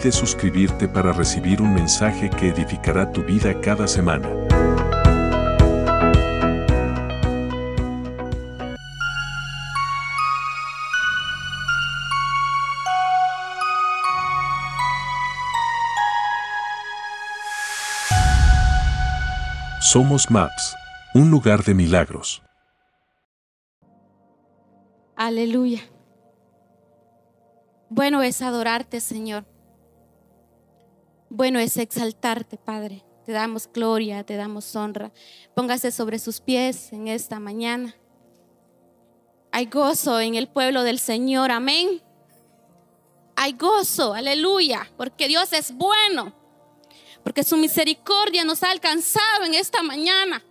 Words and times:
Olvides 0.00 0.14
suscribirte 0.14 0.88
para 0.88 1.12
recibir 1.12 1.60
un 1.60 1.74
mensaje 1.74 2.30
que 2.30 2.48
edificará 2.48 3.12
tu 3.12 3.22
vida 3.22 3.60
cada 3.60 3.86
semana. 3.86 4.28
Somos 19.80 20.30
Maps, 20.30 20.76
un 21.14 21.30
lugar 21.30 21.62
de 21.64 21.74
milagros. 21.74 22.42
Aleluya. 25.16 25.80
Bueno 27.90 28.22
es 28.22 28.40
adorarte, 28.40 29.00
Señor. 29.00 29.49
Bueno 31.30 31.60
es 31.60 31.76
exaltarte, 31.76 32.56
Padre. 32.56 33.04
Te 33.24 33.30
damos 33.30 33.70
gloria, 33.72 34.24
te 34.24 34.34
damos 34.34 34.74
honra. 34.74 35.12
Póngase 35.54 35.92
sobre 35.92 36.18
sus 36.18 36.40
pies 36.40 36.92
en 36.92 37.06
esta 37.06 37.38
mañana. 37.38 37.94
Hay 39.52 39.66
gozo 39.66 40.18
en 40.18 40.34
el 40.34 40.48
pueblo 40.48 40.82
del 40.82 40.98
Señor, 40.98 41.52
amén. 41.52 42.02
Hay 43.36 43.52
gozo, 43.52 44.12
aleluya, 44.12 44.90
porque 44.96 45.28
Dios 45.28 45.52
es 45.52 45.72
bueno, 45.72 46.34
porque 47.22 47.44
su 47.44 47.56
misericordia 47.56 48.44
nos 48.44 48.64
ha 48.64 48.72
alcanzado 48.72 49.44
en 49.44 49.54
esta 49.54 49.84
mañana. 49.84 50.44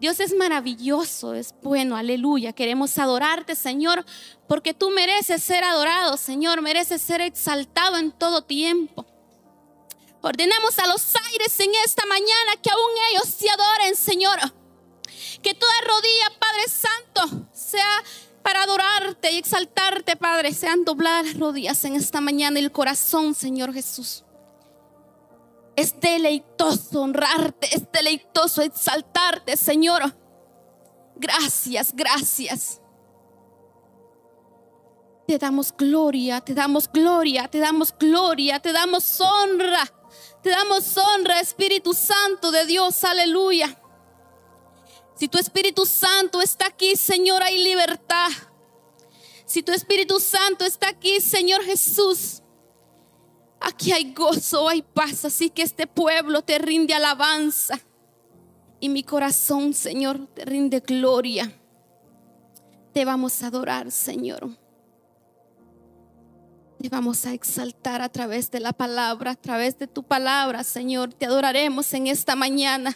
Dios 0.00 0.18
es 0.18 0.34
maravilloso, 0.34 1.34
es 1.34 1.54
bueno, 1.62 1.94
aleluya. 1.96 2.54
Queremos 2.54 2.96
adorarte, 2.96 3.54
Señor, 3.54 4.04
porque 4.48 4.72
tú 4.72 4.90
mereces 4.90 5.42
ser 5.42 5.62
adorado, 5.62 6.16
Señor, 6.16 6.62
mereces 6.62 7.02
ser 7.02 7.20
exaltado 7.20 7.98
en 7.98 8.12
todo 8.12 8.42
tiempo. 8.42 9.06
Ordenamos 10.24 10.78
a 10.78 10.86
los 10.86 11.14
aires 11.30 11.60
en 11.60 11.70
esta 11.84 12.06
mañana 12.06 12.56
que 12.62 12.70
aún 12.70 12.90
ellos 13.10 13.36
te 13.36 13.50
adoren, 13.50 13.94
Señor. 13.94 14.38
Que 15.42 15.52
toda 15.52 15.72
rodilla, 15.82 16.32
Padre 16.38 16.64
Santo, 16.66 17.46
sea 17.52 18.02
para 18.42 18.62
adorarte 18.62 19.32
y 19.32 19.36
exaltarte, 19.36 20.16
Padre. 20.16 20.54
Sean 20.54 20.86
dobladas 20.86 21.38
rodillas 21.38 21.84
en 21.84 21.94
esta 21.94 22.22
mañana 22.22 22.58
el 22.58 22.72
corazón, 22.72 23.34
Señor 23.34 23.74
Jesús. 23.74 24.24
Es 25.76 26.00
deleitoso 26.00 27.02
honrarte, 27.02 27.68
es 27.76 27.92
deleitoso 27.92 28.62
exaltarte, 28.62 29.58
Señor. 29.58 30.16
Gracias, 31.16 31.94
gracias. 31.94 32.80
Te 35.26 35.36
damos 35.36 35.70
gloria, 35.76 36.40
te 36.40 36.54
damos 36.54 36.90
gloria, 36.90 37.46
te 37.48 37.58
damos 37.58 37.94
gloria, 37.98 38.60
te 38.60 38.72
damos 38.72 39.20
honra. 39.20 39.84
Te 40.44 40.50
damos 40.50 40.94
honra, 40.98 41.40
Espíritu 41.40 41.94
Santo 41.94 42.52
de 42.52 42.66
Dios, 42.66 43.02
aleluya. 43.02 43.80
Si 45.16 45.26
tu 45.26 45.38
Espíritu 45.38 45.86
Santo 45.86 46.42
está 46.42 46.66
aquí, 46.66 46.96
Señor, 46.96 47.42
hay 47.42 47.64
libertad. 47.64 48.28
Si 49.46 49.62
tu 49.62 49.72
Espíritu 49.72 50.20
Santo 50.20 50.66
está 50.66 50.90
aquí, 50.90 51.22
Señor 51.22 51.64
Jesús, 51.64 52.42
aquí 53.58 53.92
hay 53.92 54.12
gozo, 54.12 54.68
hay 54.68 54.82
paz. 54.82 55.24
Así 55.24 55.48
que 55.48 55.62
este 55.62 55.86
pueblo 55.86 56.42
te 56.42 56.58
rinde 56.58 56.92
alabanza. 56.92 57.80
Y 58.80 58.90
mi 58.90 59.02
corazón, 59.02 59.72
Señor, 59.72 60.26
te 60.34 60.44
rinde 60.44 60.80
gloria. 60.80 61.58
Te 62.92 63.06
vamos 63.06 63.42
a 63.42 63.46
adorar, 63.46 63.90
Señor. 63.90 64.50
Te 66.84 66.90
vamos 66.90 67.24
a 67.24 67.32
exaltar 67.32 68.02
a 68.02 68.10
través 68.10 68.50
de 68.50 68.60
la 68.60 68.74
palabra, 68.74 69.30
a 69.30 69.36
través 69.36 69.78
de 69.78 69.86
tu 69.86 70.02
palabra, 70.02 70.62
Señor. 70.62 71.14
Te 71.14 71.24
adoraremos 71.24 71.90
en 71.94 72.08
esta 72.08 72.36
mañana. 72.36 72.94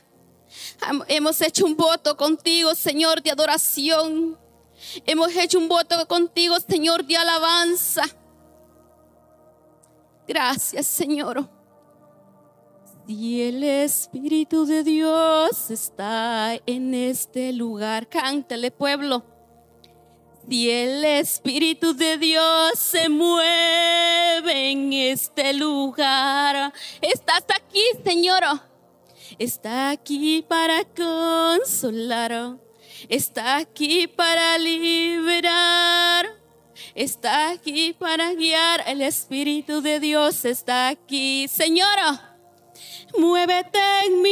Hemos 1.06 1.40
hecho 1.40 1.64
un 1.64 1.74
voto 1.74 2.14
contigo, 2.14 2.74
Señor, 2.74 3.22
de 3.22 3.30
adoración. 3.30 4.36
Hemos 5.06 5.34
hecho 5.34 5.58
un 5.58 5.68
voto 5.68 6.06
contigo, 6.06 6.60
Señor, 6.60 7.02
de 7.06 7.16
alabanza. 7.16 8.02
Gracias, 10.26 10.86
Señor. 10.86 11.48
Si 13.06 13.40
el 13.40 13.64
Espíritu 13.64 14.66
de 14.66 14.84
Dios 14.84 15.70
está 15.70 16.60
en 16.66 16.92
este 16.92 17.54
lugar, 17.54 18.06
cántale, 18.06 18.70
pueblo. 18.70 19.37
Si 20.48 20.70
el 20.70 21.04
Espíritu 21.04 21.92
de 21.92 22.16
Dios 22.16 22.78
se 22.78 23.10
mueve 23.10 24.70
en 24.70 24.94
este 24.94 25.52
lugar, 25.52 26.72
estás 27.02 27.44
aquí, 27.54 27.84
Señor. 28.02 28.42
Está 29.38 29.90
aquí 29.90 30.40
para 30.48 30.84
consolar. 30.84 32.56
Está 33.10 33.56
aquí 33.56 34.06
para 34.06 34.56
liberar. 34.56 36.34
Está 36.94 37.50
aquí 37.50 37.92
para 37.92 38.32
guiar. 38.32 38.84
El 38.86 39.02
Espíritu 39.02 39.82
de 39.82 40.00
Dios 40.00 40.46
está 40.46 40.88
aquí. 40.88 41.46
Señor, 41.46 41.98
muévete 43.18 43.78
en 44.06 44.22
mí. 44.22 44.30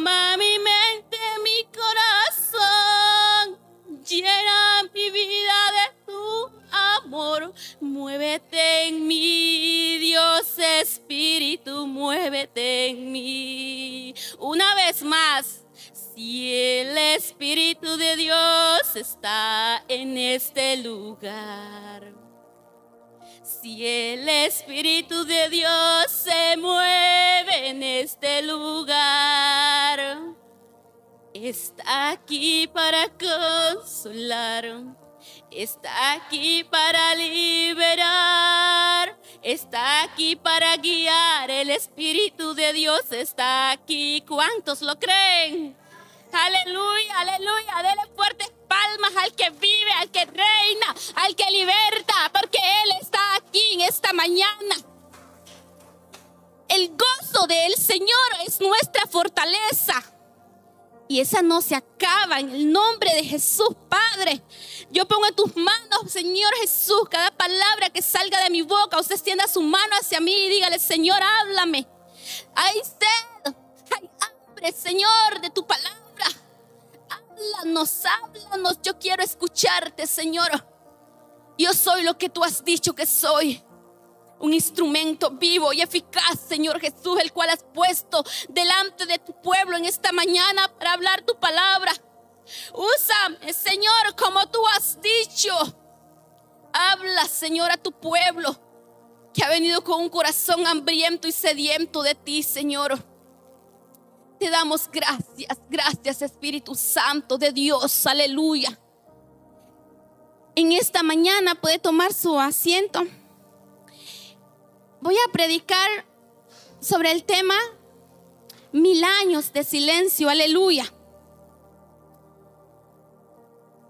Toma 0.00 0.34
mi 0.38 0.58
mente, 0.58 1.18
mi 1.44 1.62
corazón, 1.78 3.58
llena 4.02 4.82
mi 4.94 5.10
vida 5.10 5.72
de 5.76 5.86
tu 6.06 6.50
amor. 6.72 7.52
Muévete 7.82 8.88
en 8.88 9.06
mí, 9.06 9.98
Dios 9.98 10.58
Espíritu, 10.80 11.86
muévete 11.86 12.86
en 12.86 13.12
mí. 13.12 14.14
Una 14.38 14.74
vez 14.74 15.02
más, 15.02 15.66
si 15.92 16.50
el 16.50 16.96
Espíritu 16.96 17.98
de 17.98 18.16
Dios 18.16 18.96
está 18.96 19.84
en 19.86 20.16
este 20.16 20.78
lugar. 20.78 22.14
Si 23.42 23.86
el 23.86 24.28
Espíritu 24.28 25.24
de 25.24 25.48
Dios 25.48 26.10
se 26.10 26.56
mueve 26.56 27.68
en 27.68 27.82
este 27.82 28.42
lugar, 28.42 30.00
está 31.34 32.10
aquí 32.10 32.68
para 32.68 33.08
consolar, 33.18 34.64
está 35.50 36.12
aquí 36.12 36.64
para 36.64 37.14
liberar, 37.14 39.18
está 39.42 40.04
aquí 40.04 40.36
para 40.36 40.76
guiar. 40.76 41.50
El 41.50 41.70
Espíritu 41.70 42.54
de 42.54 42.72
Dios 42.72 43.12
está 43.12 43.70
aquí. 43.70 44.22
¿Cuántos 44.26 44.82
lo 44.82 44.98
creen? 44.98 45.76
Aleluya, 46.32 47.18
aleluya. 47.18 47.82
Dele 47.82 48.02
fuertes 48.14 48.49
palmas 48.70 49.16
al 49.16 49.34
que 49.34 49.50
vive, 49.50 49.92
al 49.98 50.10
que 50.12 50.24
reina, 50.24 50.94
al 51.16 51.34
que 51.34 51.50
liberta, 51.50 52.30
porque 52.32 52.58
Él 52.58 52.92
está 53.02 53.34
aquí 53.34 53.74
en 53.74 53.80
esta 53.80 54.12
mañana. 54.12 54.76
El 56.68 56.90
gozo 56.90 57.48
del 57.48 57.74
Señor 57.74 58.28
es 58.46 58.60
nuestra 58.60 59.06
fortaleza. 59.06 60.00
Y 61.08 61.18
esa 61.18 61.42
no 61.42 61.60
se 61.60 61.74
acaba 61.74 62.38
en 62.38 62.50
el 62.50 62.70
nombre 62.70 63.12
de 63.14 63.24
Jesús, 63.24 63.74
Padre. 63.88 64.40
Yo 64.92 65.08
pongo 65.08 65.26
en 65.26 65.34
tus 65.34 65.56
manos, 65.56 66.08
Señor 66.08 66.54
Jesús, 66.60 67.08
cada 67.10 67.32
palabra 67.32 67.90
que 67.90 68.00
salga 68.00 68.40
de 68.44 68.50
mi 68.50 68.62
boca. 68.62 69.00
Usted 69.00 69.16
extienda 69.16 69.48
su 69.48 69.60
mano 69.60 69.96
hacia 70.00 70.20
mí 70.20 70.32
y 70.32 70.48
dígale, 70.48 70.78
Señor, 70.78 71.20
háblame. 71.20 71.88
Hay 72.54 72.76
sed, 72.84 73.54
hay 73.90 74.10
hambre, 74.20 74.70
Señor, 74.70 75.40
de 75.40 75.50
tu 75.50 75.66
palabra. 75.66 76.09
Háblanos, 77.40 78.04
háblanos. 78.04 78.78
Yo 78.82 78.98
quiero 78.98 79.22
escucharte, 79.22 80.06
Señor. 80.06 80.66
Yo 81.56 81.72
soy 81.72 82.02
lo 82.02 82.16
que 82.18 82.28
tú 82.28 82.44
has 82.44 82.64
dicho 82.64 82.94
que 82.94 83.06
soy. 83.06 83.62
Un 84.38 84.54
instrumento 84.54 85.30
vivo 85.30 85.72
y 85.72 85.82
eficaz, 85.82 86.40
Señor 86.48 86.80
Jesús, 86.80 87.18
el 87.20 87.32
cual 87.32 87.50
has 87.50 87.62
puesto 87.74 88.24
delante 88.48 89.06
de 89.06 89.18
tu 89.18 89.38
pueblo 89.40 89.76
en 89.76 89.84
esta 89.84 90.12
mañana 90.12 90.68
para 90.78 90.94
hablar 90.94 91.22
tu 91.22 91.38
palabra. 91.38 91.92
Úsame, 92.72 93.52
Señor, 93.52 94.16
como 94.18 94.46
tú 94.48 94.60
has 94.68 94.98
dicho. 95.00 95.54
Habla, 96.72 97.26
Señor, 97.26 97.70
a 97.70 97.76
tu 97.76 97.92
pueblo 97.92 98.58
que 99.34 99.44
ha 99.44 99.48
venido 99.48 99.84
con 99.84 100.00
un 100.00 100.08
corazón 100.08 100.66
hambriento 100.66 101.28
y 101.28 101.32
sediento 101.32 102.02
de 102.02 102.14
ti, 102.14 102.42
Señor. 102.42 103.09
Te 104.40 104.48
damos 104.48 104.90
gracias, 104.90 105.58
gracias 105.68 106.22
Espíritu 106.22 106.74
Santo 106.74 107.36
de 107.36 107.52
Dios, 107.52 108.06
aleluya. 108.06 108.80
En 110.54 110.72
esta 110.72 111.02
mañana 111.02 111.56
puede 111.56 111.78
tomar 111.78 112.14
su 112.14 112.40
asiento. 112.40 113.02
Voy 115.02 115.14
a 115.14 115.32
predicar 115.32 115.90
sobre 116.80 117.12
el 117.12 117.24
tema 117.24 117.54
mil 118.72 119.04
años 119.04 119.52
de 119.52 119.62
silencio, 119.62 120.30
aleluya. 120.30 120.90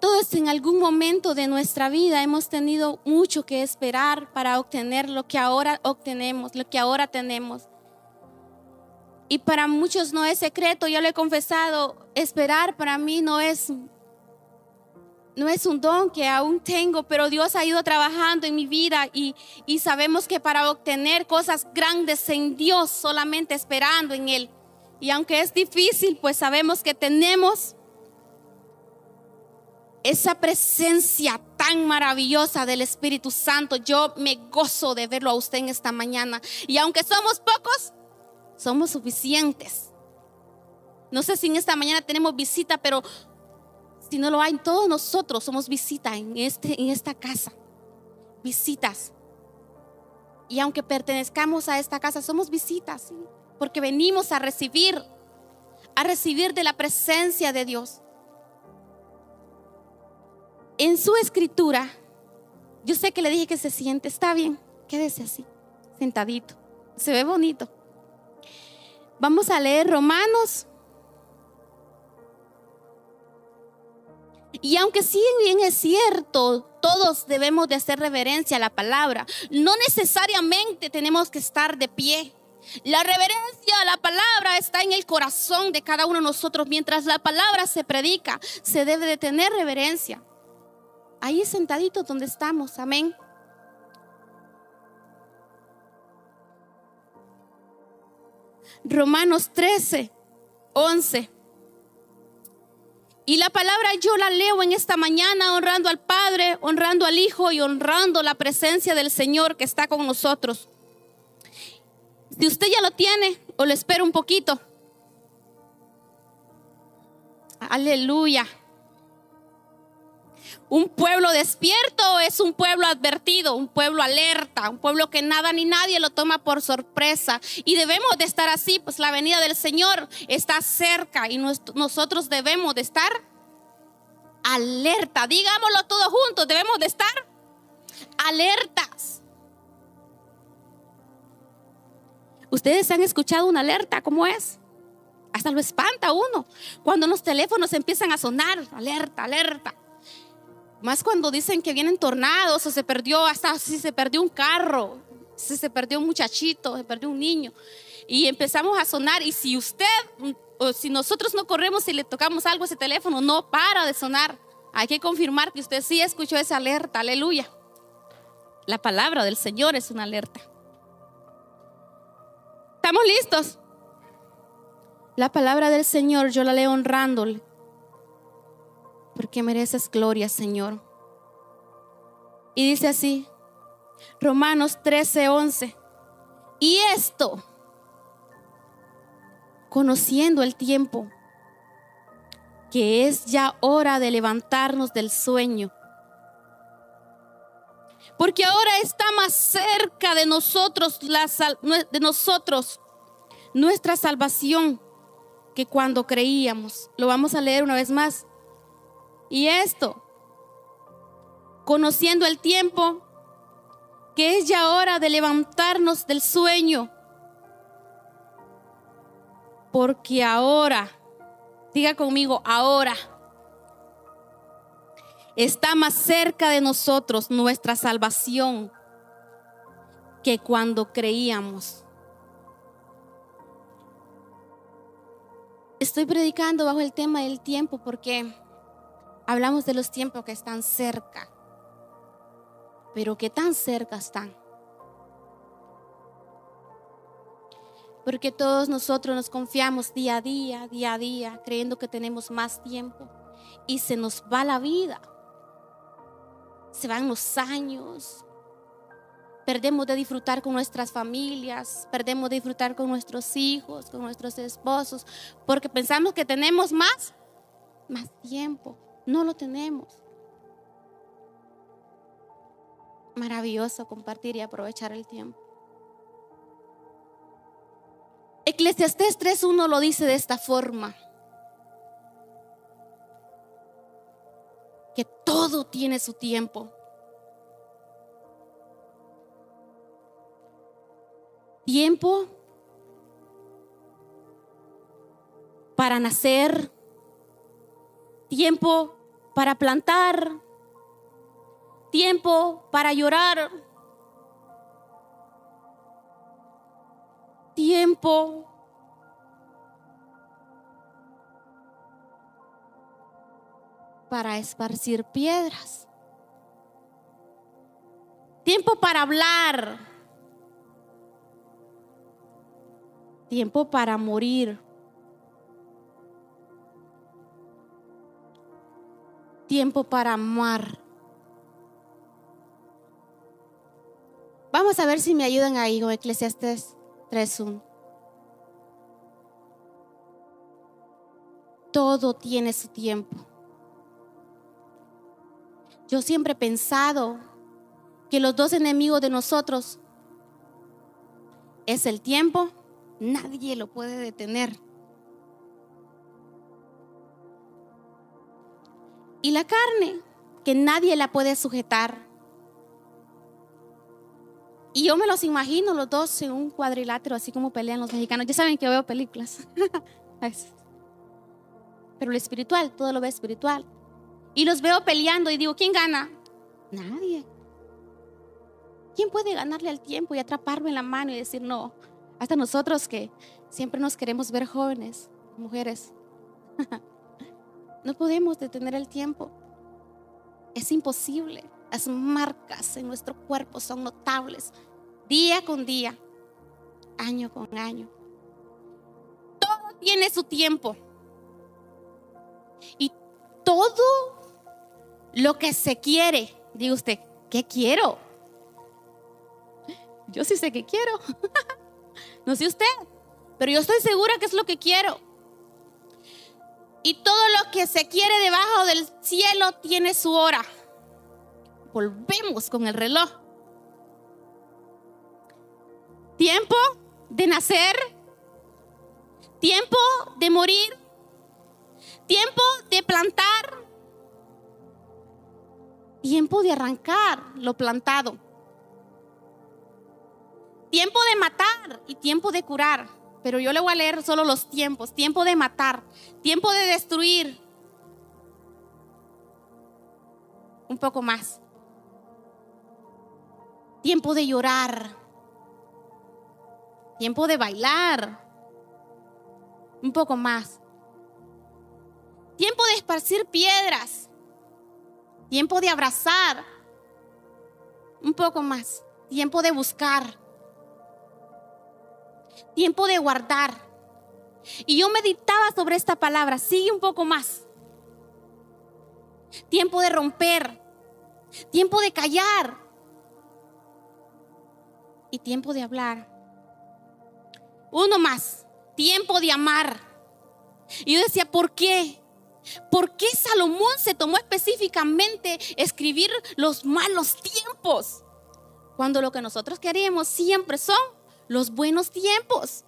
Todos 0.00 0.34
en 0.34 0.48
algún 0.48 0.80
momento 0.80 1.36
de 1.36 1.46
nuestra 1.46 1.90
vida 1.90 2.24
hemos 2.24 2.48
tenido 2.48 3.00
mucho 3.04 3.46
que 3.46 3.62
esperar 3.62 4.32
para 4.32 4.58
obtener 4.58 5.10
lo 5.10 5.28
que 5.28 5.38
ahora 5.38 5.78
obtenemos, 5.84 6.56
lo 6.56 6.68
que 6.68 6.80
ahora 6.80 7.06
tenemos. 7.06 7.69
Y 9.32 9.38
para 9.38 9.68
muchos 9.68 10.12
no 10.12 10.24
es 10.24 10.40
secreto, 10.40 10.88
yo 10.88 11.00
le 11.00 11.10
he 11.10 11.12
confesado, 11.12 11.96
esperar 12.16 12.76
para 12.76 12.98
mí 12.98 13.22
no 13.22 13.38
es 13.38 13.72
no 15.36 15.48
es 15.48 15.66
un 15.66 15.80
don 15.80 16.10
que 16.10 16.26
aún 16.26 16.58
tengo, 16.58 17.04
pero 17.04 17.30
Dios 17.30 17.54
ha 17.54 17.64
ido 17.64 17.80
trabajando 17.84 18.48
en 18.48 18.56
mi 18.56 18.66
vida 18.66 19.08
y, 19.12 19.36
y, 19.66 19.78
sabemos 19.78 20.26
que 20.26 20.40
para 20.40 20.68
obtener 20.68 21.28
cosas 21.28 21.68
grandes 21.72 22.28
en 22.28 22.56
Dios, 22.56 22.90
solamente 22.90 23.54
esperando 23.54 24.14
en 24.14 24.28
Él. 24.28 24.50
Y 24.98 25.10
aunque 25.10 25.40
es 25.40 25.54
difícil, 25.54 26.18
pues 26.20 26.36
sabemos 26.36 26.82
que 26.82 26.92
tenemos 26.92 27.76
esa 30.02 30.40
presencia 30.40 31.40
tan 31.56 31.86
maravillosa 31.86 32.66
del 32.66 32.82
Espíritu 32.82 33.30
Santo. 33.30 33.76
Yo 33.76 34.12
me 34.16 34.34
gozo 34.50 34.96
de 34.96 35.06
verlo 35.06 35.30
a 35.30 35.34
usted 35.34 35.58
en 35.58 35.68
esta 35.68 35.92
mañana. 35.92 36.42
Y 36.66 36.78
aunque 36.78 37.04
somos 37.04 37.38
pocos, 37.38 37.92
somos 38.60 38.90
suficientes. 38.90 39.90
No 41.10 41.22
sé 41.22 41.36
si 41.36 41.46
en 41.46 41.56
esta 41.56 41.76
mañana 41.76 42.02
tenemos 42.02 42.36
visita, 42.36 42.76
pero 42.76 43.02
si 44.10 44.18
no 44.18 44.30
lo 44.30 44.40
hay, 44.40 44.56
todos 44.58 44.86
nosotros 44.86 45.42
somos 45.42 45.66
visita 45.66 46.14
en, 46.14 46.36
este, 46.36 46.80
en 46.80 46.90
esta 46.90 47.14
casa. 47.14 47.52
Visitas. 48.44 49.12
Y 50.48 50.60
aunque 50.60 50.82
pertenezcamos 50.82 51.68
a 51.68 51.78
esta 51.78 51.98
casa, 52.00 52.20
somos 52.20 52.50
visitas, 52.50 53.12
porque 53.58 53.80
venimos 53.80 54.30
a 54.30 54.38
recibir, 54.38 55.02
a 55.96 56.02
recibir 56.02 56.52
de 56.52 56.64
la 56.64 56.74
presencia 56.74 57.52
de 57.52 57.64
Dios 57.64 58.02
en 60.76 60.98
su 60.98 61.14
escritura, 61.16 61.88
yo 62.84 62.94
sé 62.94 63.12
que 63.12 63.22
le 63.22 63.30
dije 63.30 63.46
que 63.46 63.56
se 63.56 63.70
siente, 63.70 64.08
está 64.08 64.34
bien, 64.34 64.58
quédese 64.88 65.22
así, 65.22 65.46
sentadito, 65.98 66.54
se 66.96 67.12
ve 67.12 67.24
bonito. 67.24 67.79
Vamos 69.20 69.50
a 69.50 69.60
leer 69.60 69.88
Romanos. 69.88 70.66
Y 74.62 74.76
aunque 74.76 75.02
sí 75.02 75.22
bien 75.44 75.60
es 75.60 75.74
cierto, 75.74 76.62
todos 76.82 77.26
debemos 77.26 77.68
de 77.68 77.76
hacer 77.76 77.98
reverencia 77.98 78.56
a 78.56 78.60
la 78.60 78.70
palabra, 78.70 79.26
no 79.50 79.72
necesariamente 79.86 80.90
tenemos 80.90 81.30
que 81.30 81.38
estar 81.38 81.78
de 81.78 81.88
pie. 81.88 82.34
La 82.84 83.02
reverencia 83.02 83.80
a 83.80 83.84
la 83.84 83.96
palabra 83.96 84.58
está 84.58 84.82
en 84.82 84.92
el 84.92 85.06
corazón 85.06 85.72
de 85.72 85.82
cada 85.82 86.06
uno 86.06 86.16
de 86.16 86.24
nosotros. 86.24 86.66
Mientras 86.66 87.04
la 87.06 87.18
palabra 87.18 87.66
se 87.66 87.84
predica, 87.84 88.40
se 88.62 88.84
debe 88.84 89.06
de 89.06 89.16
tener 89.16 89.52
reverencia 89.52 90.22
ahí 91.20 91.44
sentaditos 91.44 92.06
donde 92.06 92.26
estamos. 92.26 92.78
Amén. 92.78 93.14
Romanos 98.84 99.50
13, 99.52 100.10
11. 100.72 101.30
Y 103.26 103.36
la 103.36 103.50
palabra 103.50 103.90
yo 104.00 104.16
la 104.16 104.30
leo 104.30 104.62
en 104.62 104.72
esta 104.72 104.96
mañana 104.96 105.54
honrando 105.54 105.88
al 105.88 106.00
Padre, 106.00 106.58
honrando 106.60 107.06
al 107.06 107.18
Hijo 107.18 107.52
y 107.52 107.60
honrando 107.60 108.22
la 108.22 108.34
presencia 108.34 108.94
del 108.94 109.10
Señor 109.10 109.56
que 109.56 109.64
está 109.64 109.86
con 109.86 110.06
nosotros. 110.06 110.68
Si 112.38 112.46
usted 112.46 112.68
ya 112.72 112.80
lo 112.80 112.90
tiene 112.90 113.38
o 113.56 113.64
le 113.66 113.74
espero 113.74 114.02
un 114.02 114.12
poquito. 114.12 114.60
Aleluya. 117.60 118.46
Un 120.70 120.88
pueblo 120.88 121.32
despierto 121.32 122.20
es 122.20 122.38
un 122.38 122.52
pueblo 122.52 122.86
advertido, 122.86 123.56
un 123.56 123.66
pueblo 123.66 124.04
alerta, 124.04 124.70
un 124.70 124.78
pueblo 124.78 125.10
que 125.10 125.20
nada 125.20 125.52
ni 125.52 125.64
nadie 125.64 125.98
lo 125.98 126.10
toma 126.10 126.38
por 126.38 126.62
sorpresa. 126.62 127.40
Y 127.64 127.74
debemos 127.74 128.16
de 128.18 128.24
estar 128.24 128.48
así, 128.48 128.78
pues 128.78 129.00
la 129.00 129.10
venida 129.10 129.40
del 129.40 129.56
Señor 129.56 130.08
está 130.28 130.62
cerca 130.62 131.28
y 131.28 131.38
nosotros 131.38 132.28
debemos 132.28 132.76
de 132.76 132.82
estar 132.82 133.10
alerta. 134.44 135.26
Digámoslo 135.26 135.86
todos 135.88 136.06
juntos, 136.06 136.46
debemos 136.46 136.78
de 136.78 136.86
estar 136.86 137.26
alertas. 138.28 139.22
¿Ustedes 142.48 142.88
han 142.92 143.02
escuchado 143.02 143.46
una 143.46 143.60
alerta? 143.60 144.02
¿Cómo 144.02 144.24
es? 144.24 144.60
Hasta 145.32 145.50
lo 145.50 145.58
espanta 145.58 146.12
uno. 146.12 146.46
Cuando 146.84 147.08
los 147.08 147.24
teléfonos 147.24 147.72
empiezan 147.72 148.12
a 148.12 148.18
sonar, 148.18 148.64
alerta, 148.72 149.24
alerta. 149.24 149.74
Más 150.82 151.04
cuando 151.04 151.30
dicen 151.30 151.60
que 151.60 151.74
vienen 151.74 151.98
tornados 151.98 152.64
o 152.64 152.70
se 152.70 152.82
perdió, 152.82 153.26
hasta 153.26 153.58
si 153.58 153.78
se 153.78 153.92
perdió 153.92 154.22
un 154.22 154.28
carro, 154.28 154.98
si 155.36 155.56
se 155.56 155.68
perdió 155.68 155.98
un 155.98 156.06
muchachito, 156.06 156.76
se 156.76 156.84
perdió 156.84 157.10
un 157.10 157.18
niño. 157.18 157.52
Y 158.08 158.26
empezamos 158.26 158.78
a 158.78 158.84
sonar 158.84 159.22
y 159.22 159.32
si 159.32 159.56
usted 159.56 159.84
o 160.58 160.72
si 160.72 160.88
nosotros 160.88 161.34
no 161.34 161.46
corremos 161.46 161.86
y 161.88 161.92
le 161.92 162.04
tocamos 162.04 162.46
algo 162.46 162.64
a 162.64 162.66
ese 162.66 162.76
teléfono, 162.76 163.20
no 163.20 163.50
para 163.50 163.84
de 163.84 163.94
sonar. 163.94 164.38
Hay 164.72 164.86
que 164.86 165.00
confirmar 165.00 165.52
que 165.52 165.60
usted 165.60 165.82
sí 165.82 166.00
escuchó 166.00 166.36
esa 166.36 166.56
alerta, 166.56 167.00
aleluya. 167.00 167.50
La 168.66 168.78
palabra 168.78 169.24
del 169.24 169.36
Señor 169.36 169.76
es 169.76 169.90
una 169.90 170.04
alerta. 170.04 170.40
¿Estamos 172.76 173.02
listos? 173.06 173.58
La 175.16 175.30
palabra 175.30 175.70
del 175.70 175.84
Señor 175.84 176.30
yo 176.30 176.44
la 176.44 176.52
leo 176.52 176.72
honrándole 176.72 177.42
porque 179.20 179.42
mereces 179.42 179.90
gloria, 179.90 180.30
Señor. 180.30 180.80
Y 182.54 182.70
dice 182.70 182.88
así, 182.88 183.28
Romanos 184.18 184.78
13, 184.82 185.28
11. 185.28 185.76
Y 186.58 186.78
esto, 186.94 187.44
conociendo 189.68 190.42
el 190.42 190.56
tiempo, 190.56 191.06
que 192.70 193.08
es 193.08 193.26
ya 193.26 193.58
hora 193.60 193.98
de 193.98 194.10
levantarnos 194.10 194.94
del 194.94 195.10
sueño. 195.10 195.70
Porque 198.16 198.46
ahora 198.46 198.70
está 198.82 199.04
más 199.12 199.34
cerca 199.34 200.14
de 200.14 200.24
nosotros, 200.24 201.02
la, 201.02 201.26
de 201.92 202.00
nosotros 202.00 202.80
nuestra 203.52 203.96
salvación 203.96 204.80
que 205.54 205.66
cuando 205.66 206.06
creíamos. 206.06 206.90
Lo 206.96 207.06
vamos 207.06 207.34
a 207.34 207.42
leer 207.42 207.64
una 207.64 207.74
vez 207.74 207.90
más. 207.90 208.26
Y 209.30 209.46
esto, 209.46 210.02
conociendo 211.64 212.26
el 212.26 212.40
tiempo, 212.40 213.00
que 214.16 214.38
es 214.38 214.48
ya 214.48 214.70
hora 214.70 214.98
de 214.98 215.08
levantarnos 215.08 216.06
del 216.06 216.20
sueño. 216.20 216.90
Porque 219.70 220.24
ahora, 220.24 220.90
diga 221.72 221.94
conmigo, 221.94 222.42
ahora 222.44 222.94
está 225.36 225.76
más 225.76 225.94
cerca 225.94 226.50
de 226.50 226.60
nosotros 226.60 227.30
nuestra 227.30 227.76
salvación 227.76 228.72
que 230.24 230.40
cuando 230.40 230.92
creíamos. 230.92 231.84
Estoy 235.78 236.04
predicando 236.04 236.64
bajo 236.64 236.80
el 236.80 236.92
tema 236.92 237.20
del 237.20 237.40
tiempo 237.40 237.78
porque 237.78 238.34
Hablamos 239.30 239.64
de 239.64 239.74
los 239.74 239.92
tiempos 239.92 240.24
que 240.24 240.32
están 240.32 240.60
cerca, 240.60 241.30
pero 242.96 243.16
que 243.16 243.30
tan 243.30 243.54
cerca 243.54 243.94
están. 243.94 244.36
Porque 248.04 248.32
todos 248.32 248.68
nosotros 248.68 249.14
nos 249.14 249.30
confiamos 249.30 249.94
día 249.94 250.16
a 250.16 250.20
día, 250.20 250.66
día 250.66 250.94
a 250.94 250.98
día, 250.98 251.42
creyendo 251.44 251.78
que 251.78 251.86
tenemos 251.86 252.32
más 252.32 252.60
tiempo 252.64 253.08
y 253.68 253.78
se 253.78 253.96
nos 253.96 254.24
va 254.24 254.42
la 254.42 254.58
vida. 254.58 255.00
Se 256.72 256.88
van 256.88 257.06
los 257.06 257.38
años. 257.38 258.24
Perdemos 259.46 259.86
de 259.86 259.94
disfrutar 259.94 260.42
con 260.42 260.54
nuestras 260.54 260.90
familias, 260.90 261.86
perdemos 261.92 262.30
de 262.30 262.34
disfrutar 262.34 262.74
con 262.74 262.88
nuestros 262.88 263.36
hijos, 263.36 263.90
con 263.90 264.00
nuestros 264.00 264.36
esposos, 264.40 265.06
porque 265.46 265.68
pensamos 265.68 266.14
que 266.14 266.24
tenemos 266.24 266.72
más, 266.72 267.14
más 267.88 268.10
tiempo. 268.22 268.89
No 269.06 269.24
lo 269.24 269.34
tenemos. 269.34 269.98
Maravilloso 273.14 273.86
compartir 273.86 274.36
y 274.36 274.40
aprovechar 274.40 274.92
el 274.92 275.06
tiempo. 275.06 275.38
Eclesiastés 278.44 279.18
3.1 279.18 279.68
lo 279.68 279.80
dice 279.80 280.06
de 280.06 280.14
esta 280.14 280.38
forma. 280.38 280.96
Que 284.94 285.04
todo 285.04 285.66
tiene 285.66 285.98
su 285.98 286.14
tiempo. 286.14 286.70
Tiempo 291.64 292.26
para 295.76 295.98
nacer, 295.98 296.70
tiempo 298.30 298.94
para 299.34 299.56
plantar, 299.56 300.30
tiempo 301.90 302.62
para 302.70 302.92
llorar, 302.92 303.50
tiempo 307.54 308.44
para 314.08 314.38
esparcir 314.38 315.02
piedras, 315.04 315.88
tiempo 318.44 318.76
para 318.76 319.02
hablar, 319.02 319.76
tiempo 323.28 323.68
para 323.68 323.98
morir. 323.98 324.69
Tiempo 329.50 329.82
para 329.82 330.12
amar. 330.12 330.78
Vamos 334.52 334.78
a 334.78 334.86
ver 334.86 335.00
si 335.00 335.12
me 335.12 335.24
ayudan 335.24 335.56
ahí 335.56 335.82
Eclesiastes 335.82 336.76
3.1. 337.10 337.60
Todo 341.72 342.14
tiene 342.14 342.52
su 342.52 342.68
tiempo. 342.68 343.16
Yo 345.88 346.00
siempre 346.00 346.34
he 346.34 346.36
pensado 346.36 347.18
que 348.08 348.20
los 348.20 348.36
dos 348.36 348.52
enemigos 348.52 349.00
de 349.00 349.10
nosotros 349.10 349.80
es 351.66 351.86
el 351.86 352.00
tiempo, 352.00 352.50
nadie 353.00 353.56
lo 353.56 353.66
puede 353.66 353.96
detener. 353.96 354.56
Y 359.22 359.32
la 359.32 359.44
carne, 359.44 360.00
que 360.44 360.54
nadie 360.54 360.96
la 360.96 361.12
puede 361.12 361.36
sujetar. 361.36 362.08
Y 364.72 364.84
yo 364.84 364.96
me 364.96 365.06
los 365.06 365.24
imagino 365.24 365.74
los 365.74 365.90
dos 365.90 366.22
en 366.22 366.30
un 366.32 366.50
cuadrilátero, 366.50 367.16
así 367.16 367.32
como 367.32 367.50
pelean 367.50 367.80
los 367.80 367.92
mexicanos. 367.92 368.26
Ya 368.26 368.34
saben 368.34 368.56
que 368.56 368.68
veo 368.68 368.84
películas. 368.84 369.46
Pero 371.98 372.10
lo 372.10 372.16
espiritual, 372.16 372.70
todo 372.72 372.92
lo 372.92 373.00
ve 373.00 373.08
espiritual. 373.08 373.64
Y 374.34 374.44
los 374.44 374.62
veo 374.62 374.84
peleando 374.84 375.30
y 375.30 375.36
digo, 375.36 375.56
¿quién 375.56 375.72
gana? 375.72 376.08
Nadie. 376.70 377.24
¿Quién 378.94 379.10
puede 379.10 379.34
ganarle 379.34 379.70
al 379.70 379.80
tiempo 379.80 380.14
y 380.14 380.18
atraparme 380.18 380.68
en 380.68 380.76
la 380.76 380.82
mano 380.82 381.10
y 381.10 381.16
decir 381.16 381.42
no? 381.42 381.72
Hasta 382.18 382.36
nosotros 382.36 382.86
que 382.86 383.10
siempre 383.48 383.80
nos 383.80 383.96
queremos 383.96 384.30
ver 384.30 384.46
jóvenes, 384.46 385.10
mujeres. 385.36 385.92
no 387.84 387.94
podemos 387.94 388.38
detener 388.38 388.74
el 388.74 388.88
tiempo. 388.88 389.30
Es 390.54 390.70
imposible. 390.72 391.44
Las 391.70 391.86
marcas 391.86 392.76
en 392.76 392.86
nuestro 392.86 393.14
cuerpo 393.14 393.60
son 393.60 393.84
notables, 393.84 394.52
día 395.08 395.44
con 395.44 395.64
día, 395.64 395.96
año 396.98 397.32
con 397.32 397.56
año. 397.56 397.88
Todo 399.38 399.78
tiene 399.78 400.10
su 400.10 400.24
tiempo. 400.24 400.76
Y 402.76 402.92
todo 403.44 403.82
lo 405.14 405.38
que 405.38 405.52
se 405.52 405.76
quiere, 405.78 406.34
diga 406.54 406.74
usted, 406.74 406.98
¿qué 407.30 407.44
quiero? 407.44 407.98
Yo 410.08 410.24
sí 410.24 410.36
sé 410.36 410.50
que 410.50 410.64
quiero. 410.64 410.98
no 412.26 412.34
sé 412.34 412.46
usted, 412.46 412.66
pero 413.38 413.52
yo 413.52 413.60
estoy 413.60 413.80
segura 413.80 414.14
que 414.18 414.26
es 414.26 414.32
lo 414.32 414.44
que 414.44 414.58
quiero. 414.58 414.98
Y 416.82 416.94
todo 417.02 417.28
lo 417.28 417.50
que 417.50 417.66
se 417.66 417.88
quiere 417.88 418.18
debajo 418.20 418.66
del 418.66 418.88
cielo 419.02 419.52
tiene 419.60 419.94
su 419.94 420.12
hora. 420.12 420.42
Volvemos 421.72 422.48
con 422.48 422.66
el 422.66 422.74
reloj. 422.74 423.10
Tiempo 426.16 426.56
de 427.10 427.26
nacer, 427.26 427.76
tiempo 429.40 429.78
de 430.18 430.30
morir, 430.30 430.78
tiempo 432.06 432.42
de 432.70 432.82
plantar, 432.82 433.64
tiempo 436.02 436.42
de 436.42 436.52
arrancar 436.52 437.22
lo 437.36 437.54
plantado, 437.54 438.16
tiempo 440.70 440.98
de 441.10 441.16
matar 441.16 441.82
y 441.86 441.94
tiempo 441.94 442.32
de 442.32 442.42
curar. 442.42 442.99
Pero 443.22 443.38
yo 443.38 443.52
le 443.52 443.60
voy 443.60 443.72
a 443.72 443.76
leer 443.76 444.02
solo 444.02 444.24
los 444.24 444.48
tiempos. 444.48 444.94
Tiempo 444.94 445.24
de 445.24 445.36
matar, 445.36 445.82
tiempo 446.22 446.50
de 446.50 446.66
destruir. 446.66 447.40
Un 450.68 450.78
poco 450.78 451.02
más. 451.02 451.40
Tiempo 453.82 454.14
de 454.14 454.26
llorar, 454.26 454.96
tiempo 456.98 457.26
de 457.26 457.38
bailar, 457.38 458.20
un 459.82 459.90
poco 459.90 460.16
más, 460.16 460.60
tiempo 462.36 462.62
de 462.66 462.74
esparcir 462.74 463.24
piedras, 463.24 464.10
tiempo 465.30 465.62
de 465.62 465.70
abrazar, 465.70 466.44
un 468.02 468.12
poco 468.12 468.42
más, 468.42 468.84
tiempo 469.08 469.40
de 469.40 469.50
buscar, 469.50 470.18
tiempo 472.54 472.86
de 472.86 472.98
guardar. 472.98 473.54
Y 474.66 474.78
yo 474.78 474.88
meditaba 474.88 475.50
sobre 475.54 475.76
esta 475.76 475.96
palabra, 475.96 476.38
sigue 476.38 476.72
un 476.72 476.80
poco 476.80 477.04
más. 477.04 477.42
Tiempo 479.48 479.80
de 479.80 479.90
romper, 479.90 480.60
tiempo 481.50 481.80
de 481.80 481.92
callar, 481.92 482.60
y 485.10 485.18
tiempo 485.18 485.52
de 485.52 485.62
hablar. 485.62 486.08
Uno 487.70 487.98
más, 487.98 488.46
tiempo 488.76 489.20
de 489.20 489.32
amar. 489.32 489.80
Y 490.84 490.94
yo 490.94 491.02
decía, 491.02 491.24
¿por 491.30 491.52
qué? 491.52 492.00
¿Por 492.70 492.96
qué 492.96 493.06
Salomón 493.08 493.72
se 493.78 493.94
tomó 493.94 494.16
específicamente 494.16 495.38
escribir 495.56 496.10
los 496.36 496.64
malos 496.64 497.16
tiempos? 497.20 498.02
Cuando 498.76 499.02
lo 499.02 499.12
que 499.12 499.20
nosotros 499.20 499.58
queremos 499.58 500.08
siempre 500.08 500.58
son 500.58 500.78
los 501.30 501.50
buenos 501.50 501.90
tiempos. 501.90 502.64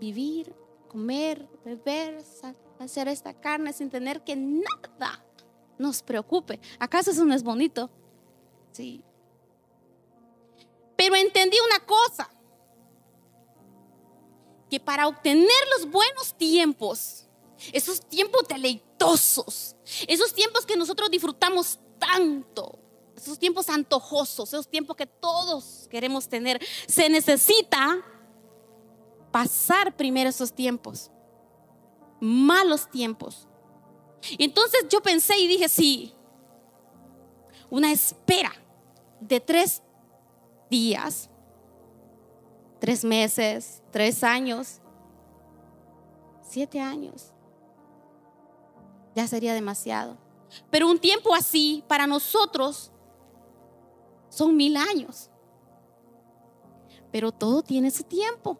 Vivir, 0.00 0.56
comer, 0.88 1.46
beber, 1.62 2.24
hacer 2.78 3.08
esta 3.08 3.34
carne 3.34 3.74
sin 3.74 3.90
tener 3.90 4.24
que 4.24 4.34
nada 4.34 5.22
nos 5.76 6.02
preocupe. 6.02 6.58
¿Acaso 6.78 7.10
eso 7.10 7.26
no 7.26 7.34
es 7.34 7.42
bonito? 7.42 7.90
Sí, 8.72 9.04
pero 10.96 11.14
entendí 11.14 11.58
una 11.66 11.84
cosa, 11.84 12.30
que 14.70 14.80
para 14.80 15.06
obtener 15.06 15.46
los 15.76 15.90
buenos 15.90 16.34
tiempos, 16.36 17.26
esos 17.72 18.00
tiempos 18.08 18.48
deleitosos, 18.48 19.76
esos 20.08 20.32
tiempos 20.32 20.64
que 20.64 20.76
nosotros 20.76 21.10
disfrutamos 21.10 21.78
tanto, 21.98 22.78
esos 23.16 23.38
tiempos 23.38 23.68
antojosos, 23.68 24.48
esos 24.48 24.68
tiempos 24.68 24.96
que 24.96 25.06
todos 25.06 25.86
queremos 25.90 26.28
tener, 26.28 26.60
se 26.86 27.08
necesita 27.08 28.04
pasar 29.30 29.96
primero 29.96 30.30
esos 30.30 30.52
tiempos, 30.52 31.10
malos 32.20 32.90
tiempos. 32.90 33.48
Y 34.38 34.44
entonces 34.44 34.86
yo 34.88 35.02
pensé 35.02 35.38
y 35.38 35.46
dije, 35.46 35.68
sí, 35.68 36.14
una 37.70 37.90
espera 37.92 38.52
de 39.20 39.40
tres 39.40 39.82
días, 40.70 41.30
tres 42.78 43.04
meses, 43.04 43.82
tres 43.90 44.22
años, 44.22 44.80
siete 46.42 46.80
años. 46.80 47.32
Ya 49.14 49.26
sería 49.26 49.54
demasiado. 49.54 50.18
Pero 50.70 50.88
un 50.88 50.98
tiempo 50.98 51.34
así 51.34 51.82
para 51.88 52.06
nosotros 52.06 52.92
son 54.36 54.54
mil 54.54 54.76
años. 54.76 55.30
Pero 57.10 57.32
todo 57.32 57.62
tiene 57.62 57.90
su 57.90 58.04
tiempo. 58.04 58.58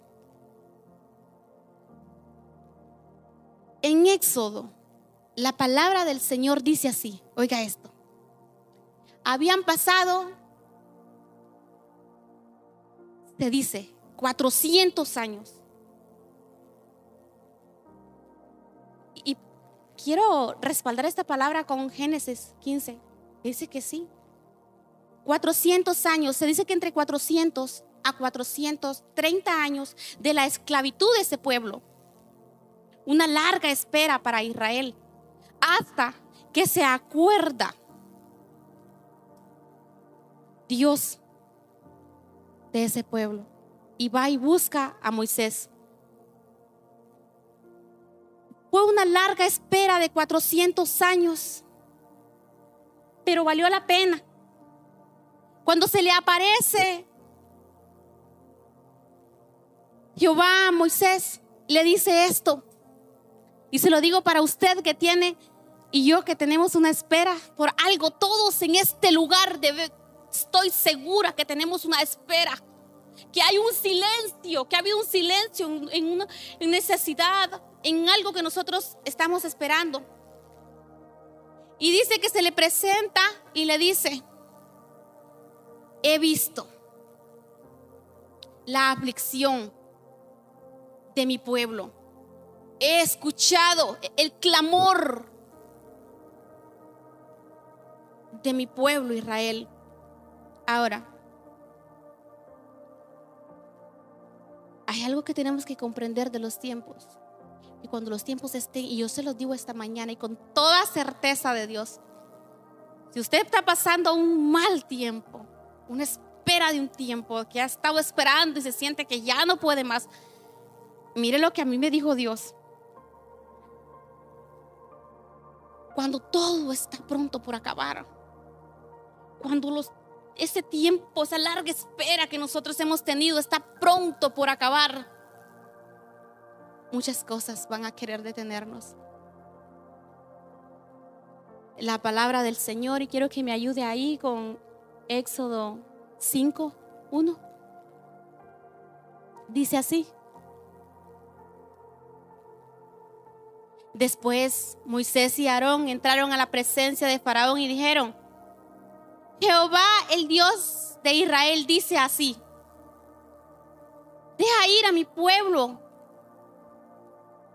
En 3.83 4.06
Éxodo, 4.06 4.71
la 5.37 5.52
palabra 5.56 6.04
del 6.06 6.18
Señor 6.18 6.62
dice 6.62 6.88
así, 6.88 7.23
oiga 7.37 7.62
esto, 7.62 7.92
habían 9.23 9.64
pasado, 9.64 10.30
se 13.38 13.50
dice, 13.50 13.95
400 14.16 15.16
años. 15.18 15.61
Y 19.25 19.37
quiero 20.02 20.56
respaldar 20.62 21.04
esta 21.04 21.25
palabra 21.25 21.66
con 21.66 21.90
Génesis 21.90 22.54
15. 22.61 22.99
Dice 23.45 23.68
que 23.68 23.83
sí. 23.83 24.09
400 25.26 26.06
años. 26.06 26.37
Se 26.37 26.47
dice 26.47 26.64
que 26.64 26.73
entre 26.73 26.92
400 26.92 27.85
a 28.04 28.12
430 28.16 29.62
años 29.62 29.97
de 30.21 30.33
la 30.33 30.47
esclavitud 30.47 31.09
de 31.16 31.23
ese 31.23 31.37
pueblo. 31.37 31.83
Una 33.04 33.26
larga 33.26 33.71
espera 33.71 34.23
para 34.23 34.42
Israel. 34.42 34.95
Hasta 35.61 36.14
que 36.52 36.66
se 36.66 36.85
acuerda 36.85 37.75
Dios 40.68 41.18
de 42.73 42.85
ese 42.85 43.02
pueblo 43.02 43.47
y 43.99 44.09
va 44.09 44.30
y 44.30 44.37
busca 44.37 44.97
a 45.02 45.11
Moisés. 45.11 45.71
Fue 48.71 48.85
una 48.85 49.04
larga 49.04 49.45
espera 49.45 49.99
de 49.99 50.11
400 50.11 51.02
años, 51.02 51.64
pero 53.25 53.42
valió 53.42 53.68
la 53.68 53.87
pena. 53.87 54.23
Cuando 55.66 55.88
se 55.88 56.00
le 56.00 56.12
aparece 56.12 57.04
Jehová 60.16 60.68
a 60.68 60.70
Moisés, 60.70 61.40
le 61.66 61.82
dice 61.82 62.26
esto. 62.26 62.62
Y 63.73 63.80
se 63.80 63.90
lo 63.90 64.00
digo 64.00 64.23
para 64.23 64.42
usted 64.42 64.80
que 64.82 64.94
tiene 64.94 65.37
y 65.90 66.06
yo 66.06 66.25
que 66.25 66.37
tenemos 66.37 66.76
una 66.76 66.88
espera 66.88 67.37
por 67.56 67.75
algo. 67.85 68.12
Todos 68.12 68.62
en 68.62 68.76
este 68.76 69.11
lugar 69.11 69.58
estoy 70.30 70.70
segura 70.70 71.35
que 71.35 71.44
tenemos 71.44 71.85
una 71.85 72.00
espera. 72.00 72.52
Que 73.32 73.42
hay 73.42 73.58
un 73.58 73.75
silencio, 73.75 74.68
que 74.68 74.76
ha 74.76 74.78
habido 74.78 74.99
un 74.99 75.06
silencio 75.06 75.66
en, 75.90 76.06
una 76.12 76.28
necesidad, 76.61 77.61
en 77.82 78.08
algo 78.08 78.32
que 78.32 78.42
nosotros 78.44 78.96
estamos 79.04 79.44
esperando. 79.44 80.00
Y 81.80 81.90
dice 81.90 82.20
que 82.20 82.28
se 82.28 82.40
le 82.40 82.52
presenta 82.52 83.20
y 83.52 83.64
le 83.64 83.78
dice, 83.78 84.23
he 86.03 86.19
visto 86.19 86.67
la 88.67 88.93
aflicción 88.93 89.73
de 91.15 91.26
mi 91.26 91.38
pueblo. 91.38 91.93
He 92.79 93.00
escuchado 93.00 93.97
el 94.17 94.33
clamor 94.33 95.31
de 98.43 98.53
mi 98.53 98.67
pueblo 98.67 99.15
Israel. 99.15 99.69
Ahora, 100.67 101.09
hay 104.87 105.03
algo 105.05 105.25
que 105.25 105.35
tenemos 105.35 105.65
que 105.65 105.76
comprender 105.76 106.31
de 106.31 106.38
los 106.38 106.59
tiempos. 106.59 107.07
Y 107.83 107.88
cuando 107.88 108.11
los 108.11 108.25
tiempos 108.25 108.55
estén, 108.55 108.85
y 108.85 108.97
yo 108.97 109.09
se 109.09 109.23
los 109.23 109.37
digo 109.37 109.55
esta 109.55 109.75
mañana 109.75 110.12
y 110.12 110.17
con 110.17 110.37
toda 110.55 110.85
certeza 110.87 111.53
de 111.53 111.67
Dios, 111.67 112.00
si 113.11 113.21
usted 113.21 113.45
está 113.45 113.65
pasando 113.65 114.15
un 114.15 114.50
mal 114.50 114.87
tiempo, 114.87 115.47
una 115.88 116.05
espera 116.05 116.73
de 116.73 116.81
un 116.81 116.88
tiempo 116.88 117.45
que 117.49 117.61
ha 117.61 117.64
estado 117.64 117.99
esperando 117.99 118.59
y 118.59 118.62
se 118.62 118.73
siente 118.73 119.05
que 119.05 119.23
ya 119.23 119.45
no 119.47 119.57
puede 119.57 119.85
más, 119.85 120.09
mire 121.14 121.38
lo 121.38 121.52
que 121.52 121.62
a 121.62 121.64
mí 121.64 121.78
me 121.78 121.90
dijo 121.90 122.14
Dios. 122.14 122.55
Cuando 125.95 126.21
todo 126.21 126.73
está 126.73 126.99
pronto 127.07 127.40
por 127.40 127.55
acabar, 127.55 128.07
cuando 129.40 129.71
los 129.71 129.90
ese 130.37 130.62
tiempo, 130.62 131.23
esa 131.23 131.38
larga 131.38 131.71
espera 131.71 132.26
que 132.26 132.38
nosotros 132.38 132.78
hemos 132.81 133.02
tenido 133.02 133.38
está 133.38 133.61
pronto 133.81 134.35
por 134.35 134.49
acabar. 134.49 135.11
Muchas 136.92 137.25
cosas 137.25 137.66
van 137.68 137.85
a 137.85 137.92
querer 137.92 138.22
detenernos. 138.22 138.94
La 141.79 142.01
palabra 142.01 142.42
del 142.42 142.57
Señor, 142.57 143.03
y 143.03 143.07
quiero 143.07 143.29
que 143.29 143.42
me 143.42 143.53
ayude 143.53 143.83
ahí 143.83 144.18
con 144.18 144.59
Éxodo 145.09 145.79
5, 146.19 146.73
1. 147.11 147.38
Dice 149.49 149.77
así. 149.77 150.07
Después 153.95 154.77
Moisés 154.85 155.38
y 155.38 155.49
Aarón 155.49 155.88
entraron 155.88 156.33
a 156.33 156.37
la 156.37 156.51
presencia 156.51 157.07
de 157.07 157.19
Faraón 157.19 157.59
y 157.59 157.69
dijeron, 157.69 158.14
Jehová, 159.40 159.87
el 160.11 160.29
Dios 160.29 160.99
de 161.03 161.12
Israel, 161.12 161.66
dice 161.66 161.97
así, 161.97 162.37
deja 164.37 164.69
ir 164.69 164.87
a 164.87 164.92
mi 164.92 165.05
pueblo 165.05 165.81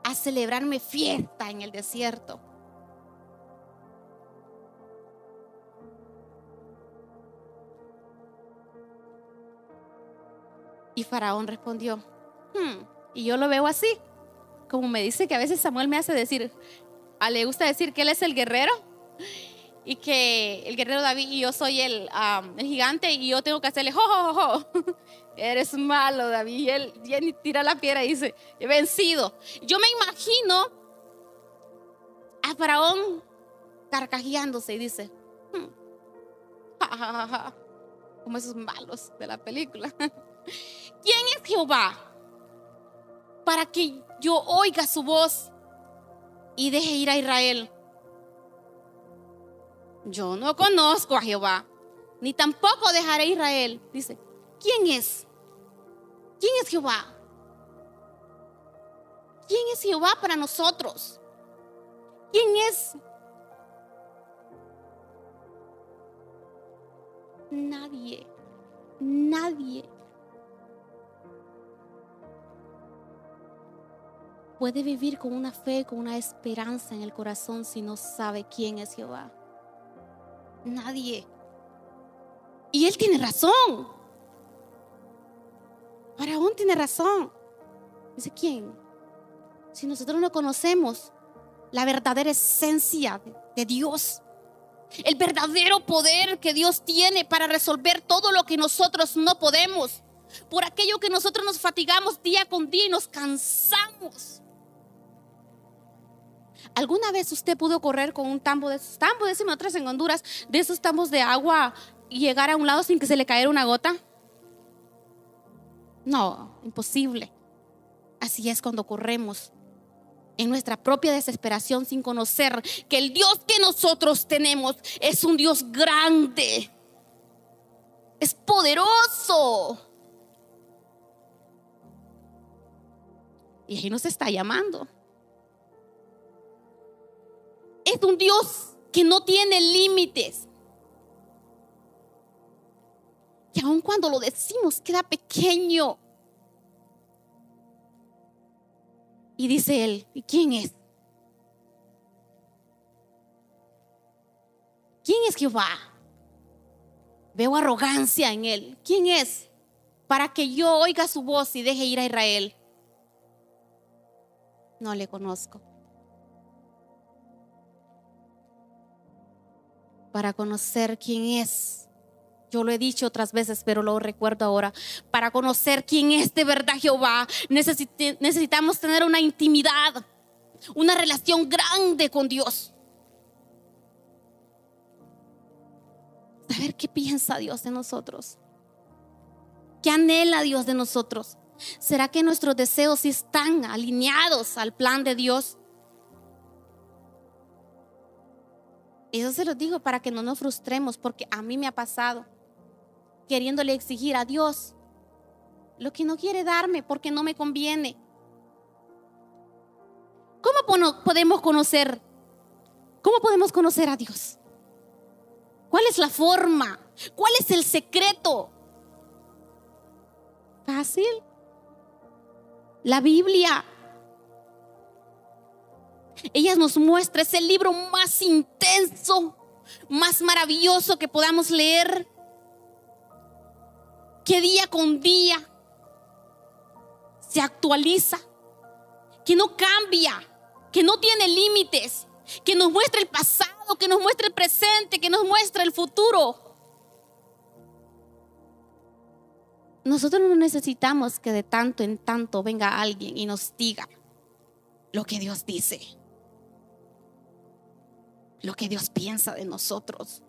a 0.04 0.16
celebrarme 0.16 0.80
fiesta 0.80 1.50
en 1.50 1.62
el 1.62 1.72
desierto. 1.72 2.40
Y 11.02 11.04
Faraón 11.04 11.48
respondió, 11.48 11.98
hmm, 12.54 12.84
y 13.16 13.26
yo 13.26 13.36
lo 13.36 13.50
veo 13.50 13.66
así, 13.66 13.88
como 14.70 14.88
me 14.88 15.02
dice 15.02 15.28
que 15.28 15.34
a 15.34 15.40
veces 15.40 15.60
Samuel 15.60 15.88
me 15.88 15.98
hace 15.98 16.14
decir, 16.14 16.52
a 17.20 17.32
le 17.32 17.44
gusta 17.46 17.66
decir 17.66 17.92
que 17.92 18.04
él 18.04 18.10
es 18.10 18.22
el 18.22 18.36
guerrero 18.36 18.72
y 19.84 19.96
que 19.96 20.62
el 20.68 20.76
guerrero 20.76 21.02
David 21.02 21.28
y 21.28 21.40
yo 21.40 21.54
soy 21.54 21.82
el, 21.82 22.08
gigante 22.60 23.12
y 23.12 23.30
yo 23.30 23.42
tengo 23.42 23.60
que 23.60 23.70
hacerle, 23.70 23.92
jo, 23.92 24.64
eres 25.36 25.74
malo 25.74 26.30
David. 26.30 26.94
Y 27.04 27.14
él, 27.14 27.36
tira 27.42 27.64
la 27.64 27.74
piedra 27.74 28.04
y 28.04 28.10
dice, 28.10 28.36
he 28.60 28.68
vencido. 28.68 29.34
Yo 29.64 29.80
me 29.80 29.88
imagino 29.90 30.68
a 32.44 32.54
Faraón 32.56 33.24
carcajeándose 33.90 34.76
y 34.76 34.78
dice, 34.78 35.12
hmm, 35.52 35.66
como 38.24 38.38
esos 38.38 38.56
malos 38.56 39.12
de 39.18 39.26
la 39.26 39.40
película. 39.40 39.92
¿Quién 40.46 41.26
es 41.38 41.44
Jehová? 41.44 41.98
Para 43.46 43.66
que 43.66 44.02
yo 44.20 44.36
oiga 44.36 44.86
su 44.86 45.04
voz 45.04 45.52
y 46.56 46.70
deje 46.70 46.92
ir 46.92 47.10
a 47.10 47.18
Israel 47.18 47.72
yo 50.06 50.36
no 50.36 50.56
conozco 50.56 51.16
a 51.16 51.22
Jehová, 51.22 51.66
ni 52.20 52.34
tampoco 52.34 52.92
dejaré 52.94 53.24
a 53.24 53.28
Israel. 53.28 53.82
Dice, 53.94 54.18
¿quién 54.60 54.88
es? 54.88 55.28
¿Quién 56.40 56.54
es 56.62 56.68
Jehová? 56.70 57.16
¿Quién 59.48 59.62
es 59.74 59.82
Jehová 59.82 60.14
para 60.20 60.36
nosotros? 60.36 61.20
¿Quién 62.32 62.56
es? 62.70 62.96
Nadie, 67.52 68.26
nadie 69.00 69.90
puede 74.62 74.84
vivir 74.84 75.18
con 75.18 75.34
una 75.34 75.52
fe, 75.52 75.86
con 75.86 75.98
una 75.98 76.18
esperanza 76.18 76.94
en 76.94 77.02
el 77.02 77.12
corazón 77.12 77.66
si 77.66 77.82
no 77.82 77.98
sabe 77.98 78.46
quién 78.46 78.78
es 78.78 78.94
Jehová. 78.94 79.34
Nadie. 80.64 81.26
Y 82.72 82.86
él 82.86 82.96
tiene 82.96 83.18
razón. 83.18 83.88
Faraón 86.16 86.52
tiene 86.56 86.76
razón. 86.76 87.34
Dice, 88.16 88.30
¿quién? 88.30 88.72
Si 89.72 89.88
nosotros 89.88 90.22
no 90.22 90.32
conocemos 90.32 91.12
la 91.72 91.84
verdadera 91.84 92.30
esencia 92.30 93.20
de 93.56 93.66
Dios, 93.66 94.22
el 95.04 95.16
verdadero 95.16 95.88
poder 95.88 96.40
que 96.40 96.54
Dios 96.54 96.86
tiene 96.86 97.26
para 97.26 97.48
resolver 97.48 98.02
todo 98.02 98.32
lo 98.32 98.44
que 98.44 98.58
nosotros 98.58 99.18
no 99.18 99.40
podemos, 99.40 100.04
por 100.52 100.64
aquello 100.64 101.00
que 101.00 101.10
nosotros 101.10 101.44
nos 101.48 101.60
fatigamos 101.60 102.22
día 102.22 102.46
con 102.46 102.70
día 102.70 102.86
y 102.86 102.90
nos 102.90 103.08
cansamos. 103.08 104.42
¿Alguna 106.76 107.12
vez 107.12 107.32
usted 107.32 107.58
pudo 107.58 107.82
correr 107.82 108.14
con 108.14 108.28
un 108.28 108.40
tambo 108.40 108.70
de 108.70 108.78
esos 108.78 108.98
tambos, 108.98 109.28
decimos 109.28 109.54
otras 109.54 109.76
en 109.76 109.88
Honduras, 109.88 110.24
de 110.48 110.60
esos 110.60 110.80
tambos 110.80 111.12
de 111.12 111.22
agua 111.22 111.74
y 112.10 112.20
llegar 112.20 112.50
a 112.50 112.56
un 112.56 112.66
lado 112.66 112.84
sin 112.84 113.00
que 113.00 113.08
se 113.08 113.18
le 113.18 113.26
caiga 113.26 113.50
una 113.50 113.66
gota? 113.66 113.96
No, 116.06 116.60
imposible. 116.64 117.32
Así 118.20 118.50
es 118.50 118.62
cuando 118.62 118.86
corremos 118.86 119.52
en 120.38 120.50
nuestra 120.50 120.82
propia 120.82 121.12
desesperación 121.12 121.86
sin 121.86 122.02
conocer 122.02 122.62
que 122.88 122.98
el 122.98 123.14
Dios 123.14 123.42
que 123.46 123.60
nosotros 123.60 124.28
tenemos 124.28 124.76
es 125.00 125.24
un 125.24 125.36
Dios 125.36 125.72
grande, 125.72 126.72
es 128.20 128.34
poderoso. 128.34 129.88
Y 133.68 133.78
ahí 133.78 133.90
nos 133.90 134.06
está 134.06 134.30
llamando 134.30 134.88
es 137.86 138.04
un 138.04 138.18
Dios 138.18 138.76
que 138.92 139.04
no 139.04 139.24
tiene 139.24 139.60
límites. 139.60 140.48
que 143.54 143.62
aun 143.62 143.82
cuando 143.82 144.10
lo 144.10 144.20
decimos 144.20 144.82
queda 144.82 145.04
pequeño. 145.04 145.98
Y 149.38 149.48
dice 149.48 149.84
él, 149.84 150.08
¿y 150.14 150.22
quién 150.22 150.54
es? 150.54 150.74
¿Quién 155.04 155.18
es 155.28 155.36
Jehová? 155.36 155.68
Veo 157.34 157.56
arrogancia 157.56 158.32
en 158.32 158.46
él. 158.46 158.78
¿Quién 158.84 159.08
es? 159.08 159.50
Para 160.08 160.32
que 160.32 160.54
yo 160.54 160.78
oiga 160.78 161.08
su 161.08 161.24
voz 161.24 161.56
y 161.56 161.64
deje 161.64 161.86
ir 161.86 162.00
a 162.00 162.06
Israel. 162.06 162.56
No 164.80 164.94
le 164.94 165.08
conozco. 165.08 165.62
Para 170.12 170.34
conocer 170.34 170.98
quién 171.00 171.24
es. 171.42 171.88
Yo 172.50 172.64
lo 172.66 172.72
he 172.72 172.78
dicho 172.78 173.08
otras 173.08 173.32
veces, 173.32 173.64
pero 173.64 173.82
lo 173.82 173.98
recuerdo 173.98 174.44
ahora. 174.44 174.74
Para 175.10 175.32
conocer 175.32 175.86
quién 175.86 176.12
es 176.12 176.34
de 176.34 176.44
verdad 176.44 176.74
Jehová, 176.78 177.28
necesitamos 177.50 178.80
tener 178.80 179.06
una 179.06 179.22
intimidad, 179.22 180.06
una 180.76 180.96
relación 180.96 181.48
grande 181.48 182.10
con 182.10 182.28
Dios. 182.28 182.74
Saber 186.50 186.76
qué 186.76 186.90
piensa 186.90 187.38
Dios 187.38 187.64
de 187.64 187.72
nosotros. 187.72 188.38
¿Qué 189.82 189.90
anhela 189.90 190.42
Dios 190.42 190.66
de 190.66 190.74
nosotros? 190.74 191.38
¿Será 191.80 192.10
que 192.10 192.22
nuestros 192.22 192.56
deseos 192.58 193.06
están 193.06 193.64
alineados 193.64 194.58
al 194.58 194.74
plan 194.74 195.06
de 195.06 195.16
Dios? 195.16 195.58
Eso 199.12 199.32
se 199.32 199.46
lo 199.46 199.56
digo 199.56 199.80
para 199.80 200.00
que 200.00 200.12
no 200.12 200.24
nos 200.24 200.40
frustremos, 200.40 200.98
porque 200.98 201.28
a 201.32 201.42
mí 201.42 201.58
me 201.58 201.68
ha 201.68 201.72
pasado 201.72 202.26
queriéndole 203.28 203.74
exigir 203.74 204.16
a 204.16 204.26
Dios 204.26 204.76
lo 205.78 205.92
que 205.92 206.04
no 206.04 206.18
quiere 206.18 206.44
darme 206.44 206.84
porque 206.84 207.12
no 207.12 207.24
me 207.24 207.36
conviene. 207.36 207.98
¿Cómo 210.42 210.94
podemos 211.04 211.42
conocer? 211.42 212.02
¿Cómo 213.02 213.20
podemos 213.20 213.52
conocer 213.52 213.90
a 213.90 213.98
Dios? 213.98 214.38
¿Cuál 215.70 215.86
es 215.90 215.98
la 215.98 216.10
forma? 216.10 216.80
¿Cuál 217.16 217.34
es 217.40 217.50
el 217.52 217.64
secreto? 217.64 218.50
Fácil. 220.66 221.24
La 222.84 223.02
Biblia. 223.02 223.64
Ella 226.34 226.56
nos 226.56 226.78
muestra 226.78 227.22
ese 227.22 227.42
libro 227.42 227.74
más 227.74 228.22
intenso, 228.22 229.36
más 229.90 230.22
maravilloso 230.22 230.98
que 230.98 231.08
podamos 231.08 231.50
leer 231.50 232.08
que 234.24 234.42
día 234.42 234.68
con 234.68 235.00
día 235.00 235.38
se 237.28 237.42
actualiza, 237.42 238.20
que 239.26 239.36
no 239.36 239.56
cambia, 239.56 240.14
que 240.72 240.84
no 240.84 241.00
tiene 241.00 241.28
límites, 241.28 242.08
que 242.44 242.56
nos 242.56 242.72
muestra 242.72 243.02
el 243.02 243.08
pasado, 243.08 243.76
que 243.80 243.88
nos 243.88 244.02
muestra 244.02 244.28
el 244.28 244.34
presente, 244.34 245.00
que 245.00 245.10
nos 245.10 245.24
muestra 245.26 245.64
el 245.64 245.72
futuro. 245.72 246.36
Nosotros 249.84 250.22
no 250.22 250.36
necesitamos 250.36 251.20
que 251.20 251.32
de 251.32 251.44
tanto 251.44 251.84
en 251.84 251.98
tanto 251.98 252.44
venga 252.44 252.80
alguien 252.80 253.18
y 253.18 253.26
nos 253.26 253.56
diga 253.58 253.88
lo 254.92 255.06
que 255.06 255.20
Dios 255.20 255.46
dice, 255.46 255.80
lo 258.42 258.54
que 258.54 258.68
Dios 258.68 258.90
piensa 258.90 259.34
de 259.34 259.46
nosotros. 259.46 260.24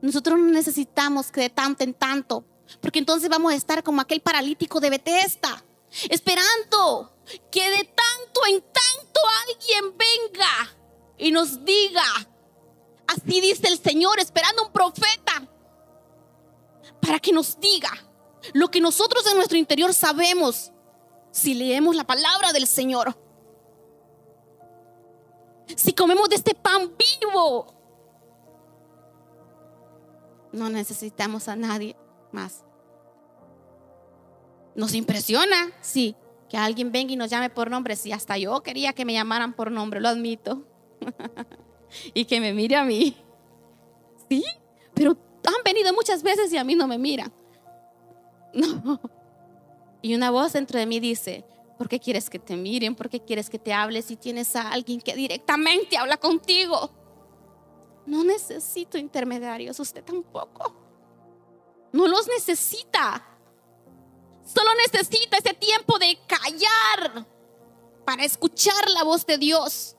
Nosotros 0.00 0.38
no 0.38 0.46
necesitamos 0.46 1.30
que 1.30 1.42
de 1.42 1.50
tanto 1.50 1.84
en 1.84 1.94
tanto, 1.94 2.44
porque 2.80 2.98
entonces 2.98 3.28
vamos 3.28 3.52
a 3.52 3.56
estar 3.56 3.82
como 3.82 4.00
aquel 4.00 4.20
paralítico 4.20 4.80
de 4.80 4.90
Bethesda, 4.90 5.64
esperando 6.08 7.14
que 7.50 7.70
de 7.70 7.84
tanto 7.84 8.40
en 8.48 8.60
tanto 8.60 9.20
alguien 9.46 9.96
venga 9.96 10.76
y 11.18 11.30
nos 11.30 11.64
diga, 11.64 12.04
así 13.06 13.40
dice 13.40 13.68
el 13.68 13.78
Señor, 13.78 14.18
esperando 14.18 14.64
un 14.64 14.72
profeta, 14.72 15.48
para 17.00 17.20
que 17.20 17.32
nos 17.32 17.58
diga 17.60 17.90
lo 18.54 18.70
que 18.70 18.80
nosotros 18.80 19.24
en 19.26 19.36
nuestro 19.36 19.58
interior 19.58 19.94
sabemos 19.94 20.72
si 21.30 21.54
leemos 21.54 21.94
la 21.94 22.04
palabra 22.04 22.52
del 22.52 22.66
Señor. 22.66 23.16
Si 25.76 25.92
comemos 25.92 26.28
de 26.28 26.36
este 26.36 26.54
pan 26.54 26.92
vivo, 26.96 27.74
no 30.52 30.68
necesitamos 30.68 31.48
a 31.48 31.56
nadie 31.56 31.96
más. 32.30 32.64
Nos 34.74 34.94
impresiona, 34.94 35.72
sí, 35.80 36.16
que 36.48 36.56
alguien 36.56 36.92
venga 36.92 37.12
y 37.12 37.16
nos 37.16 37.30
llame 37.30 37.50
por 37.50 37.70
nombre. 37.70 37.96
Sí, 37.96 38.12
hasta 38.12 38.38
yo 38.38 38.62
quería 38.62 38.92
que 38.92 39.04
me 39.04 39.12
llamaran 39.12 39.54
por 39.54 39.70
nombre, 39.70 40.00
lo 40.00 40.08
admito. 40.08 40.64
y 42.14 42.24
que 42.24 42.40
me 42.40 42.52
mire 42.52 42.76
a 42.76 42.84
mí. 42.84 43.16
Sí, 44.28 44.44
pero 44.94 45.16
han 45.46 45.64
venido 45.64 45.92
muchas 45.92 46.22
veces 46.22 46.52
y 46.52 46.58
a 46.58 46.64
mí 46.64 46.74
no 46.74 46.86
me 46.86 46.98
miran. 46.98 47.32
No. 48.54 49.00
Y 50.02 50.14
una 50.14 50.30
voz 50.30 50.52
dentro 50.52 50.78
de 50.78 50.84
mí 50.84 51.00
dice, 51.00 51.46
¿por 51.82 51.88
qué 51.88 51.98
quieres 51.98 52.30
que 52.30 52.38
te 52.38 52.56
miren? 52.56 52.94
¿Por 52.94 53.08
qué 53.08 53.18
quieres 53.18 53.50
que 53.50 53.58
te 53.58 53.72
hable 53.72 54.02
si 54.02 54.14
tienes 54.14 54.54
a 54.54 54.70
alguien 54.70 55.00
que 55.00 55.16
directamente 55.16 55.96
habla 55.96 56.16
contigo? 56.16 56.92
No 58.06 58.22
necesito 58.22 58.98
intermediarios, 58.98 59.80
usted 59.80 60.04
tampoco. 60.04 60.76
No 61.90 62.06
los 62.06 62.28
necesita. 62.28 63.26
Solo 64.44 64.70
necesita 64.86 65.38
ese 65.38 65.54
tiempo 65.54 65.98
de 65.98 66.16
callar 66.28 67.26
para 68.04 68.22
escuchar 68.22 68.88
la 68.90 69.02
voz 69.02 69.26
de 69.26 69.38
Dios. 69.38 69.96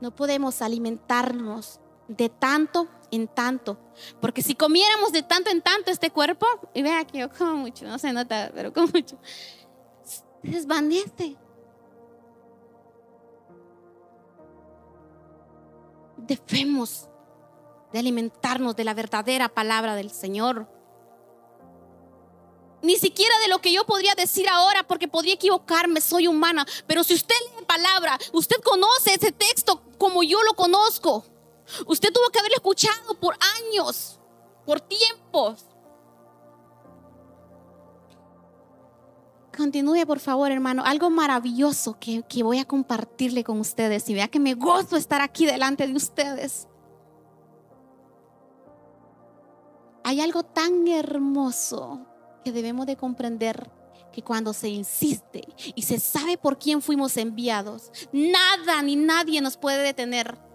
No 0.00 0.12
podemos 0.12 0.60
alimentarnos 0.60 1.78
de 2.08 2.28
tanto 2.30 2.88
en 3.10 3.28
tanto. 3.28 3.78
Porque 4.20 4.42
si 4.42 4.54
comiéramos 4.54 5.12
de 5.12 5.22
tanto 5.22 5.50
en 5.50 5.62
tanto 5.62 5.90
este 5.90 6.10
cuerpo, 6.10 6.46
y 6.74 6.82
vea 6.82 7.04
que 7.04 7.18
yo 7.18 7.30
como 7.30 7.54
mucho, 7.54 7.86
no 7.86 7.98
se 7.98 8.12
nota, 8.12 8.50
pero 8.54 8.72
como 8.72 8.88
mucho, 8.88 9.18
desvanece. 10.42 11.36
debemos 16.26 17.08
de 17.92 17.98
alimentarnos 17.98 18.76
de 18.76 18.84
la 18.84 18.94
verdadera 18.94 19.48
palabra 19.48 19.94
del 19.94 20.10
Señor. 20.10 20.68
Ni 22.82 22.96
siquiera 22.96 23.38
de 23.40 23.48
lo 23.48 23.60
que 23.60 23.72
yo 23.72 23.86
podría 23.86 24.14
decir 24.14 24.48
ahora, 24.48 24.86
porque 24.86 25.08
podría 25.08 25.34
equivocarme, 25.34 26.00
soy 26.00 26.26
humana. 26.26 26.66
Pero 26.86 27.02
si 27.04 27.14
usted 27.14 27.34
lee 27.56 27.64
palabra, 27.64 28.18
usted 28.32 28.56
conoce 28.62 29.14
ese 29.14 29.32
texto 29.32 29.82
como 29.98 30.22
yo 30.22 30.42
lo 30.42 30.54
conozco. 30.54 31.24
Usted 31.86 32.12
tuvo 32.12 32.28
que 32.30 32.38
haberlo 32.38 32.56
escuchado 32.56 33.18
por 33.20 33.36
años, 33.58 34.20
por 34.64 34.80
tiempos. 34.80 35.64
Continúe, 39.56 40.06
por 40.06 40.20
favor, 40.20 40.50
hermano. 40.50 40.82
Algo 40.84 41.08
maravilloso 41.08 41.98
que, 41.98 42.22
que, 42.28 42.42
voy 42.42 42.58
a 42.58 42.66
compartirle 42.66 43.42
con 43.42 43.58
ustedes 43.58 44.08
y 44.10 44.14
vea 44.14 44.28
que 44.28 44.38
me 44.38 44.54
gozo 44.54 44.96
estar 44.96 45.22
aquí 45.22 45.46
delante 45.46 45.86
de 45.86 45.94
ustedes. 45.94 46.68
Hay 50.04 50.20
algo 50.20 50.44
tan 50.44 50.86
hermoso 50.86 52.06
que 52.44 52.52
debemos 52.52 52.86
de 52.86 52.96
comprender 52.96 53.70
que 54.12 54.22
cuando 54.22 54.52
se 54.52 54.68
insiste 54.68 55.48
y 55.74 55.82
se 55.82 55.98
sabe 55.98 56.38
por 56.38 56.58
quién 56.58 56.80
fuimos 56.80 57.16
enviados, 57.16 57.90
nada 58.12 58.82
ni 58.82 58.94
nadie 58.94 59.40
nos 59.40 59.56
puede 59.56 59.82
detener 59.82 60.45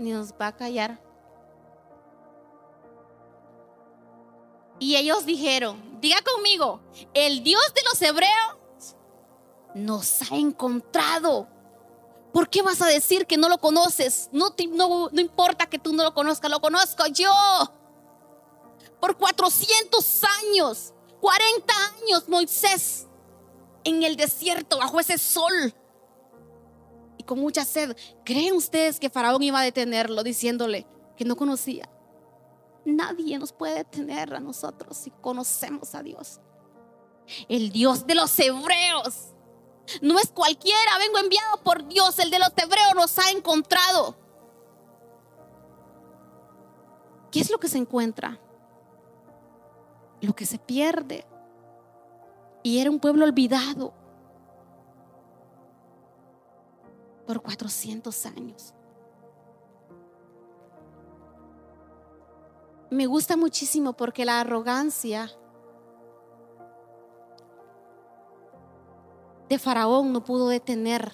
ni 0.00 0.12
nos 0.12 0.32
va 0.32 0.48
a 0.48 0.56
callar. 0.56 1.00
Y 4.78 4.96
ellos 4.96 5.26
dijeron, 5.26 6.00
diga 6.00 6.18
conmigo, 6.22 6.80
el 7.12 7.44
Dios 7.44 7.62
de 7.74 7.82
los 7.82 8.00
hebreos 8.00 8.96
nos 9.74 10.22
ha 10.22 10.36
encontrado. 10.36 11.46
¿Por 12.32 12.48
qué 12.48 12.62
vas 12.62 12.80
a 12.80 12.86
decir 12.86 13.26
que 13.26 13.36
no 13.36 13.48
lo 13.48 13.58
conoces? 13.58 14.30
No, 14.32 14.54
no, 14.72 15.10
importa 15.20 15.66
que 15.66 15.78
tú 15.78 15.92
no 15.92 16.02
lo 16.02 16.14
conozcas, 16.14 16.50
lo 16.50 16.60
conozco 16.60 17.06
yo. 17.08 17.32
Por 19.00 19.16
400 19.16 20.22
años, 20.42 20.94
40 21.20 21.74
años 22.02 22.28
Moisés 22.28 23.06
en 23.84 24.02
el 24.02 24.16
desierto 24.16 24.78
bajo 24.78 25.00
ese 25.00 25.18
sol 25.18 25.74
con 27.30 27.38
mucha 27.38 27.64
sed. 27.64 27.96
¿Creen 28.24 28.54
ustedes 28.54 28.98
que 28.98 29.08
Faraón 29.08 29.40
iba 29.44 29.60
a 29.60 29.62
detenerlo 29.62 30.24
diciéndole 30.24 30.84
que 31.16 31.24
no 31.24 31.36
conocía? 31.36 31.88
Nadie 32.84 33.38
nos 33.38 33.52
puede 33.52 33.76
detener 33.76 34.34
a 34.34 34.40
nosotros 34.40 34.96
si 34.96 35.12
conocemos 35.12 35.94
a 35.94 36.02
Dios. 36.02 36.40
El 37.48 37.70
Dios 37.70 38.04
de 38.04 38.16
los 38.16 38.36
hebreos 38.40 39.28
No 40.02 40.18
es 40.18 40.32
cualquiera, 40.32 40.98
vengo 40.98 41.18
enviado 41.18 41.62
por 41.62 41.86
Dios, 41.86 42.18
el 42.18 42.30
de 42.30 42.40
los 42.40 42.50
hebreos 42.56 42.94
nos 42.96 43.16
ha 43.20 43.30
encontrado. 43.30 44.16
¿Qué 47.30 47.38
es 47.38 47.48
lo 47.48 47.60
que 47.60 47.68
se 47.68 47.78
encuentra? 47.78 48.40
Lo 50.20 50.34
que 50.34 50.46
se 50.46 50.58
pierde. 50.58 51.24
Y 52.64 52.80
era 52.80 52.90
un 52.90 52.98
pueblo 52.98 53.24
olvidado 53.24 53.94
por 57.30 57.42
400 57.42 58.26
años. 58.26 58.74
Me 62.90 63.06
gusta 63.06 63.36
muchísimo 63.36 63.92
porque 63.92 64.24
la 64.24 64.40
arrogancia 64.40 65.30
de 69.48 69.58
Faraón 69.60 70.12
no 70.12 70.24
pudo 70.24 70.48
detener 70.48 71.12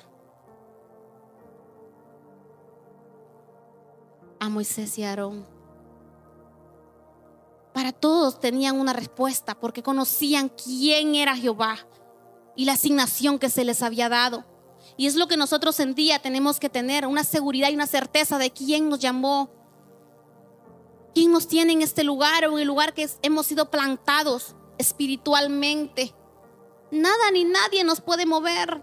a 4.40 4.48
Moisés 4.48 4.96
y 4.96 5.04
a 5.04 5.10
Aarón. 5.10 5.44
Para 7.74 7.92
todos 7.92 8.40
tenían 8.40 8.80
una 8.80 8.94
respuesta 8.94 9.54
porque 9.54 9.82
conocían 9.82 10.48
quién 10.48 11.14
era 11.14 11.36
Jehová 11.36 11.76
y 12.54 12.64
la 12.64 12.72
asignación 12.72 13.38
que 13.38 13.50
se 13.50 13.66
les 13.66 13.82
había 13.82 14.08
dado. 14.08 14.55
Y 14.96 15.06
es 15.06 15.14
lo 15.14 15.28
que 15.28 15.36
nosotros 15.36 15.78
en 15.80 15.94
día 15.94 16.18
tenemos 16.18 16.58
que 16.58 16.70
tener, 16.70 17.06
una 17.06 17.24
seguridad 17.24 17.70
y 17.70 17.74
una 17.74 17.86
certeza 17.86 18.38
de 18.38 18.50
quién 18.50 18.88
nos 18.88 18.98
llamó, 18.98 19.50
quién 21.14 21.32
nos 21.32 21.48
tiene 21.48 21.72
en 21.72 21.82
este 21.82 22.02
lugar 22.02 22.46
o 22.46 22.52
en 22.52 22.60
el 22.60 22.66
lugar 22.66 22.94
que 22.94 23.08
hemos 23.22 23.46
sido 23.46 23.70
plantados 23.70 24.54
espiritualmente. 24.78 26.14
Nada 26.90 27.30
ni 27.32 27.44
nadie 27.44 27.84
nos 27.84 28.00
puede 28.00 28.26
mover. 28.26 28.82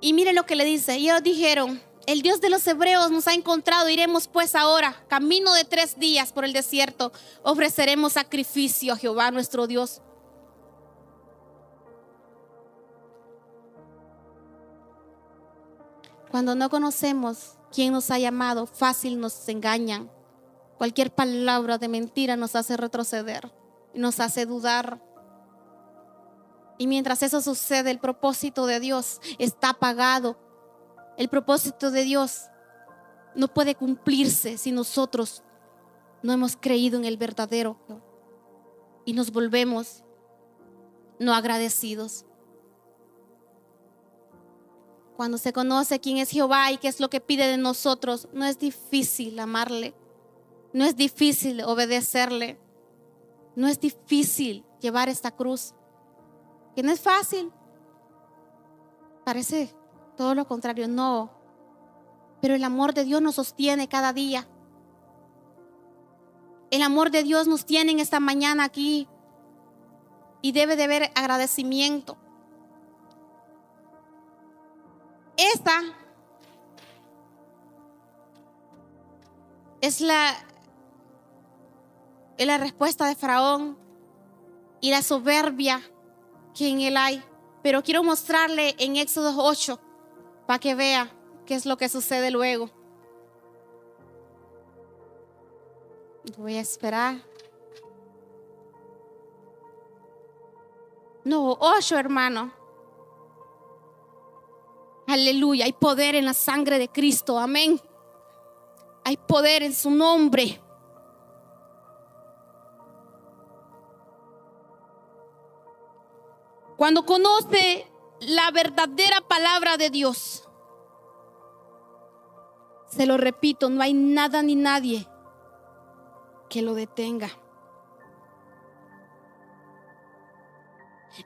Y 0.00 0.12
mire 0.12 0.34
lo 0.34 0.44
que 0.44 0.54
le 0.54 0.66
dice. 0.66 0.94
Ellos 0.96 1.22
dijeron, 1.22 1.80
el 2.06 2.20
Dios 2.20 2.42
de 2.42 2.50
los 2.50 2.66
hebreos 2.66 3.10
nos 3.10 3.26
ha 3.26 3.32
encontrado, 3.32 3.88
iremos 3.88 4.28
pues 4.28 4.54
ahora, 4.54 5.02
camino 5.08 5.54
de 5.54 5.64
tres 5.64 5.98
días 5.98 6.32
por 6.32 6.44
el 6.44 6.52
desierto, 6.52 7.12
ofreceremos 7.42 8.12
sacrificio 8.12 8.92
a 8.92 8.96
Jehová 8.98 9.30
nuestro 9.30 9.66
Dios. 9.66 10.02
Cuando 16.34 16.56
no 16.56 16.68
conocemos 16.68 17.54
quién 17.70 17.92
nos 17.92 18.10
ha 18.10 18.18
llamado, 18.18 18.66
fácil 18.66 19.20
nos 19.20 19.48
engañan. 19.48 20.10
Cualquier 20.78 21.14
palabra 21.14 21.78
de 21.78 21.86
mentira 21.86 22.34
nos 22.34 22.56
hace 22.56 22.76
retroceder 22.76 23.52
y 23.92 24.00
nos 24.00 24.18
hace 24.18 24.44
dudar. 24.44 25.00
Y 26.76 26.88
mientras 26.88 27.22
eso 27.22 27.40
sucede, 27.40 27.92
el 27.92 28.00
propósito 28.00 28.66
de 28.66 28.80
Dios 28.80 29.20
está 29.38 29.68
apagado. 29.68 30.36
El 31.16 31.28
propósito 31.28 31.92
de 31.92 32.02
Dios 32.02 32.46
no 33.36 33.46
puede 33.46 33.76
cumplirse 33.76 34.58
si 34.58 34.72
nosotros 34.72 35.44
no 36.24 36.32
hemos 36.32 36.56
creído 36.56 36.98
en 36.98 37.04
el 37.04 37.16
verdadero 37.16 37.78
y 39.04 39.12
nos 39.12 39.30
volvemos 39.30 40.02
no 41.20 41.32
agradecidos. 41.32 42.24
Cuando 45.16 45.38
se 45.38 45.52
conoce 45.52 46.00
quién 46.00 46.18
es 46.18 46.30
Jehová 46.30 46.72
y 46.72 46.78
qué 46.78 46.88
es 46.88 46.98
lo 46.98 47.08
que 47.08 47.20
pide 47.20 47.46
de 47.46 47.56
nosotros, 47.56 48.28
no 48.32 48.44
es 48.44 48.58
difícil 48.58 49.38
amarle. 49.38 49.94
No 50.72 50.84
es 50.84 50.96
difícil 50.96 51.62
obedecerle. 51.62 52.58
No 53.54 53.68
es 53.68 53.78
difícil 53.78 54.64
llevar 54.80 55.08
esta 55.08 55.30
cruz. 55.30 55.72
Que 56.74 56.82
no 56.82 56.90
es 56.90 57.00
fácil. 57.00 57.52
Parece 59.24 59.72
todo 60.16 60.34
lo 60.34 60.48
contrario, 60.48 60.88
no. 60.88 61.30
Pero 62.40 62.56
el 62.56 62.64
amor 62.64 62.92
de 62.92 63.04
Dios 63.04 63.22
nos 63.22 63.36
sostiene 63.36 63.88
cada 63.88 64.12
día. 64.12 64.48
El 66.72 66.82
amor 66.82 67.12
de 67.12 67.22
Dios 67.22 67.46
nos 67.46 67.64
tiene 67.64 67.92
en 67.92 68.00
esta 68.00 68.18
mañana 68.18 68.64
aquí. 68.64 69.06
Y 70.42 70.50
debe 70.50 70.74
de 70.74 70.84
haber 70.84 71.12
agradecimiento. 71.14 72.18
Esta 75.36 75.80
es 79.80 80.00
la 80.00 80.34
es 82.36 82.46
la 82.46 82.58
respuesta 82.58 83.06
de 83.06 83.14
Faraón 83.14 83.78
y 84.80 84.90
la 84.90 85.02
soberbia 85.02 85.80
que 86.54 86.68
en 86.68 86.80
él 86.80 86.96
hay. 86.96 87.22
Pero 87.62 87.82
quiero 87.82 88.02
mostrarle 88.02 88.74
en 88.78 88.96
Éxodo 88.96 89.34
8 89.36 89.80
para 90.46 90.58
que 90.58 90.74
vea 90.74 91.10
qué 91.46 91.54
es 91.54 91.64
lo 91.64 91.76
que 91.76 91.88
sucede 91.88 92.30
luego. 92.30 92.70
Voy 96.38 96.56
a 96.56 96.60
esperar. 96.60 97.16
No, 101.24 101.56
8 101.58 101.98
hermano. 101.98 102.63
Aleluya, 105.06 105.66
hay 105.66 105.72
poder 105.72 106.14
en 106.14 106.24
la 106.24 106.34
sangre 106.34 106.78
de 106.78 106.88
Cristo, 106.88 107.38
amén. 107.38 107.80
Hay 109.04 109.16
poder 109.16 109.62
en 109.62 109.74
su 109.74 109.90
nombre. 109.90 110.60
Cuando 116.76 117.04
conoce 117.04 117.86
la 118.20 118.50
verdadera 118.50 119.20
palabra 119.20 119.76
de 119.76 119.90
Dios, 119.90 120.48
se 122.86 123.06
lo 123.06 123.16
repito, 123.16 123.68
no 123.68 123.82
hay 123.82 123.92
nada 123.92 124.42
ni 124.42 124.54
nadie 124.54 125.06
que 126.48 126.62
lo 126.62 126.74
detenga. 126.74 127.30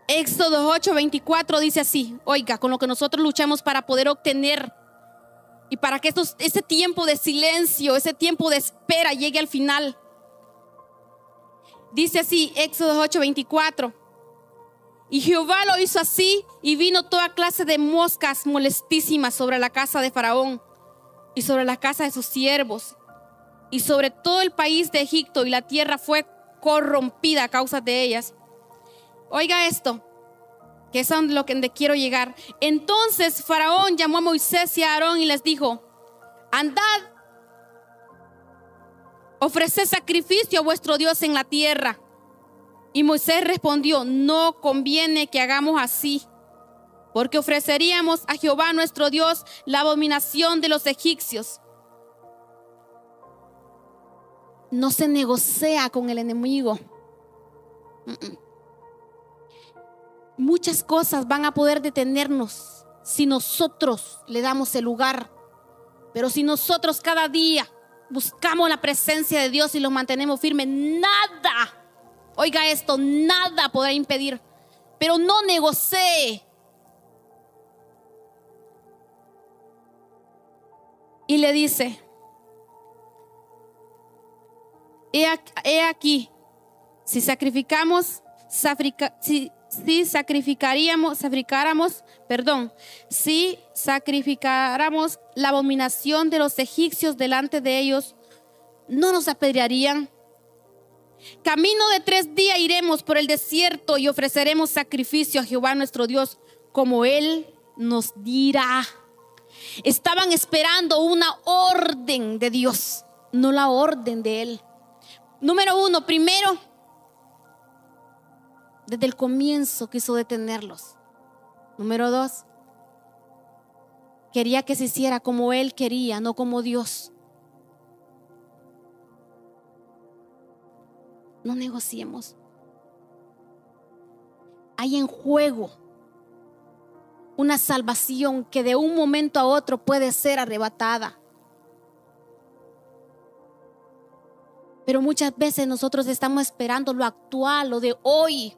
Éxodo 0.06 0.68
8:24 0.68 1.60
dice 1.60 1.80
así, 1.80 2.16
oiga, 2.24 2.58
con 2.58 2.70
lo 2.70 2.78
que 2.78 2.86
nosotros 2.86 3.22
luchamos 3.22 3.62
para 3.62 3.86
poder 3.86 4.08
obtener 4.08 4.72
y 5.70 5.76
para 5.76 5.98
que 5.98 6.12
ese 6.38 6.62
tiempo 6.62 7.06
de 7.06 7.16
silencio, 7.16 7.96
ese 7.96 8.14
tiempo 8.14 8.50
de 8.50 8.56
espera 8.56 9.12
llegue 9.12 9.38
al 9.38 9.48
final. 9.48 9.96
Dice 11.92 12.20
así, 12.20 12.52
Éxodo 12.56 13.02
8:24. 13.02 13.94
Y 15.10 15.20
Jehová 15.22 15.64
lo 15.64 15.78
hizo 15.78 15.98
así 16.00 16.44
y 16.60 16.76
vino 16.76 17.04
toda 17.04 17.34
clase 17.34 17.64
de 17.64 17.78
moscas 17.78 18.46
molestísimas 18.46 19.34
sobre 19.34 19.58
la 19.58 19.70
casa 19.70 20.02
de 20.02 20.10
Faraón 20.10 20.60
y 21.34 21.42
sobre 21.42 21.64
la 21.64 21.78
casa 21.78 22.04
de 22.04 22.10
sus 22.10 22.26
siervos 22.26 22.96
y 23.70 23.80
sobre 23.80 24.10
todo 24.10 24.42
el 24.42 24.50
país 24.50 24.92
de 24.92 25.00
Egipto 25.00 25.46
y 25.46 25.50
la 25.50 25.62
tierra 25.62 25.96
fue 25.98 26.26
corrompida 26.60 27.44
a 27.44 27.48
causa 27.48 27.80
de 27.80 28.02
ellas. 28.02 28.34
Oiga 29.30 29.66
esto, 29.66 30.02
que 30.92 31.00
es 31.00 31.10
a 31.10 31.20
lo 31.20 31.44
que 31.44 31.60
quiero 31.70 31.94
llegar. 31.94 32.34
Entonces 32.60 33.44
Faraón 33.44 33.96
llamó 33.96 34.18
a 34.18 34.22
Moisés 34.22 34.76
y 34.78 34.82
a 34.82 34.94
Aarón 34.94 35.18
y 35.18 35.26
les 35.26 35.42
dijo, 35.42 35.82
andad, 36.50 37.00
ofreced 39.38 39.86
sacrificio 39.86 40.60
a 40.60 40.62
vuestro 40.62 40.96
Dios 40.96 41.22
en 41.22 41.34
la 41.34 41.44
tierra. 41.44 42.00
Y 42.92 43.02
Moisés 43.02 43.44
respondió, 43.44 44.04
no 44.04 44.60
conviene 44.60 45.28
que 45.28 45.40
hagamos 45.40 45.80
así, 45.80 46.22
porque 47.12 47.38
ofreceríamos 47.38 48.24
a 48.26 48.34
Jehová 48.34 48.72
nuestro 48.72 49.10
Dios 49.10 49.44
la 49.66 49.80
abominación 49.80 50.60
de 50.60 50.68
los 50.68 50.86
egipcios. 50.86 51.60
No 54.70 54.90
se 54.90 55.08
negocia 55.08 55.88
con 55.90 56.10
el 56.10 56.18
enemigo. 56.18 56.78
Muchas 60.38 60.82
cosas 60.82 61.28
van 61.28 61.44
a 61.44 61.52
poder 61.52 61.82
detenernos 61.82 62.86
si 63.02 63.26
nosotros 63.26 64.20
le 64.26 64.40
damos 64.40 64.74
el 64.74 64.84
lugar. 64.84 65.30
Pero 66.14 66.30
si 66.30 66.42
nosotros 66.42 67.02
cada 67.02 67.28
día 67.28 67.68
buscamos 68.08 68.68
la 68.70 68.80
presencia 68.80 69.40
de 69.42 69.50
Dios 69.50 69.74
y 69.74 69.80
lo 69.80 69.90
mantenemos 69.90 70.40
firme, 70.40 70.64
nada 70.64 71.78
Oiga 72.40 72.64
esto, 72.68 72.96
nada 72.96 73.68
podrá 73.68 73.92
impedir, 73.92 74.40
pero 74.96 75.18
no 75.18 75.42
negocie. 75.42 76.40
Y 81.26 81.38
le 81.38 81.52
dice, 81.52 82.00
he 85.12 85.82
aquí, 85.82 86.30
si 87.02 87.20
sacrificamos, 87.20 88.22
si 89.68 90.04
sacrificaríamos, 90.04 91.18
sacrificáramos, 91.18 92.04
perdón, 92.28 92.72
si 93.10 93.58
sacrificáramos 93.74 95.18
la 95.34 95.50
abominación 95.50 96.30
de 96.30 96.38
los 96.38 96.58
egipcios 96.58 97.16
delante 97.16 97.60
de 97.60 97.78
ellos, 97.78 98.14
no 98.88 99.12
nos 99.12 99.28
apedrearían 99.28 100.10
Camino 101.42 101.88
de 101.90 102.00
tres 102.00 102.34
días 102.34 102.58
iremos 102.58 103.02
por 103.02 103.18
el 103.18 103.26
desierto 103.26 103.98
y 103.98 104.08
ofreceremos 104.08 104.70
sacrificio 104.70 105.40
a 105.40 105.44
Jehová 105.44 105.74
nuestro 105.74 106.06
Dios 106.06 106.38
como 106.72 107.04
Él 107.04 107.46
nos 107.76 108.12
dirá. 108.16 108.86
Estaban 109.82 110.32
esperando 110.32 111.00
una 111.00 111.26
orden 111.44 112.38
de 112.38 112.50
Dios, 112.50 113.04
no 113.32 113.52
la 113.52 113.68
orden 113.68 114.22
de 114.22 114.42
Él. 114.42 114.60
Número 115.40 115.84
uno, 115.84 116.06
primero, 116.06 116.58
desde 118.88 119.04
el 119.04 119.16
comienzo 119.16 119.90
quiso 119.90 120.14
detenerlos. 120.14 120.96
Número 121.76 122.10
dos, 122.10 122.44
quería 124.32 124.62
que 124.62 124.74
se 124.74 124.84
hiciera 124.84 125.20
como 125.20 125.52
Él 125.52 125.74
quería, 125.74 126.20
no 126.20 126.34
como 126.34 126.62
Dios. 126.62 127.12
No 131.44 131.54
negociemos. 131.54 132.34
Hay 134.78 134.96
en 134.96 135.06
juego 135.06 135.70
una 137.36 137.58
salvación 137.58 138.44
que 138.44 138.62
de 138.62 138.74
un 138.74 138.96
momento 138.96 139.38
a 139.38 139.44
otro 139.44 139.78
puede 139.78 140.12
ser 140.12 140.38
arrebatada. 140.38 141.18
Pero 144.86 145.02
muchas 145.02 145.36
veces 145.36 145.66
nosotros 145.66 146.06
estamos 146.06 146.42
esperando 146.42 146.94
lo 146.94 147.04
actual, 147.04 147.68
lo 147.68 147.80
de 147.80 147.94
hoy. 148.02 148.56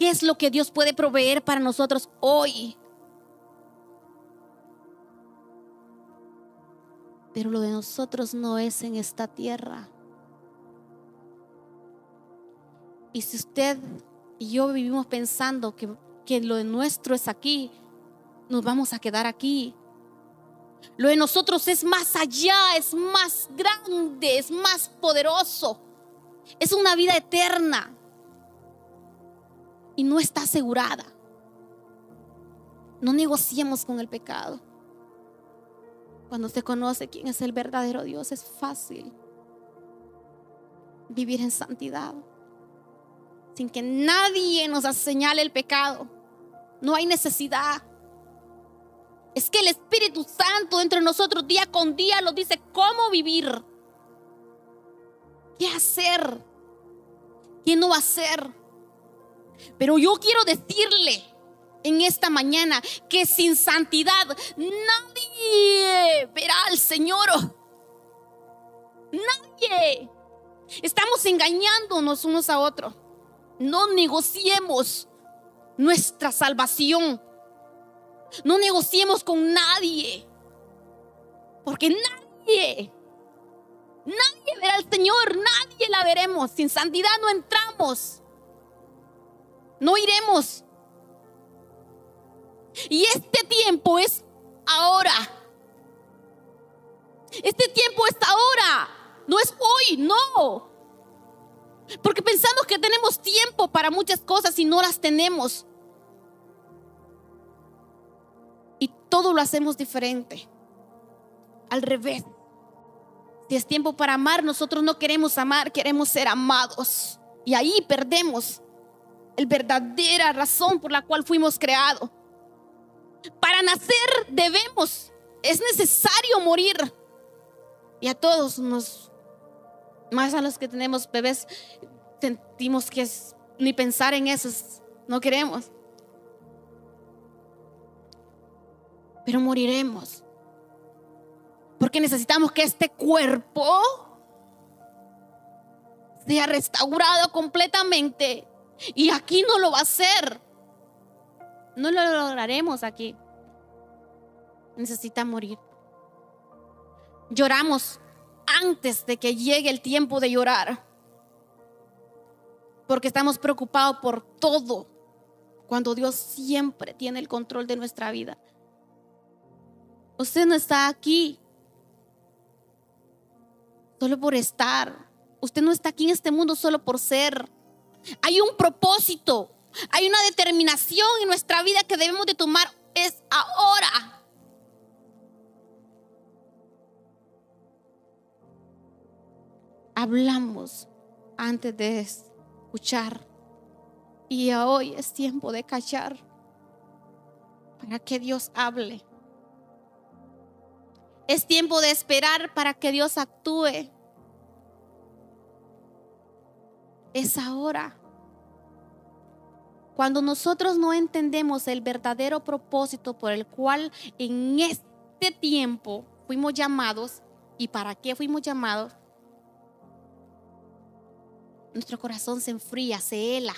¿Qué 0.00 0.08
es 0.08 0.22
lo 0.22 0.38
que 0.38 0.50
Dios 0.50 0.70
puede 0.70 0.94
proveer 0.94 1.44
para 1.44 1.60
nosotros 1.60 2.08
hoy? 2.20 2.74
Pero 7.34 7.50
lo 7.50 7.60
de 7.60 7.68
nosotros 7.68 8.32
no 8.32 8.56
es 8.56 8.82
en 8.82 8.96
esta 8.96 9.28
tierra. 9.28 9.90
Y 13.12 13.20
si 13.20 13.36
usted 13.36 13.76
y 14.38 14.52
yo 14.52 14.72
vivimos 14.72 15.04
pensando 15.04 15.76
que, 15.76 15.94
que 16.24 16.40
lo 16.40 16.54
de 16.54 16.64
nuestro 16.64 17.14
es 17.14 17.28
aquí, 17.28 17.70
nos 18.48 18.64
vamos 18.64 18.94
a 18.94 18.98
quedar 18.98 19.26
aquí. 19.26 19.74
Lo 20.96 21.10
de 21.10 21.16
nosotros 21.16 21.68
es 21.68 21.84
más 21.84 22.16
allá, 22.16 22.74
es 22.74 22.94
más 22.94 23.50
grande, 23.54 24.38
es 24.38 24.50
más 24.50 24.88
poderoso. 24.98 25.78
Es 26.58 26.72
una 26.72 26.96
vida 26.96 27.14
eterna. 27.18 27.98
Y 30.00 30.02
no 30.02 30.18
está 30.18 30.44
asegurada. 30.44 31.04
No 33.02 33.12
negociemos 33.12 33.84
con 33.84 34.00
el 34.00 34.08
pecado. 34.08 34.58
Cuando 36.30 36.48
se 36.48 36.62
conoce 36.62 37.08
quién 37.08 37.28
es 37.28 37.42
el 37.42 37.52
verdadero 37.52 38.02
Dios, 38.02 38.32
es 38.32 38.42
fácil 38.42 39.12
vivir 41.10 41.42
en 41.42 41.50
santidad. 41.50 42.14
Sin 43.52 43.68
que 43.68 43.82
nadie 43.82 44.68
nos 44.68 44.84
señale 44.96 45.42
el 45.42 45.52
pecado. 45.52 46.08
No 46.80 46.94
hay 46.94 47.04
necesidad. 47.04 47.82
Es 49.34 49.50
que 49.50 49.60
el 49.60 49.68
Espíritu 49.68 50.24
Santo 50.24 50.80
entre 50.80 51.02
nosotros 51.02 51.46
día 51.46 51.66
con 51.70 51.94
día 51.94 52.22
nos 52.22 52.34
dice 52.34 52.58
cómo 52.72 53.10
vivir. 53.10 53.62
¿Qué 55.58 55.68
hacer? 55.68 56.42
¿Qué 57.66 57.76
no 57.76 57.92
hacer? 57.92 58.59
Pero 59.78 59.98
yo 59.98 60.14
quiero 60.14 60.44
decirle 60.44 61.24
en 61.82 62.00
esta 62.02 62.30
mañana 62.30 62.82
que 63.08 63.26
sin 63.26 63.56
santidad 63.56 64.26
nadie 64.56 66.26
verá 66.34 66.54
al 66.68 66.78
Señor. 66.78 67.28
Nadie. 69.12 70.10
Estamos 70.82 71.24
engañándonos 71.26 72.24
unos 72.24 72.48
a 72.48 72.58
otros. 72.58 72.94
No 73.58 73.88
negociemos 73.88 75.08
nuestra 75.76 76.30
salvación. 76.32 77.20
No 78.44 78.58
negociemos 78.58 79.24
con 79.24 79.52
nadie. 79.52 80.26
Porque 81.64 81.90
nadie, 81.90 82.92
nadie 84.04 84.60
verá 84.60 84.76
al 84.76 84.90
Señor, 84.90 85.36
nadie 85.36 85.88
la 85.88 86.04
veremos. 86.04 86.50
Sin 86.52 86.68
santidad 86.68 87.10
no 87.20 87.28
entramos. 87.30 88.22
No 89.80 89.96
iremos. 89.96 90.64
Y 92.88 93.04
este 93.04 93.44
tiempo 93.44 93.98
es 93.98 94.24
ahora. 94.66 95.12
Este 97.42 97.68
tiempo 97.68 98.06
es 98.06 98.16
ahora. 98.28 98.88
No 99.26 99.38
es 99.38 99.54
hoy, 99.58 99.96
no. 99.96 100.70
Porque 102.02 102.22
pensamos 102.22 102.66
que 102.66 102.78
tenemos 102.78 103.20
tiempo 103.20 103.68
para 103.68 103.90
muchas 103.90 104.20
cosas 104.20 104.58
y 104.58 104.64
no 104.64 104.80
las 104.82 105.00
tenemos. 105.00 105.66
Y 108.78 108.88
todo 109.08 109.32
lo 109.32 109.40
hacemos 109.40 109.76
diferente. 109.76 110.48
Al 111.70 111.82
revés. 111.82 112.24
Si 113.48 113.56
es 113.56 113.66
tiempo 113.66 113.94
para 113.94 114.14
amar, 114.14 114.44
nosotros 114.44 114.82
no 114.84 114.98
queremos 114.98 115.36
amar, 115.38 115.72
queremos 115.72 116.08
ser 116.08 116.28
amados. 116.28 117.18
Y 117.44 117.54
ahí 117.54 117.84
perdemos 117.88 118.62
el 119.40 119.46
verdadera 119.46 120.34
razón 120.34 120.78
por 120.80 120.92
la 120.92 121.00
cual 121.00 121.24
fuimos 121.24 121.58
creados. 121.58 122.10
Para 123.40 123.62
nacer 123.62 124.26
debemos, 124.28 125.10
es 125.42 125.62
necesario 125.62 126.40
morir. 126.44 126.76
Y 128.00 128.08
a 128.08 128.14
todos 128.14 128.58
nos, 128.58 129.10
más 130.10 130.34
a 130.34 130.42
los 130.42 130.58
que 130.58 130.68
tenemos 130.68 131.10
bebés, 131.10 131.48
sentimos 132.20 132.90
que 132.90 133.08
ni 133.58 133.72
pensar 133.72 134.12
en 134.12 134.26
eso, 134.26 134.50
no 135.08 135.22
queremos. 135.22 135.72
Pero 139.24 139.40
moriremos. 139.40 140.22
Porque 141.78 141.98
necesitamos 141.98 142.52
que 142.52 142.62
este 142.62 142.90
cuerpo 142.90 143.80
sea 146.26 146.44
restaurado 146.44 147.32
completamente. 147.32 148.49
Y 148.94 149.10
aquí 149.10 149.42
no 149.46 149.58
lo 149.58 149.70
va 149.70 149.78
a 149.78 149.82
hacer. 149.82 150.40
No 151.76 151.90
lo 151.90 152.02
lograremos 152.04 152.82
aquí. 152.82 153.16
Necesita 154.76 155.24
morir. 155.24 155.58
Lloramos 157.30 158.00
antes 158.62 159.06
de 159.06 159.16
que 159.16 159.36
llegue 159.36 159.70
el 159.70 159.80
tiempo 159.80 160.20
de 160.20 160.30
llorar. 160.30 160.84
Porque 162.86 163.08
estamos 163.08 163.38
preocupados 163.38 163.98
por 163.98 164.22
todo. 164.22 164.86
Cuando 165.68 165.94
Dios 165.94 166.14
siempre 166.14 166.94
tiene 166.94 167.20
el 167.20 167.28
control 167.28 167.66
de 167.66 167.76
nuestra 167.76 168.10
vida. 168.10 168.38
Usted 170.18 170.44
no 170.46 170.54
está 170.54 170.88
aquí 170.88 171.38
solo 174.00 174.18
por 174.18 174.34
estar. 174.34 175.08
Usted 175.40 175.62
no 175.62 175.70
está 175.70 175.90
aquí 175.90 176.04
en 176.04 176.10
este 176.10 176.30
mundo 176.30 176.56
solo 176.56 176.82
por 176.82 176.98
ser. 176.98 177.48
Hay 178.22 178.40
un 178.40 178.56
propósito. 178.56 179.50
Hay 179.90 180.06
una 180.06 180.22
determinación 180.24 181.08
en 181.22 181.28
nuestra 181.28 181.62
vida 181.62 181.80
que 181.86 181.96
debemos 181.96 182.26
de 182.26 182.34
tomar. 182.34 182.68
Es 182.94 183.22
ahora. 183.30 184.22
Hablamos 189.94 190.88
antes 191.36 191.76
de 191.76 192.00
escuchar. 192.00 193.26
Y 194.28 194.52
hoy 194.52 194.94
es 194.94 195.12
tiempo 195.12 195.52
de 195.52 195.64
callar 195.64 196.16
para 197.80 197.98
que 197.98 198.18
Dios 198.18 198.50
hable. 198.54 199.04
Es 201.26 201.46
tiempo 201.46 201.80
de 201.80 201.90
esperar 201.90 202.52
para 202.54 202.74
que 202.74 202.92
Dios 202.92 203.18
actúe. 203.18 203.90
Es 207.12 207.38
ahora. 207.38 207.96
Cuando 209.96 210.22
nosotros 210.22 210.78
no 210.78 210.92
entendemos 210.92 211.68
el 211.68 211.82
verdadero 211.82 212.42
propósito 212.42 213.18
por 213.18 213.32
el 213.32 213.46
cual 213.46 213.92
en 214.18 214.58
este 214.60 215.30
tiempo 215.30 216.06
fuimos 216.26 216.54
llamados 216.54 217.22
y 217.58 217.68
para 217.68 217.94
qué 217.94 218.14
fuimos 218.14 218.40
llamados, 218.40 218.94
nuestro 221.74 221.98
corazón 221.98 222.40
se 222.40 222.50
enfría, 222.50 222.98
se 222.98 223.36
hela, 223.36 223.54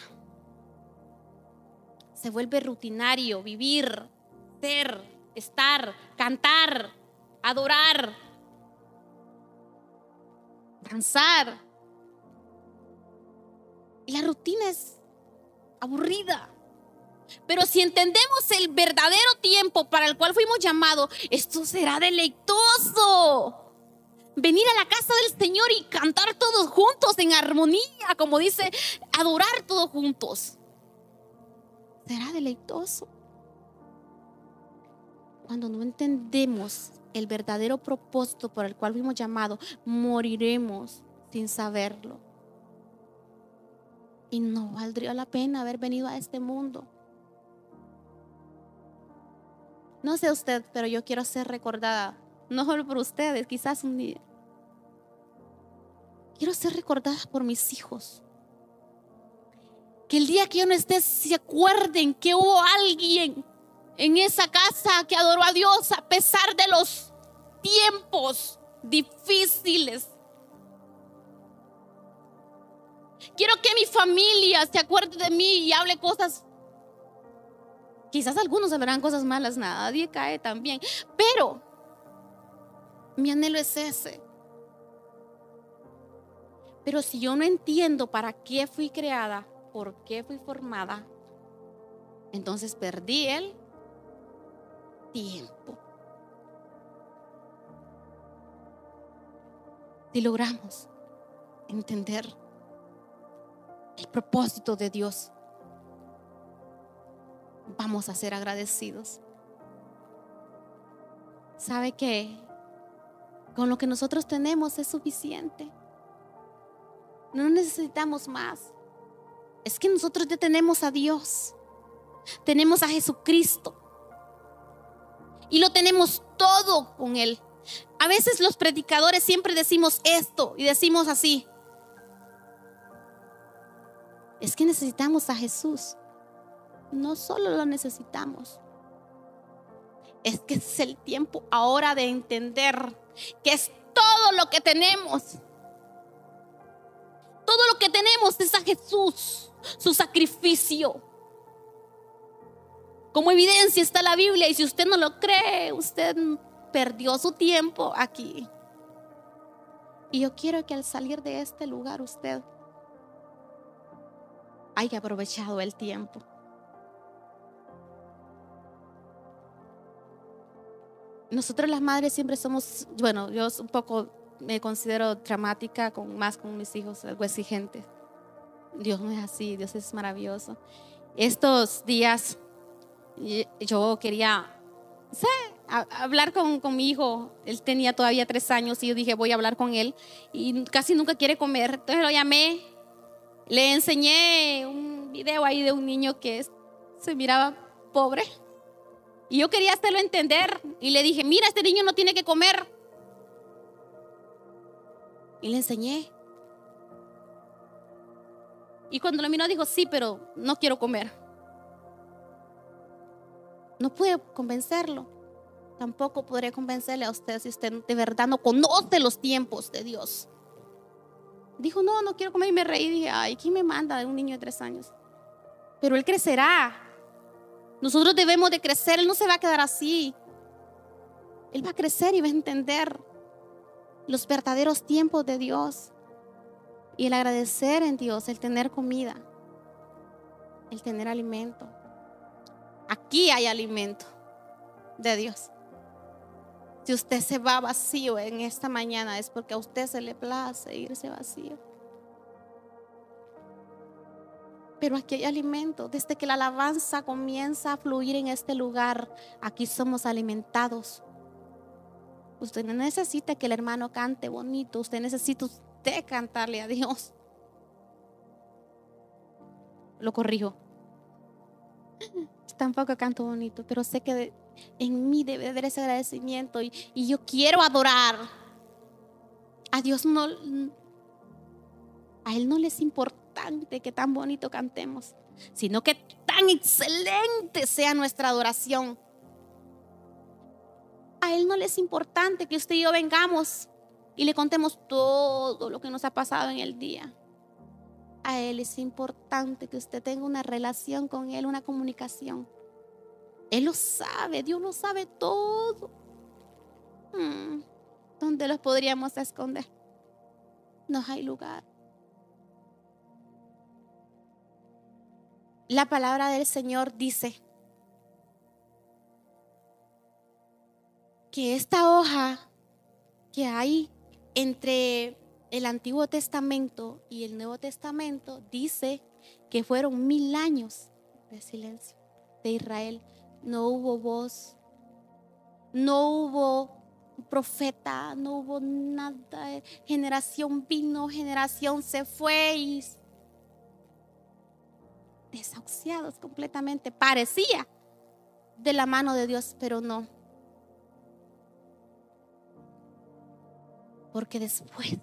se 2.15 2.31
vuelve 2.31 2.61
rutinario, 2.61 3.43
vivir, 3.43 4.09
ser, 4.61 5.03
estar, 5.35 5.95
cantar, 6.17 6.91
adorar, 7.43 8.15
danzar. 10.83 11.72
La 14.07 14.23
rutina 14.23 14.69
es 14.69 14.97
aburrida. 15.81 16.49
Pero 17.47 17.63
si 17.63 17.81
entendemos 17.81 18.51
el 18.59 18.69
verdadero 18.69 19.35
tiempo 19.41 19.89
para 19.89 20.07
el 20.07 20.17
cual 20.17 20.35
fuimos 20.35 20.59
llamados, 20.59 21.11
esto 21.31 21.65
será 21.65 21.99
deleitoso. 21.99 23.59
venir 24.35 24.65
a 24.75 24.83
la 24.83 24.89
casa 24.89 25.13
del 25.23 25.39
Señor 25.39 25.67
y 25.79 25.85
cantar 25.85 26.35
todos 26.35 26.69
juntos 26.69 27.19
en 27.19 27.35
armonía, 27.35 28.15
como 28.17 28.39
dice, 28.39 28.71
adorar 29.19 29.63
todos 29.67 29.91
juntos. 29.91 30.57
Será 32.07 32.33
deleitoso. 32.33 33.07
Cuando 35.47 35.69
no 35.69 35.83
entendemos 35.83 36.93
el 37.13 37.27
verdadero 37.27 37.77
propósito 37.79 38.49
por 38.49 38.65
el 38.65 38.75
cual 38.75 38.93
fuimos 38.93 39.15
llamados, 39.15 39.59
moriremos 39.85 41.03
sin 41.31 41.49
saberlo. 41.49 42.32
Y 44.33 44.41
no 44.41 44.73
valdría 44.73 45.13
la 45.13 45.27
pena 45.27 45.61
haber 45.61 45.77
venido 45.77 46.09
a 46.09 46.17
este 46.17 46.41
mundo. 46.41 46.87
No 50.03 50.17
sé 50.17 50.33
usted, 50.33 50.65
pero 50.73 50.87
yo 50.87 51.05
quiero 51.05 51.23
ser 51.25 51.47
recordada 51.47 52.19
no 52.49 52.65
solo 52.65 52.87
por 52.87 52.97
ustedes, 52.97 53.47
quizás 53.47 53.85
un 53.85 53.99
día. 53.99 54.21
Quiero 56.39 56.55
ser 56.55 56.73
recordada 56.75 57.19
por 57.31 57.45
mis 57.45 57.75
hijos. 57.75 58.23
Que 60.09 60.17
el 60.17 60.27
día 60.27 60.47
que 60.49 60.59
yo 60.59 60.67
no 60.67 60.73
esté, 60.73 61.03
se 61.03 61.35
acuerden 61.35 62.15
que 62.15 62.35
hubo 62.35 62.61
alguien 62.81 63.45
en 63.99 64.17
esa 64.17 64.49
casa 64.49 64.91
que 65.07 65.15
adoró 65.15 65.43
a 65.43 65.53
Dios 65.53 65.93
a 65.93 66.09
pesar 66.09 66.57
de 66.57 66.69
los 66.69 67.13
tiempos 67.61 68.59
difíciles. 68.83 70.09
Quiero 73.37 73.55
que 73.63 73.75
mi 73.75 73.87
familia 73.87 74.67
se 74.71 74.79
acuerde 74.79 75.17
de 75.17 75.31
mí 75.31 75.67
y 75.67 75.73
hable 75.73 75.97
cosas. 75.99 76.45
Quizás 78.11 78.37
algunos 78.37 78.73
hablarán 78.73 79.01
cosas 79.01 79.25
malas, 79.25 79.57
nadie 79.57 80.09
cae 80.09 80.39
también. 80.39 80.81
Pero 81.17 81.63
mi 83.17 83.31
anhelo 83.31 83.59
es 83.59 83.77
ese. 83.77 84.21
Pero 86.85 87.01
si 87.01 87.21
yo 87.21 87.37
no 87.37 87.45
entiendo 87.45 88.09
para 88.09 88.33
qué 88.33 88.67
fui 88.67 88.91
creada, 88.91 89.47
por 89.73 89.95
qué 90.05 90.25
fui 90.25 90.39
formada, 90.39 91.07
entonces 92.33 92.75
perdí 92.75 93.29
el 93.29 93.55
tiempo. 95.13 95.79
Si 100.13 100.21
logramos 100.21 100.89
entender 101.69 102.42
el 104.03 104.09
propósito 104.09 104.77
de 104.77 104.91
Dios, 104.91 105.31
vamos 107.79 108.09
a 108.09 108.15
ser 108.15 108.35
agradecidos. 108.35 109.21
¿Sabe 111.57 111.93
que 111.93 112.43
con 113.55 113.69
lo 113.69 113.79
que 113.79 113.87
nosotros 113.87 114.27
tenemos 114.27 114.79
es 114.79 114.87
suficiente. 114.87 115.71
No 117.35 117.49
necesitamos 117.51 118.29
más. 118.29 118.73
Es 119.65 119.79
que 119.79 119.89
nosotros 119.89 120.27
ya 120.27 120.37
tenemos 120.37 120.83
a 120.83 120.91
Dios. 120.91 121.55
Tenemos 122.45 122.83
a 122.83 122.89
Jesucristo. 122.89 123.77
Y 125.51 125.61
lo 125.61 125.71
tenemos 125.71 126.23
todo 126.37 126.97
con 126.97 127.17
Él. 127.17 127.39
A 127.99 128.09
veces 128.09 128.41
los 128.41 128.57
predicadores 128.57 129.23
siempre 129.23 129.55
decimos 129.55 130.01
esto 130.05 130.55
y 130.57 130.65
decimos 130.65 131.09
así. 131.09 131.47
Es 134.43 134.57
que 134.57 134.65
necesitamos 134.67 135.31
a 135.31 135.37
Jesús. 135.37 135.97
No 136.91 137.15
solo 137.15 137.51
lo 137.51 137.65
necesitamos. 137.65 138.59
Es 140.25 140.41
que 140.41 140.55
es 140.55 140.81
el 140.81 140.97
tiempo 140.97 141.45
ahora 141.49 141.95
de 141.95 142.09
entender 142.09 142.99
que 143.45 143.53
es 143.53 143.71
todo 143.95 144.33
lo 144.37 144.51
que 144.51 144.61
tenemos. 144.61 145.37
Todo 147.47 147.59
lo 147.73 147.79
que 147.79 147.89
tenemos 147.89 148.41
es 148.41 148.53
a 148.57 148.63
Jesús, 148.63 149.53
su 149.79 149.95
sacrificio. 149.95 151.01
Como 153.13 153.31
evidencia 153.31 153.81
está 153.81 154.03
la 154.03 154.17
Biblia 154.17 154.49
y 154.49 154.55
si 154.55 154.65
usted 154.65 154.87
no 154.87 154.97
lo 154.97 155.21
cree, 155.21 155.73
usted 155.73 156.17
perdió 156.73 157.17
su 157.17 157.31
tiempo 157.31 157.93
aquí. 157.95 158.49
Y 160.11 160.21
yo 160.21 160.35
quiero 160.35 160.67
que 160.67 160.75
al 160.75 160.83
salir 160.83 161.23
de 161.23 161.43
este 161.43 161.69
lugar 161.69 162.03
usted 162.03 162.43
haya 164.75 164.99
aprovechado 164.99 165.61
el 165.61 165.75
tiempo. 165.75 166.23
nosotros 171.33 171.69
las 171.71 171.81
madres 171.81 172.13
siempre 172.13 172.37
somos, 172.37 172.87
bueno, 172.99 173.31
yo 173.31 173.49
un 173.59 173.69
poco 173.69 174.09
me 174.39 174.61
considero 174.61 175.15
dramática 175.15 175.91
con 175.91 176.17
más 176.17 176.37
con 176.37 176.57
mis 176.57 176.77
hijos, 176.77 177.05
algo 177.05 177.25
exigente. 177.25 177.83
Dios 178.79 179.01
no 179.01 179.11
es 179.11 179.25
así, 179.25 179.57
Dios 179.57 179.75
es 179.75 179.95
maravilloso. 179.95 180.57
Estos 181.17 181.85
días 181.87 182.39
yo 183.61 183.99
quería 184.01 184.59
sé, 185.11 185.27
hablar 185.69 186.33
con, 186.33 186.61
con, 186.61 186.77
mi 186.77 186.91
hijo. 186.91 187.31
Él 187.47 187.63
tenía 187.63 187.95
todavía 187.95 188.27
tres 188.27 188.51
años 188.51 188.83
y 188.83 188.89
yo 188.89 188.95
dije, 188.95 189.15
voy 189.15 189.33
a 189.33 189.35
hablar 189.35 189.57
con 189.57 189.75
él. 189.75 189.95
Y 190.33 190.65
casi 190.65 190.95
nunca 190.95 191.15
quiere 191.15 191.37
comer. 191.37 191.75
Entonces 191.75 192.03
lo 192.03 192.11
llamé, 192.11 192.61
le 193.53 193.75
enseñé 193.75 194.65
un 194.67 195.13
video 195.13 195.45
ahí 195.45 195.61
de 195.61 195.73
un 195.73 195.85
niño 195.85 196.19
que 196.19 196.43
se 196.97 197.15
miraba 197.15 197.55
pobre 197.93 198.23
y 199.29 199.41
yo 199.41 199.51
quería 199.51 199.75
hacerlo 199.75 199.99
entender. 199.99 200.63
Y 200.81 200.89
le 200.89 201.03
dije, 201.03 201.23
mira, 201.23 201.47
este 201.47 201.63
niño 201.63 201.83
no 201.83 201.93
tiene 201.93 202.15
que 202.15 202.25
comer. 202.25 202.67
Y 205.43 205.51
le 205.51 205.59
enseñé. 205.59 206.11
Y 208.91 209.01
cuando 209.01 209.23
lo 209.23 209.29
miró 209.29 209.47
dijo, 209.47 209.67
sí, 209.67 209.87
pero 209.91 210.19
no 210.35 210.57
quiero 210.57 210.79
comer. 210.79 211.13
No 213.79 213.95
pude 213.95 214.19
convencerlo. 214.33 215.07
Tampoco 215.79 216.25
podré 216.25 216.53
convencerle 216.53 217.05
a 217.05 217.11
usted 217.11 217.39
si 217.39 217.51
usted 217.51 217.85
de 217.87 217.95
verdad 217.95 218.27
no 218.29 218.39
conoce 218.39 218.99
los 218.99 219.21
tiempos 219.21 219.71
de 219.71 219.85
Dios. 219.85 220.31
Dijo, 221.63 221.83
no, 221.83 222.03
no 222.03 222.17
quiero 222.17 222.33
comer 222.33 222.51
y 222.51 222.53
me 222.53 222.65
reí. 222.65 222.91
dije, 222.91 223.09
ay, 223.09 223.37
¿quién 223.37 223.55
me 223.55 223.63
manda 223.63 223.97
de 223.97 224.05
un 224.05 224.15
niño 224.15 224.35
de 224.35 224.39
tres 224.39 224.61
años? 224.61 224.93
Pero 225.81 225.97
él 225.97 226.05
crecerá 226.05 226.83
nosotros 227.83 228.15
debemos 228.15 228.49
de 228.51 228.61
crecer, 228.61 229.01
Él 229.01 229.09
no 229.09 229.15
se 229.15 229.27
va 229.27 229.35
a 229.35 229.39
quedar 229.39 229.61
así. 229.61 230.15
Él 231.53 231.67
va 231.67 231.71
a 231.71 231.75
crecer 231.75 232.15
y 232.15 232.21
va 232.21 232.29
a 232.29 232.31
entender 232.31 232.99
los 234.07 234.27
verdaderos 234.29 234.85
tiempos 234.85 235.27
de 235.27 235.37
Dios. 235.37 235.91
Y 236.97 237.09
el 237.09 237.13
agradecer 237.13 237.83
en 237.83 237.97
Dios, 237.97 238.29
el 238.29 238.39
tener 238.39 238.71
comida, 238.71 239.17
el 240.71 240.81
tener 240.81 241.09
alimento. 241.09 241.69
Aquí 242.89 243.31
hay 243.31 243.49
alimento 243.49 244.07
de 244.99 245.17
Dios. 245.17 245.51
Si 246.85 246.93
usted 246.93 247.21
se 247.21 247.39
va 247.39 247.61
vacío 247.61 248.19
en 248.19 248.41
esta 248.41 248.69
mañana 248.69 249.19
es 249.19 249.31
porque 249.31 249.55
a 249.55 249.59
usted 249.59 249.87
se 249.87 250.01
le 250.01 250.15
place 250.15 250.75
irse 250.75 251.09
vacío. 251.09 251.73
pero 254.83 254.97
aquí 254.97 255.15
hay 255.15 255.23
alimento. 255.23 255.89
Desde 255.89 256.17
que 256.17 256.27
la 256.27 256.35
alabanza 256.35 257.03
comienza 257.03 257.73
a 257.73 257.77
fluir 257.77 258.17
en 258.17 258.27
este 258.27 258.57
lugar, 258.57 259.09
aquí 259.41 259.65
somos 259.65 260.07
alimentados. 260.07 261.05
Usted 262.41 262.65
no 262.65 262.75
necesita 262.75 263.37
que 263.37 263.47
el 263.47 263.53
hermano 263.53 263.93
cante 263.93 264.29
bonito, 264.29 264.81
usted 264.81 265.01
necesita 265.01 265.45
usted 265.45 266.05
cantarle 266.05 266.63
a 266.63 266.67
Dios. 266.67 267.13
Lo 270.01 270.13
corrijo. 270.13 270.57
Tampoco 272.57 272.97
canto 272.97 273.23
bonito, 273.23 273.65
pero 273.65 273.85
sé 273.85 274.01
que 274.01 274.33
en 274.79 275.11
mí 275.11 275.25
debe 275.25 275.49
haber 275.49 275.67
ese 275.67 275.81
agradecimiento 275.81 276.61
y, 276.61 276.73
yo 276.95 277.25
quiero 277.25 277.63
adorar. 277.63 278.17
A 279.71 279.81
Dios 279.81 280.05
no, 280.05 280.27
a 282.25 282.37
Él 282.37 282.49
no 282.49 282.59
les 282.59 282.81
importa 282.81 283.23
que 283.83 283.93
tan 283.93 284.13
bonito 284.13 284.51
cantemos, 284.51 285.15
sino 285.55 285.83
que 285.83 285.95
tan 286.27 286.51
excelente 286.51 287.67
sea 287.67 287.95
nuestra 287.95 288.29
adoración. 288.29 288.99
A 291.21 291.35
Él 291.35 291.47
no 291.49 291.57
le 291.57 291.67
es 291.67 291.79
importante 291.79 292.47
que 292.47 292.57
usted 292.57 292.75
y 292.75 292.83
yo 292.83 292.93
vengamos 292.93 293.69
y 294.17 294.25
le 294.25 294.35
contemos 294.35 294.79
todo 294.89 295.71
lo 295.71 295.81
que 295.81 295.91
nos 295.91 296.05
ha 296.05 296.11
pasado 296.11 296.51
en 296.51 296.59
el 296.59 296.79
día. 296.79 297.15
A 298.25 298.41
Él 298.41 298.61
es 298.61 298.79
importante 298.79 299.69
que 299.69 299.77
usted 299.77 300.03
tenga 300.03 300.25
una 300.25 300.43
relación 300.43 301.09
con 301.09 301.31
Él, 301.31 301.47
una 301.47 301.63
comunicación. 301.63 302.49
Él 303.53 303.65
lo 303.65 303.75
sabe, 303.75 304.43
Dios 304.43 304.63
lo 304.63 304.73
sabe 304.73 305.05
todo. 305.05 305.91
Hmm, 307.13 307.61
¿Dónde 308.19 308.49
los 308.49 308.59
podríamos 308.59 309.15
esconder? 309.19 309.67
No 310.89 311.05
hay 311.07 311.23
lugar. 311.23 311.63
La 315.69 315.85
palabra 315.85 316.31
del 316.31 316.47
Señor 316.47 316.97
dice 316.97 317.43
que 321.31 321.55
esta 321.55 321.99
hoja 321.99 322.49
que 323.33 323.45
hay 323.45 323.91
entre 324.35 325.19
el 325.51 325.67
Antiguo 325.67 326.07
Testamento 326.07 327.03
y 327.11 327.25
el 327.25 327.37
Nuevo 327.37 327.59
Testamento 327.59 328.43
dice 328.51 329.03
que 329.51 329.63
fueron 329.63 330.07
mil 330.07 330.35
años 330.37 330.89
de 331.31 331.43
silencio 331.43 331.99
de 332.43 332.53
Israel. 332.53 333.03
No 333.43 333.69
hubo 333.69 333.99
voz, 333.99 334.57
no 335.73 336.09
hubo 336.11 336.83
profeta, 337.29 338.15
no 338.15 338.39
hubo 338.39 338.61
nada. 338.61 339.63
Generación 339.85 340.67
vino, 340.69 341.09
generación 341.09 341.83
se 341.83 342.05
fue 342.05 342.57
y 342.57 342.85
desahuciados 345.33 346.19
completamente. 346.19 346.93
Parecía 346.93 347.67
de 348.59 348.73
la 348.73 348.87
mano 348.87 349.15
de 349.15 349.27
Dios, 349.27 349.57
pero 349.59 349.81
no. 349.81 350.07
Porque 354.13 354.39
después 354.39 354.99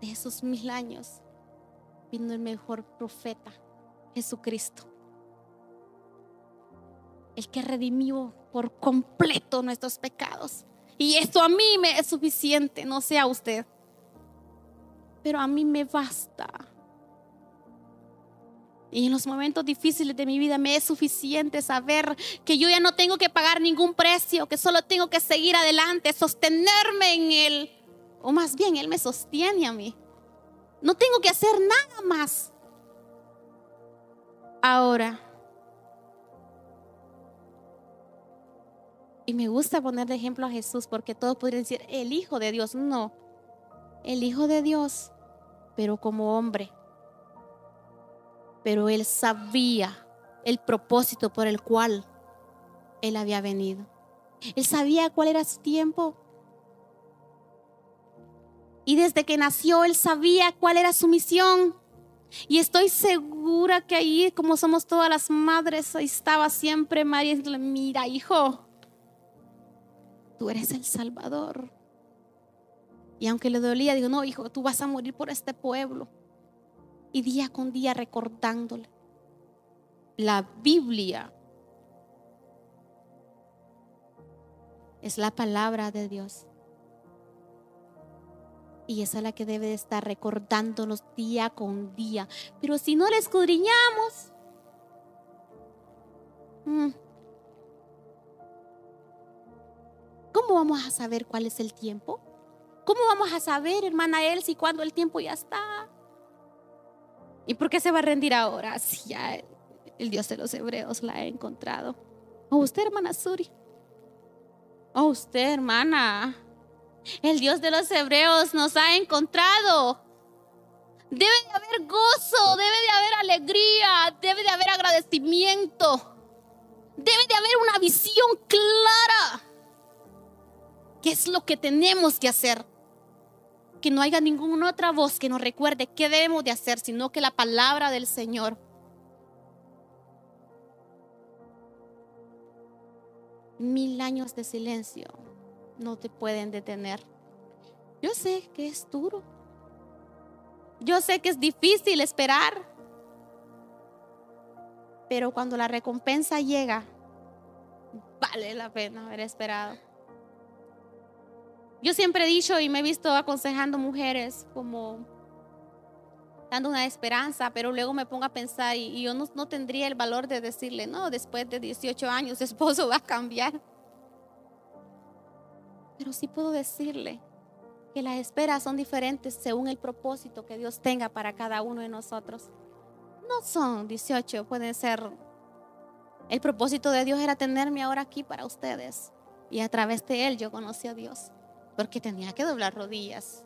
de 0.00 0.10
esos 0.10 0.42
mil 0.42 0.68
años 0.68 1.22
vino 2.12 2.32
el 2.32 2.38
mejor 2.38 2.84
profeta, 2.84 3.52
Jesucristo. 4.14 4.95
El 7.36 7.48
que 7.48 7.62
redimió 7.62 8.34
por 8.50 8.72
completo 8.80 9.62
nuestros 9.62 9.98
pecados. 9.98 10.64
Y 10.98 11.16
esto 11.16 11.40
a 11.40 11.48
mí 11.48 11.78
me 11.80 11.98
es 11.98 12.06
suficiente, 12.06 12.84
no 12.84 13.00
sea 13.00 13.26
usted. 13.26 13.66
Pero 15.22 15.38
a 15.38 15.46
mí 15.46 15.64
me 15.64 15.84
basta. 15.84 16.48
Y 18.90 19.06
en 19.06 19.12
los 19.12 19.26
momentos 19.26 19.64
difíciles 19.64 20.16
de 20.16 20.24
mi 20.24 20.38
vida 20.38 20.56
me 20.56 20.76
es 20.76 20.84
suficiente 20.84 21.60
saber 21.60 22.16
que 22.44 22.56
yo 22.56 22.68
ya 22.68 22.80
no 22.80 22.94
tengo 22.94 23.18
que 23.18 23.28
pagar 23.28 23.60
ningún 23.60 23.92
precio, 23.92 24.46
que 24.46 24.56
solo 24.56 24.82
tengo 24.82 25.10
que 25.10 25.20
seguir 25.20 25.54
adelante, 25.54 26.12
sostenerme 26.12 27.14
en 27.14 27.32
Él. 27.32 27.70
O 28.22 28.32
más 28.32 28.54
bien, 28.54 28.76
Él 28.76 28.88
me 28.88 28.98
sostiene 28.98 29.66
a 29.66 29.72
mí. 29.72 29.94
No 30.80 30.94
tengo 30.94 31.20
que 31.20 31.28
hacer 31.28 31.50
nada 31.60 32.02
más. 32.06 32.52
Ahora, 34.62 35.20
y 39.26 39.34
me 39.34 39.48
gusta 39.48 39.80
poner 39.82 40.06
de 40.06 40.14
ejemplo 40.14 40.46
a 40.46 40.50
Jesús 40.50 40.86
porque 40.86 41.14
todos 41.14 41.36
podrían 41.36 41.64
decir, 41.64 41.82
el 41.88 42.12
Hijo 42.12 42.38
de 42.38 42.52
Dios. 42.52 42.76
No, 42.76 43.12
el 44.04 44.22
Hijo 44.22 44.46
de 44.46 44.62
Dios, 44.62 45.10
pero 45.76 45.96
como 45.96 46.38
hombre. 46.38 46.70
Pero 48.62 48.88
Él 48.88 49.04
sabía 49.04 50.06
el 50.44 50.58
propósito 50.58 51.32
por 51.32 51.48
el 51.48 51.60
cual 51.60 52.04
Él 53.02 53.16
había 53.16 53.40
venido. 53.40 53.84
Él 54.54 54.64
sabía 54.64 55.10
cuál 55.10 55.28
era 55.28 55.42
su 55.44 55.58
tiempo. 55.60 56.14
Y 58.84 58.94
desde 58.94 59.24
que 59.24 59.36
nació, 59.36 59.82
Él 59.82 59.96
sabía 59.96 60.52
cuál 60.52 60.76
era 60.76 60.92
su 60.92 61.08
misión. 61.08 61.74
Y 62.46 62.58
estoy 62.58 62.88
segura 62.88 63.84
que 63.84 63.96
ahí, 63.96 64.30
como 64.30 64.56
somos 64.56 64.86
todas 64.86 65.08
las 65.08 65.30
madres, 65.30 65.96
ahí 65.96 66.04
estaba 66.04 66.48
siempre 66.50 67.04
María 67.04 67.36
mira, 67.58 68.06
hijo, 68.06 68.65
tú 70.38 70.50
eres 70.50 70.70
el 70.72 70.84
Salvador. 70.84 71.70
Y 73.18 73.28
aunque 73.28 73.50
le 73.50 73.60
dolía, 73.60 73.94
digo, 73.94 74.08
no, 74.08 74.24
hijo, 74.24 74.50
tú 74.50 74.62
vas 74.62 74.80
a 74.80 74.86
morir 74.86 75.14
por 75.14 75.30
este 75.30 75.54
pueblo. 75.54 76.08
Y 77.12 77.22
día 77.22 77.48
con 77.48 77.72
día 77.72 77.94
recordándole. 77.94 78.90
La 80.16 80.48
Biblia 80.62 81.32
es 85.02 85.18
la 85.18 85.30
palabra 85.30 85.90
de 85.90 86.08
Dios. 86.08 86.46
Y 88.86 89.02
esa 89.02 89.18
es 89.18 89.24
la 89.24 89.32
que 89.32 89.46
debe 89.46 89.66
de 89.66 89.74
estar 89.74 90.04
recordándonos 90.04 91.02
día 91.16 91.50
con 91.50 91.94
día. 91.96 92.28
Pero 92.60 92.78
si 92.78 92.96
no 92.96 93.08
la 93.08 93.16
escudriñamos, 93.16 94.32
mm, 96.66 96.90
¿cómo 100.36 100.54
vamos 100.54 100.84
a 100.84 100.90
saber 100.90 101.24
cuál 101.24 101.46
es 101.46 101.60
el 101.60 101.72
tiempo? 101.72 102.20
¿Cómo 102.84 103.00
vamos 103.06 103.32
a 103.32 103.40
saber, 103.40 103.84
hermana 103.84 104.22
Elsie, 104.22 104.54
cuándo 104.54 104.82
el 104.82 104.92
tiempo 104.92 105.18
ya 105.18 105.32
está? 105.32 105.88
¿Y 107.46 107.54
por 107.54 107.70
qué 107.70 107.80
se 107.80 107.90
va 107.90 108.00
a 108.00 108.02
rendir 108.02 108.34
ahora? 108.34 108.78
Si 108.78 109.08
ya 109.08 109.40
el 109.98 110.10
Dios 110.10 110.28
de 110.28 110.36
los 110.36 110.52
hebreos 110.52 111.02
la 111.02 111.14
ha 111.14 111.24
encontrado. 111.24 111.96
O 112.50 112.56
usted, 112.56 112.86
hermana 112.86 113.14
Suri. 113.14 113.50
O 114.92 115.04
usted, 115.04 115.54
hermana 115.54 116.36
el 117.22 117.40
Dios 117.40 117.60
de 117.60 117.70
los 117.70 117.90
hebreos 117.90 118.54
nos 118.54 118.76
ha 118.76 118.96
encontrado. 118.96 120.02
Debe 121.10 121.30
de 121.44 121.50
haber 121.50 121.86
gozo, 121.86 122.56
debe 122.56 122.80
de 122.82 122.90
haber 122.90 123.14
alegría, 123.20 124.18
debe 124.20 124.42
de 124.42 124.48
haber 124.48 124.68
agradecimiento. 124.70 126.16
Debe 126.96 127.26
de 127.28 127.34
haber 127.34 127.56
una 127.68 127.78
visión 127.78 128.26
clara. 128.48 129.45
¿Qué 131.06 131.12
es 131.12 131.28
lo 131.28 131.44
que 131.44 131.56
tenemos 131.56 132.18
que 132.18 132.28
hacer? 132.28 132.66
Que 133.80 133.92
no 133.92 134.02
haya 134.02 134.20
ninguna 134.20 134.68
otra 134.68 134.90
voz 134.90 135.20
que 135.20 135.28
nos 135.28 135.40
recuerde 135.40 135.86
qué 135.86 136.08
debemos 136.08 136.42
de 136.42 136.50
hacer, 136.50 136.80
sino 136.80 137.12
que 137.12 137.20
la 137.20 137.30
palabra 137.30 137.92
del 137.92 138.08
Señor. 138.08 138.58
Mil 143.60 144.00
años 144.00 144.34
de 144.34 144.42
silencio 144.42 145.06
no 145.78 145.94
te 145.96 146.08
pueden 146.08 146.50
detener. 146.50 147.06
Yo 148.02 148.10
sé 148.10 148.50
que 148.52 148.66
es 148.66 148.90
duro. 148.90 149.22
Yo 150.80 151.00
sé 151.00 151.20
que 151.20 151.28
es 151.28 151.38
difícil 151.38 152.00
esperar. 152.00 152.68
Pero 155.08 155.30
cuando 155.30 155.56
la 155.56 155.68
recompensa 155.68 156.40
llega, 156.40 156.82
vale 158.20 158.54
la 158.54 158.72
pena 158.72 159.06
haber 159.06 159.20
esperado. 159.20 159.85
Yo 161.82 161.94
siempre 161.94 162.24
he 162.24 162.26
dicho 162.26 162.58
y 162.58 162.68
me 162.68 162.80
he 162.80 162.82
visto 162.82 163.12
aconsejando 163.14 163.78
mujeres 163.78 164.46
como 164.54 165.06
dando 166.50 166.68
una 166.68 166.86
esperanza, 166.86 167.50
pero 167.50 167.72
luego 167.72 167.92
me 167.92 168.06
pongo 168.06 168.24
a 168.24 168.28
pensar 168.28 168.76
y, 168.76 169.02
yo 169.02 169.14
no, 169.14 169.28
no, 169.34 169.46
tendría 169.46 169.86
el 169.86 169.94
valor 169.94 170.26
de 170.26 170.40
decirle, 170.40 170.86
no, 170.86 171.10
después 171.10 171.48
de 171.48 171.60
18 171.60 172.08
años, 172.08 172.40
esposo 172.40 172.88
va 172.88 172.96
a 172.96 173.00
cambiar. 173.00 173.60
Pero 175.98 176.12
sí 176.12 176.28
puedo 176.28 176.50
decirle 176.50 177.20
que 177.94 178.02
las 178.02 178.16
esperas 178.16 178.62
son 178.62 178.76
diferentes 178.76 179.34
según 179.34 179.68
el 179.68 179.78
propósito 179.78 180.44
que 180.44 180.58
Dios 180.58 180.80
tenga 180.80 181.08
para 181.08 181.34
cada 181.34 181.62
uno 181.62 181.80
de 181.80 181.88
nosotros. 181.88 182.50
No 183.28 183.42
son 183.42 183.88
18, 183.88 184.44
pueden 184.44 184.74
ser. 184.74 185.02
El 186.28 186.40
propósito 186.40 186.90
de 186.90 187.04
Dios 187.04 187.20
era 187.20 187.36
tenerme 187.36 187.82
ahora 187.82 188.02
aquí 188.02 188.22
para 188.22 188.44
ustedes. 188.44 189.12
Y 189.50 189.60
a 189.60 189.68
través 189.68 190.04
de 190.06 190.26
Él 190.26 190.36
yo 190.36 190.50
conocí 190.50 190.88
a 190.88 190.94
Dios. 190.94 191.30
Porque 191.76 192.00
tenía 192.00 192.32
que 192.32 192.44
doblar 192.44 192.74
rodillas 192.74 193.44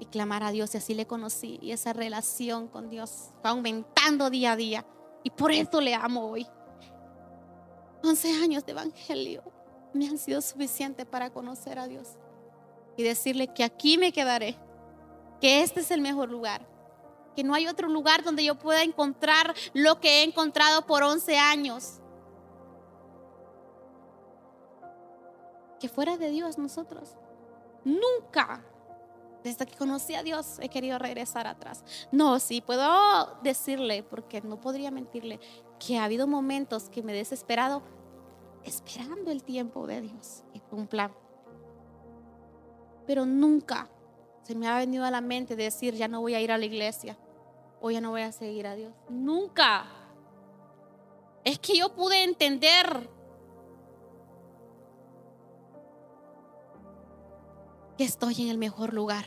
y 0.00 0.06
clamar 0.06 0.42
a 0.42 0.50
Dios. 0.50 0.74
Y 0.74 0.78
así 0.78 0.94
le 0.94 1.06
conocí. 1.06 1.58
Y 1.62 1.72
esa 1.72 1.92
relación 1.92 2.68
con 2.68 2.88
Dios 2.88 3.30
va 3.44 3.50
aumentando 3.50 4.30
día 4.30 4.52
a 4.52 4.56
día. 4.56 4.86
Y 5.22 5.30
por 5.30 5.52
eso 5.52 5.80
le 5.80 5.94
amo 5.94 6.28
hoy. 6.30 6.46
11 8.02 8.42
años 8.42 8.64
de 8.64 8.72
evangelio 8.72 9.42
me 9.92 10.08
han 10.08 10.18
sido 10.18 10.40
suficientes 10.40 11.06
para 11.06 11.30
conocer 11.30 11.78
a 11.78 11.88
Dios 11.88 12.16
y 12.96 13.02
decirle 13.02 13.48
que 13.48 13.64
aquí 13.64 13.98
me 13.98 14.12
quedaré, 14.12 14.56
que 15.40 15.62
este 15.62 15.80
es 15.80 15.90
el 15.90 16.00
mejor 16.00 16.30
lugar, 16.30 16.66
que 17.34 17.44
no 17.44 17.54
hay 17.54 17.66
otro 17.66 17.88
lugar 17.88 18.22
donde 18.22 18.44
yo 18.44 18.56
pueda 18.56 18.82
encontrar 18.82 19.54
lo 19.72 20.00
que 20.00 20.20
he 20.20 20.22
encontrado 20.24 20.86
por 20.86 21.02
11 21.02 21.38
años. 21.38 22.00
Que 25.80 25.88
fuera 25.88 26.16
de 26.16 26.30
Dios 26.30 26.58
nosotros. 26.58 27.16
Nunca, 27.84 28.64
desde 29.44 29.66
que 29.66 29.76
conocí 29.76 30.14
a 30.14 30.22
Dios, 30.22 30.58
he 30.60 30.68
querido 30.68 30.98
regresar 30.98 31.46
atrás. 31.46 31.84
No, 32.10 32.38
sí, 32.38 32.60
puedo 32.60 33.38
decirle, 33.42 34.02
porque 34.02 34.40
no 34.40 34.60
podría 34.60 34.90
mentirle, 34.90 35.40
que 35.78 35.98
ha 35.98 36.04
habido 36.04 36.26
momentos 36.26 36.88
que 36.90 37.02
me 37.02 37.12
he 37.12 37.16
desesperado 37.16 37.82
esperando 38.64 39.30
el 39.30 39.42
tiempo 39.42 39.86
de 39.86 40.00
Dios 40.02 40.42
que 40.52 40.60
cumpla. 40.60 41.10
Pero 43.06 43.24
nunca 43.24 43.88
se 44.42 44.54
me 44.54 44.68
ha 44.68 44.78
venido 44.78 45.04
a 45.04 45.10
la 45.10 45.20
mente 45.20 45.56
decir, 45.56 45.94
ya 45.94 46.08
no 46.08 46.20
voy 46.20 46.34
a 46.34 46.40
ir 46.40 46.52
a 46.52 46.58
la 46.58 46.64
iglesia 46.64 47.16
o 47.80 47.90
ya 47.90 48.00
no 48.00 48.10
voy 48.10 48.22
a 48.22 48.32
seguir 48.32 48.66
a 48.66 48.74
Dios. 48.74 48.92
Nunca. 49.08 49.86
Es 51.44 51.58
que 51.58 51.76
yo 51.76 51.94
pude 51.94 52.22
entender 52.24 53.08
que 57.98 58.04
estoy 58.04 58.42
en 58.42 58.48
el 58.48 58.56
mejor 58.56 58.94
lugar, 58.94 59.26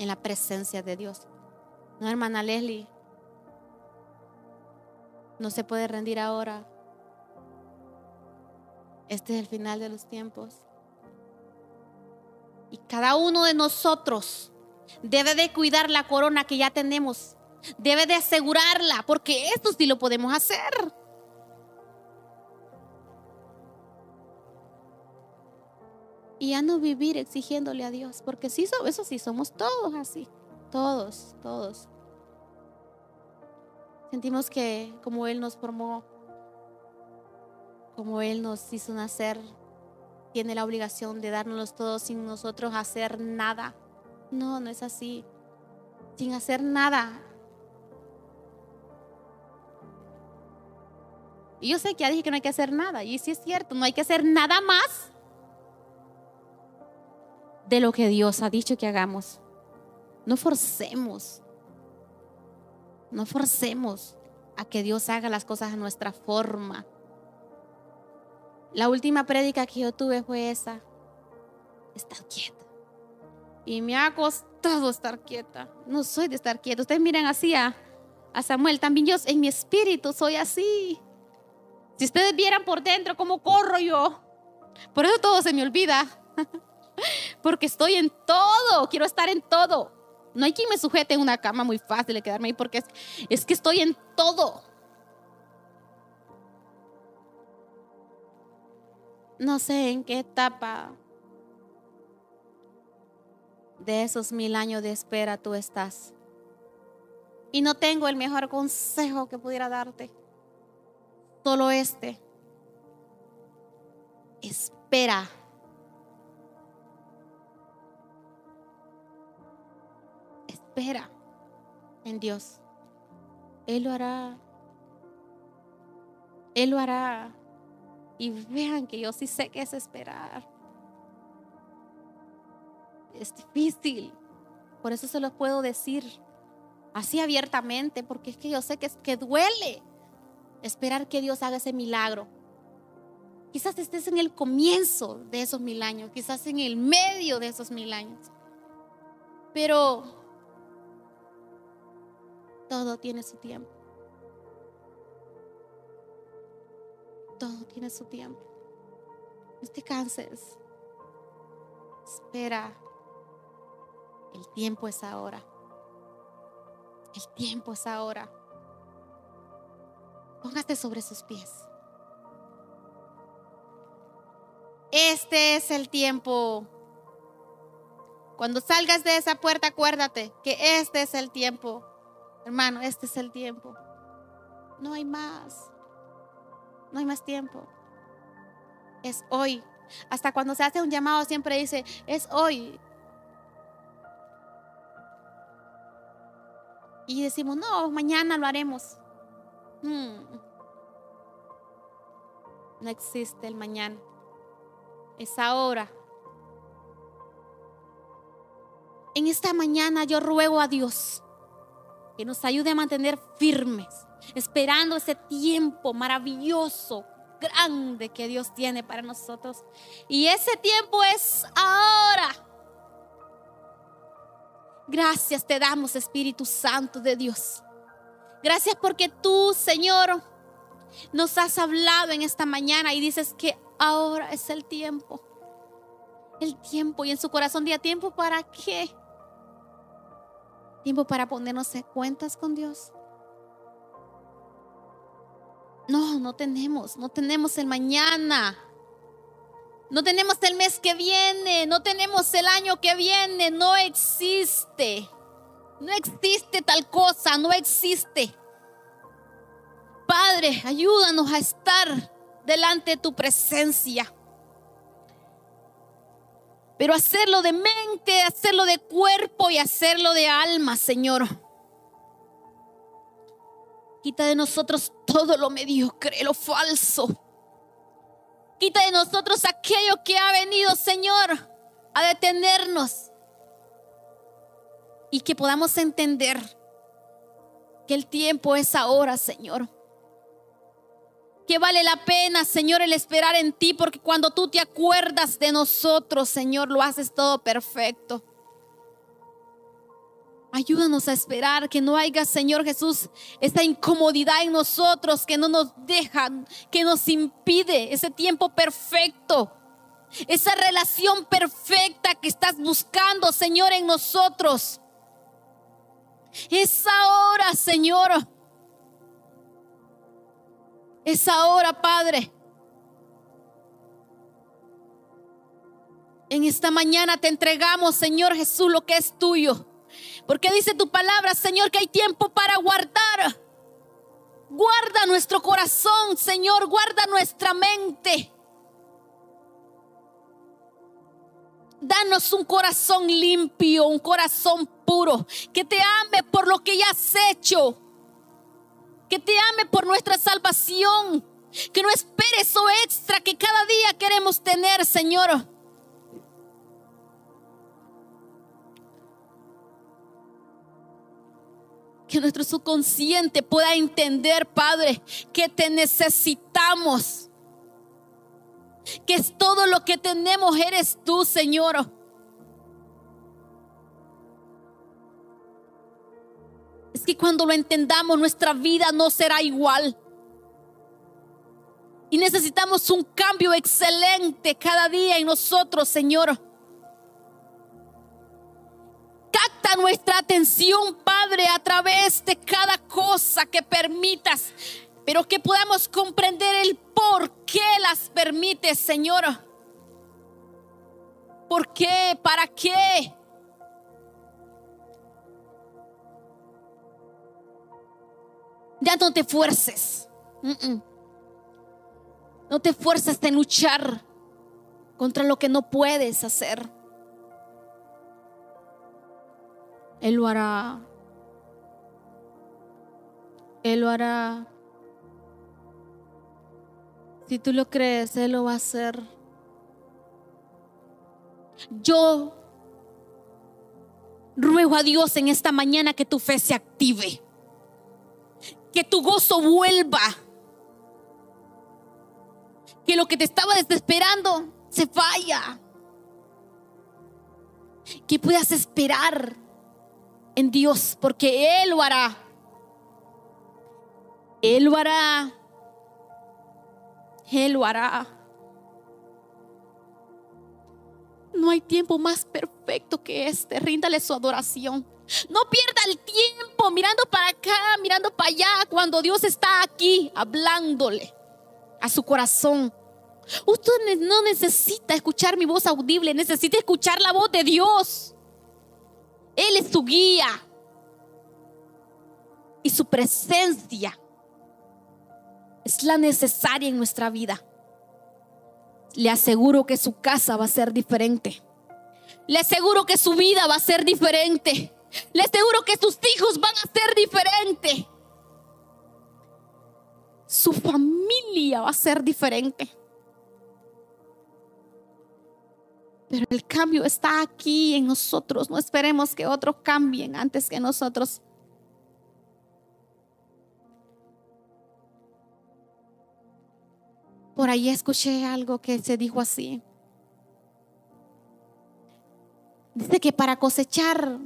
en 0.00 0.08
la 0.08 0.16
presencia 0.16 0.82
de 0.82 0.96
Dios. 0.96 1.28
No, 2.00 2.08
hermana 2.08 2.42
Leslie, 2.42 2.88
no 5.38 5.50
se 5.50 5.62
puede 5.62 5.86
rendir 5.86 6.18
ahora 6.18 6.66
este 9.08 9.34
es 9.34 9.40
el 9.40 9.46
final 9.46 9.80
de 9.80 9.88
los 9.88 10.08
tiempos. 10.08 10.54
Y 12.70 12.78
cada 12.88 13.16
uno 13.16 13.44
de 13.44 13.54
nosotros 13.54 14.50
debe 15.02 15.34
de 15.34 15.52
cuidar 15.52 15.90
la 15.90 16.06
corona 16.08 16.44
que 16.44 16.56
ya 16.56 16.70
tenemos. 16.70 17.36
Debe 17.78 18.06
de 18.06 18.14
asegurarla, 18.14 19.04
porque 19.06 19.48
esto 19.50 19.72
sí 19.72 19.86
lo 19.86 19.98
podemos 19.98 20.34
hacer. 20.34 20.94
Y 26.44 26.50
ya 26.50 26.60
no 26.60 26.78
vivir 26.78 27.16
exigiéndole 27.16 27.84
a 27.84 27.90
Dios, 27.90 28.20
porque 28.22 28.50
sí, 28.50 28.68
eso 28.84 29.04
sí, 29.04 29.18
somos 29.18 29.52
todos 29.52 29.94
así, 29.94 30.28
todos, 30.70 31.34
todos. 31.40 31.88
Sentimos 34.10 34.50
que 34.50 34.92
como 35.02 35.26
Él 35.26 35.40
nos 35.40 35.56
formó, 35.56 36.04
como 37.96 38.20
Él 38.20 38.42
nos 38.42 38.70
hizo 38.74 38.92
nacer, 38.92 39.40
tiene 40.34 40.54
la 40.54 40.66
obligación 40.66 41.22
de 41.22 41.30
darnos 41.30 41.74
todos 41.74 42.02
sin 42.02 42.26
nosotros 42.26 42.74
hacer 42.74 43.18
nada. 43.18 43.74
No, 44.30 44.60
no 44.60 44.68
es 44.68 44.82
así. 44.82 45.24
Sin 46.16 46.34
hacer 46.34 46.62
nada. 46.62 47.22
Y 51.58 51.70
yo 51.70 51.78
sé 51.78 51.94
que 51.94 52.04
ya 52.04 52.10
dije 52.10 52.22
que 52.22 52.30
no 52.30 52.34
hay 52.34 52.42
que 52.42 52.50
hacer 52.50 52.70
nada. 52.70 53.02
Y 53.02 53.18
sí 53.18 53.30
es 53.30 53.42
cierto, 53.42 53.74
no 53.74 53.86
hay 53.86 53.94
que 53.94 54.02
hacer 54.02 54.22
nada 54.26 54.60
más 54.60 55.13
de 57.68 57.80
lo 57.80 57.92
que 57.92 58.08
Dios 58.08 58.42
ha 58.42 58.50
dicho 58.50 58.76
que 58.76 58.86
hagamos. 58.86 59.40
No 60.26 60.36
forcemos. 60.36 61.42
No 63.10 63.26
forcemos 63.26 64.16
a 64.56 64.64
que 64.64 64.82
Dios 64.82 65.08
haga 65.08 65.28
las 65.28 65.44
cosas 65.44 65.72
a 65.72 65.76
nuestra 65.76 66.12
forma. 66.12 66.86
La 68.72 68.88
última 68.88 69.24
prédica 69.24 69.66
que 69.66 69.80
yo 69.80 69.92
tuve 69.92 70.22
fue 70.22 70.50
esa. 70.50 70.80
Estar 71.94 72.26
quieta. 72.26 72.64
Y 73.64 73.80
me 73.82 73.96
ha 73.96 74.14
costado 74.14 74.90
estar 74.90 75.20
quieta. 75.20 75.68
No 75.86 76.02
soy 76.04 76.28
de 76.28 76.34
estar 76.34 76.60
quieta. 76.60 76.82
Ustedes 76.82 77.00
miran 77.00 77.26
así 77.26 77.54
a, 77.54 77.76
a 78.32 78.42
Samuel. 78.42 78.80
También 78.80 79.06
yo 79.06 79.16
en 79.26 79.40
mi 79.40 79.48
espíritu 79.48 80.12
soy 80.12 80.36
así. 80.36 80.98
Si 81.96 82.04
ustedes 82.04 82.34
vieran 82.34 82.64
por 82.64 82.82
dentro 82.82 83.16
cómo 83.16 83.42
corro 83.42 83.78
yo. 83.78 84.20
Por 84.92 85.04
eso 85.04 85.18
todo 85.20 85.40
se 85.40 85.52
me 85.52 85.62
olvida. 85.62 86.04
Porque 87.42 87.66
estoy 87.66 87.94
en 87.94 88.10
todo. 88.10 88.88
Quiero 88.88 89.04
estar 89.04 89.28
en 89.28 89.42
todo. 89.42 89.92
No 90.34 90.44
hay 90.44 90.52
quien 90.52 90.68
me 90.68 90.76
sujete 90.76 91.14
en 91.14 91.20
una 91.20 91.38
cama 91.38 91.62
muy 91.62 91.78
fácil 91.78 92.16
de 92.16 92.22
quedarme 92.22 92.48
ahí 92.48 92.52
porque 92.52 92.82
es, 93.28 93.46
que 93.46 93.54
estoy 93.54 93.80
en 93.80 93.96
todo. 94.16 94.62
No 99.38 99.58
sé 99.58 99.90
en 99.90 100.02
qué 100.02 100.20
etapa 100.20 100.92
de 103.78 104.02
esos 104.02 104.32
mil 104.32 104.56
años 104.56 104.82
de 104.82 104.90
espera 104.90 105.36
tú 105.36 105.54
estás. 105.54 106.12
Y 107.52 107.62
no 107.62 107.74
tengo 107.74 108.08
el 108.08 108.16
mejor 108.16 108.48
consejo 108.48 109.28
que 109.28 109.38
pudiera 109.38 109.68
darte. 109.68 110.10
Solo 111.44 111.70
este. 111.70 112.20
Espera. 114.42 115.30
Espera 120.74 121.08
en 122.04 122.18
Dios. 122.18 122.58
Él 123.68 123.84
lo 123.84 123.92
hará. 123.92 124.36
Él 126.56 126.70
lo 126.70 126.80
hará. 126.80 127.32
Y 128.18 128.30
vean 128.30 128.88
que 128.88 128.98
yo 128.98 129.12
sí 129.12 129.28
sé 129.28 129.50
que 129.50 129.62
es 129.62 129.72
esperar. 129.72 130.44
Es 133.14 133.32
difícil. 133.36 134.12
Por 134.82 134.92
eso 134.92 135.06
se 135.06 135.20
los 135.20 135.30
puedo 135.30 135.62
decir 135.62 136.04
así 136.92 137.20
abiertamente, 137.20 138.02
porque 138.02 138.30
es 138.30 138.36
que 138.36 138.50
yo 138.50 138.60
sé 138.60 138.76
que, 138.76 138.90
que 139.04 139.16
duele 139.16 139.80
esperar 140.62 141.08
que 141.08 141.20
Dios 141.20 141.40
haga 141.44 141.58
ese 141.58 141.72
milagro. 141.72 142.26
Quizás 143.52 143.78
estés 143.78 144.08
en 144.08 144.18
el 144.18 144.34
comienzo 144.34 145.20
de 145.30 145.42
esos 145.42 145.60
mil 145.60 145.84
años, 145.84 146.10
quizás 146.12 146.44
en 146.48 146.58
el 146.58 146.74
medio 146.76 147.38
de 147.38 147.46
esos 147.46 147.70
mil 147.70 147.92
años. 147.92 148.32
Pero 149.52 150.23
todo 152.68 152.98
tiene 152.98 153.22
su 153.22 153.36
tiempo. 153.36 153.70
Todo 157.38 157.64
tiene 157.66 157.90
su 157.90 158.04
tiempo. 158.04 158.40
No 159.60 159.68
te 159.68 159.82
canses. 159.82 160.58
Espera. 162.04 162.76
El 164.34 164.48
tiempo 164.48 164.88
es 164.88 165.02
ahora. 165.02 165.42
El 167.14 167.28
tiempo 167.34 167.72
es 167.72 167.86
ahora. 167.86 168.30
Póngate 170.42 170.76
sobre 170.76 171.00
sus 171.00 171.22
pies. 171.22 171.50
Este 174.90 175.56
es 175.56 175.70
el 175.70 175.88
tiempo. 175.88 176.66
Cuando 178.36 178.60
salgas 178.60 179.04
de 179.04 179.16
esa 179.16 179.36
puerta, 179.36 179.68
acuérdate 179.68 180.32
que 180.42 180.78
este 180.78 181.02
es 181.02 181.14
el 181.14 181.30
tiempo. 181.30 181.84
Hermano, 182.44 182.80
este 182.80 183.06
es 183.06 183.16
el 183.16 183.32
tiempo. 183.32 183.74
No 184.78 184.92
hay 184.92 185.04
más. 185.04 185.70
No 186.92 186.98
hay 186.98 187.06
más 187.06 187.24
tiempo. 187.24 187.66
Es 189.02 189.24
hoy. 189.30 189.62
Hasta 190.10 190.32
cuando 190.32 190.54
se 190.54 190.62
hace 190.62 190.82
un 190.82 190.90
llamado 190.90 191.24
siempre 191.24 191.56
dice, 191.56 191.84
es 192.06 192.28
hoy. 192.30 192.78
Y 197.06 197.22
decimos, 197.22 197.56
no, 197.56 197.90
mañana 197.90 198.38
lo 198.38 198.46
haremos. 198.46 198.98
Hmm. 199.82 200.16
No 202.80 202.90
existe 202.90 203.46
el 203.46 203.54
mañana. 203.54 203.96
Es 205.18 205.38
ahora. 205.38 205.90
En 209.14 209.26
esta 209.28 209.54
mañana 209.54 210.04
yo 210.04 210.20
ruego 210.20 210.60
a 210.60 210.68
Dios 210.68 211.23
que 212.16 212.24
nos 212.24 212.44
ayude 212.44 212.70
a 212.70 212.74
mantener 212.74 213.18
firmes 213.38 214.04
esperando 214.34 214.96
ese 214.96 215.14
tiempo 215.14 215.92
maravilloso, 215.92 217.04
grande 217.40 218.08
que 218.08 218.28
Dios 218.28 218.54
tiene 218.54 218.82
para 218.82 219.02
nosotros. 219.02 219.64
Y 220.08 220.26
ese 220.26 220.56
tiempo 220.56 221.02
es 221.04 221.44
ahora. 221.54 222.30
Gracias 224.86 225.46
te 225.46 225.58
damos, 225.58 225.96
Espíritu 225.96 226.44
Santo 226.44 227.00
de 227.00 227.16
Dios. 227.16 227.62
Gracias 228.42 228.76
porque 228.80 229.08
tú, 229.08 229.54
Señor, 229.54 230.22
nos 231.12 231.36
has 231.38 231.58
hablado 231.58 232.12
en 232.12 232.22
esta 232.22 232.46
mañana 232.46 232.92
y 232.92 233.00
dices 233.00 233.34
que 233.36 233.58
ahora 233.78 234.30
es 234.32 234.50
el 234.50 234.64
tiempo. 234.64 235.22
El 236.40 236.60
tiempo 236.60 237.04
y 237.04 237.10
en 237.10 237.16
su 237.16 237.30
corazón 237.30 237.64
día 237.64 237.78
tiempo 237.78 238.10
para 238.10 238.42
qué? 238.42 238.90
Tiempo 240.84 241.06
para 241.06 241.28
ponernos 241.28 241.74
en 241.74 241.82
cuentas 241.82 242.36
con 242.36 242.54
Dios. 242.54 242.92
No, 245.88 246.18
no 246.20 246.34
tenemos, 246.34 246.96
no 246.96 247.08
tenemos 247.08 247.58
el 247.58 247.66
mañana. 247.66 248.56
No 249.90 250.02
tenemos 250.02 250.36
el 250.42 250.56
mes 250.56 250.80
que 250.80 250.94
viene, 250.94 251.66
no 251.66 251.82
tenemos 251.82 252.32
el 252.34 252.46
año 252.46 252.80
que 252.80 252.94
viene, 252.94 253.50
no 253.50 253.76
existe. 253.76 255.08
No 255.80 255.92
existe 255.92 256.62
tal 256.62 256.88
cosa, 256.88 257.36
no 257.38 257.52
existe. 257.52 258.34
Padre, 260.06 260.62
ayúdanos 260.64 261.32
a 261.32 261.38
estar 261.38 262.12
delante 262.44 262.92
de 262.92 262.96
tu 262.98 263.14
presencia. 263.14 264.12
Pero 266.78 266.94
hacerlo 266.94 267.42
de 267.42 267.52
mente, 267.52 268.22
hacerlo 268.22 268.64
de 268.64 268.78
cuerpo 268.78 269.50
y 269.50 269.58
hacerlo 269.58 270.12
de 270.12 270.28
alma, 270.28 270.76
Señor. 270.76 271.24
Quita 274.02 274.26
de 274.26 274.34
nosotros 274.34 274.92
todo 275.06 275.36
lo 275.36 275.50
mediocre, 275.50 276.22
lo 276.24 276.34
falso. 276.34 277.08
Quita 278.58 278.84
de 278.84 278.90
nosotros 278.92 279.44
aquello 279.44 280.02
que 280.04 280.18
ha 280.18 280.32
venido, 280.32 280.74
Señor, 280.74 281.48
a 281.94 282.02
detenernos. 282.08 283.10
Y 285.10 285.20
que 285.20 285.36
podamos 285.36 285.78
entender 285.78 286.38
que 287.86 287.94
el 287.94 288.06
tiempo 288.06 288.56
es 288.56 288.74
ahora, 288.74 289.16
Señor. 289.16 289.68
Que 291.46 291.58
vale 291.58 291.82
la 291.82 291.96
pena, 292.04 292.44
Señor, 292.44 292.80
el 292.80 292.92
esperar 292.92 293.36
en 293.36 293.52
ti, 293.52 293.74
porque 293.74 293.98
cuando 293.98 294.30
tú 294.30 294.48
te 294.48 294.60
acuerdas 294.60 295.38
de 295.38 295.52
nosotros, 295.52 296.28
Señor, 296.28 296.70
lo 296.70 296.80
haces 296.80 297.14
todo 297.14 297.42
perfecto. 297.42 298.22
Ayúdanos 300.56 301.08
a 301.08 301.12
esperar 301.12 301.68
que 301.68 301.80
no 301.80 301.96
haya, 301.96 302.24
Señor 302.24 302.64
Jesús, 302.64 303.10
esta 303.40 303.64
incomodidad 303.64 304.42
en 304.44 304.52
nosotros 304.52 305.26
que 305.26 305.36
no 305.36 305.48
nos 305.48 305.72
deja, 305.78 306.30
que 306.70 306.84
nos 306.84 307.08
impide 307.08 307.92
ese 307.92 308.08
tiempo 308.08 308.48
perfecto. 308.50 309.52
esa 310.28 310.54
relación 310.54 311.24
perfecta 311.24 312.14
que 312.14 312.28
estás 312.28 312.56
buscando, 312.56 313.32
Señor, 313.32 313.72
en 313.72 313.84
nosotros. 313.84 314.80
Es 316.50 316.86
ahora, 316.86 317.52
Señor. 317.54 318.12
Es 321.04 321.28
ahora, 321.28 321.80
Padre. 321.80 322.32
En 326.30 326.44
esta 326.44 326.70
mañana 326.70 327.18
te 327.18 327.28
entregamos, 327.28 327.94
Señor 327.94 328.34
Jesús, 328.34 328.72
lo 328.72 328.84
que 328.86 328.96
es 328.96 329.16
tuyo. 329.18 329.66
Porque 330.26 330.50
dice 330.50 330.74
tu 330.74 330.90
palabra, 330.90 331.34
Señor, 331.34 331.70
que 331.70 331.78
hay 331.78 331.86
tiempo 331.86 332.30
para 332.30 332.56
guardar. 332.56 333.40
Guarda 334.48 335.06
nuestro 335.06 335.42
corazón, 335.42 336.16
Señor, 336.16 336.66
guarda 336.66 337.06
nuestra 337.06 337.54
mente. 337.54 338.32
Danos 341.80 342.32
un 342.32 342.44
corazón 342.44 343.06
limpio, 343.06 343.86
un 343.86 343.98
corazón 343.98 344.66
puro, 344.86 345.26
que 345.52 345.64
te 345.64 345.78
ame 346.00 346.22
por 346.22 346.48
lo 346.48 346.60
que 346.60 346.78
ya 346.78 346.88
has 346.90 347.14
hecho, 347.30 347.78
que 349.14 349.20
te 349.20 349.38
ame 349.52 349.66
por 349.66 349.86
nuestra 349.86 350.18
salvación, 350.18 351.24
que 351.72 351.82
no 351.84 351.90
espere 351.90 352.40
eso 352.40 352.60
extra 352.82 353.20
que 353.20 353.36
cada 353.36 353.64
día 353.64 353.96
queremos 353.96 354.42
tener, 354.42 354.84
Señor. 354.84 355.46
Que 362.08 362.20
nuestro 362.20 362.42
subconsciente 362.42 363.44
pueda 363.44 363.76
entender, 363.76 364.46
Padre, 364.46 365.00
que 365.32 365.48
te 365.48 365.70
necesitamos 365.70 367.30
que 369.06 369.14
es 369.14 369.38
todo 369.38 369.66
lo 369.66 369.84
que 369.84 369.96
tenemos, 369.96 370.58
eres 370.58 370.98
tú, 371.04 371.24
Señor. 371.24 371.88
Que 377.04 377.16
cuando 377.16 377.44
lo 377.44 377.52
entendamos, 377.52 378.18
nuestra 378.18 378.52
vida 378.52 378.92
no 378.92 379.10
será 379.10 379.42
igual. 379.42 379.96
Y 382.10 382.18
necesitamos 382.18 382.88
un 382.90 383.02
cambio 383.02 383.52
excelente 383.52 384.54
cada 384.54 384.88
día 384.88 385.18
en 385.18 385.26
nosotros, 385.26 385.88
Señor. 385.88 386.40
Capta 389.32 389.76
nuestra 389.76 390.18
atención, 390.18 390.96
Padre, 391.02 391.48
a 391.48 391.58
través 391.58 392.24
de 392.24 392.36
cada 392.36 392.78
cosa 392.78 393.44
que 393.46 393.62
permitas 393.62 394.52
pero 395.04 395.24
que 395.24 395.38
podamos 395.38 395.88
comprender 395.88 396.54
el 396.66 396.76
por 396.76 397.30
qué 397.44 397.60
las 397.80 398.10
permite, 398.10 398.74
Señor. 398.74 399.24
¿Por 401.48 401.72
qué? 401.72 402.18
¿Para 402.22 402.46
qué? 402.46 403.14
Ya 408.84 408.96
no 408.96 409.12
te 409.12 409.24
fuerces. 409.24 410.08
No 412.50 412.60
te 412.60 412.72
fuerces 412.72 413.20
de 413.20 413.30
luchar 413.30 414.02
contra 414.96 415.24
lo 415.24 415.38
que 415.38 415.48
no 415.48 415.62
puedes 415.70 416.22
hacer. 416.22 416.70
Él 420.00 420.14
lo 420.14 420.26
hará. 420.26 420.80
Él 423.62 423.80
lo 423.80 423.88
hará. 423.88 424.46
Si 427.26 427.38
tú 427.38 427.54
lo 427.54 427.70
crees, 427.70 428.14
Él 428.16 428.32
lo 428.32 428.44
va 428.44 428.52
a 428.52 428.56
hacer. 428.56 429.02
Yo 431.82 432.34
ruego 434.36 434.76
a 434.76 434.82
Dios 434.82 435.16
en 435.16 435.28
esta 435.28 435.52
mañana 435.52 435.94
que 435.94 436.04
tu 436.04 436.18
fe 436.18 436.38
se 436.38 436.52
active, 436.52 437.22
que 438.74 438.82
tu 438.82 439.00
gozo 439.02 439.40
vuelva, 439.40 440.00
que 442.84 442.96
lo 442.96 443.06
que 443.06 443.16
te 443.16 443.22
estaba 443.22 443.54
desesperando 443.54 444.52
se 444.68 444.86
vaya, 444.86 445.60
que 448.08 448.18
puedas 448.18 448.50
esperar 448.50 449.36
en 450.34 450.50
Dios, 450.50 450.98
porque 451.00 451.62
Él 451.62 451.70
lo 451.70 451.82
hará. 451.82 452.16
Él 454.42 454.64
lo 454.64 454.76
hará. 454.76 455.32
Él 457.30 457.52
lo 457.52 457.64
hará. 457.64 458.08
No 461.32 461.50
hay 461.50 461.60
tiempo 461.60 461.98
más 461.98 462.24
perfecto 462.24 463.02
que 463.02 463.28
este. 463.28 463.60
Ríndale 463.60 464.00
su 464.00 464.12
adoración. 464.12 464.84
No 465.28 465.40
pierda 465.50 465.82
el 465.88 465.98
tiempo 465.98 466.70
mirando 466.70 467.04
para 467.10 467.28
acá, 467.28 467.76
mirando 467.82 468.10
para 468.14 468.30
allá, 468.30 468.66
cuando 468.68 469.02
Dios 469.02 469.22
está 469.24 469.62
aquí 469.62 470.10
hablándole 470.14 471.12
a 471.80 471.88
su 471.88 472.02
corazón. 472.02 472.72
Usted 473.46 474.00
no 474.00 474.22
necesita 474.22 474.94
escuchar 474.94 475.36
mi 475.36 475.44
voz 475.44 475.66
audible, 475.66 476.14
necesita 476.14 476.56
escuchar 476.56 477.00
la 477.00 477.12
voz 477.12 477.30
de 477.30 477.44
Dios. 477.44 478.14
Él 479.36 479.56
es 479.56 479.70
su 479.70 479.82
guía. 479.82 480.26
Y 482.62 482.70
su 482.70 482.86
presencia 482.86 483.98
es 485.64 485.82
la 485.82 485.98
necesaria 485.98 486.68
en 486.68 486.78
nuestra 486.78 487.10
vida. 487.10 487.42
Le 488.94 489.10
aseguro 489.10 489.66
que 489.66 489.76
su 489.76 490.00
casa 490.00 490.36
va 490.36 490.46
a 490.46 490.48
ser 490.48 490.72
diferente. 490.72 491.42
Le 492.26 492.38
aseguro 492.38 492.86
que 492.86 492.96
su 492.96 493.12
vida 493.14 493.46
va 493.46 493.56
a 493.56 493.60
ser 493.60 493.84
diferente. 493.84 494.72
Le 495.12 495.22
aseguro 495.22 495.62
que 495.64 495.76
sus 495.76 495.98
hijos 496.16 496.40
van 496.40 496.54
a 496.54 496.72
ser 496.72 496.94
diferentes. 496.94 497.86
Su 500.26 500.52
familia 500.52 501.60
va 501.60 501.70
a 501.70 501.72
ser 501.72 502.02
diferente. 502.02 502.68
Pero 506.08 506.26
el 506.30 506.44
cambio 506.44 506.84
está 506.84 507.22
aquí 507.22 507.74
en 507.74 507.86
nosotros. 507.86 508.48
No 508.48 508.58
esperemos 508.58 509.14
que 509.14 509.26
otros 509.26 509.56
cambien 509.62 510.14
antes 510.16 510.48
que 510.48 510.60
nosotros. 510.60 511.20
Por 517.34 517.50
ahí 517.50 517.68
escuché 517.68 518.24
algo 518.24 518.60
que 518.60 518.78
se 518.78 518.96
dijo 518.96 519.20
así. 519.20 519.60
Dice 522.74 523.00
que 523.00 523.12
para 523.12 523.36
cosechar 523.38 524.18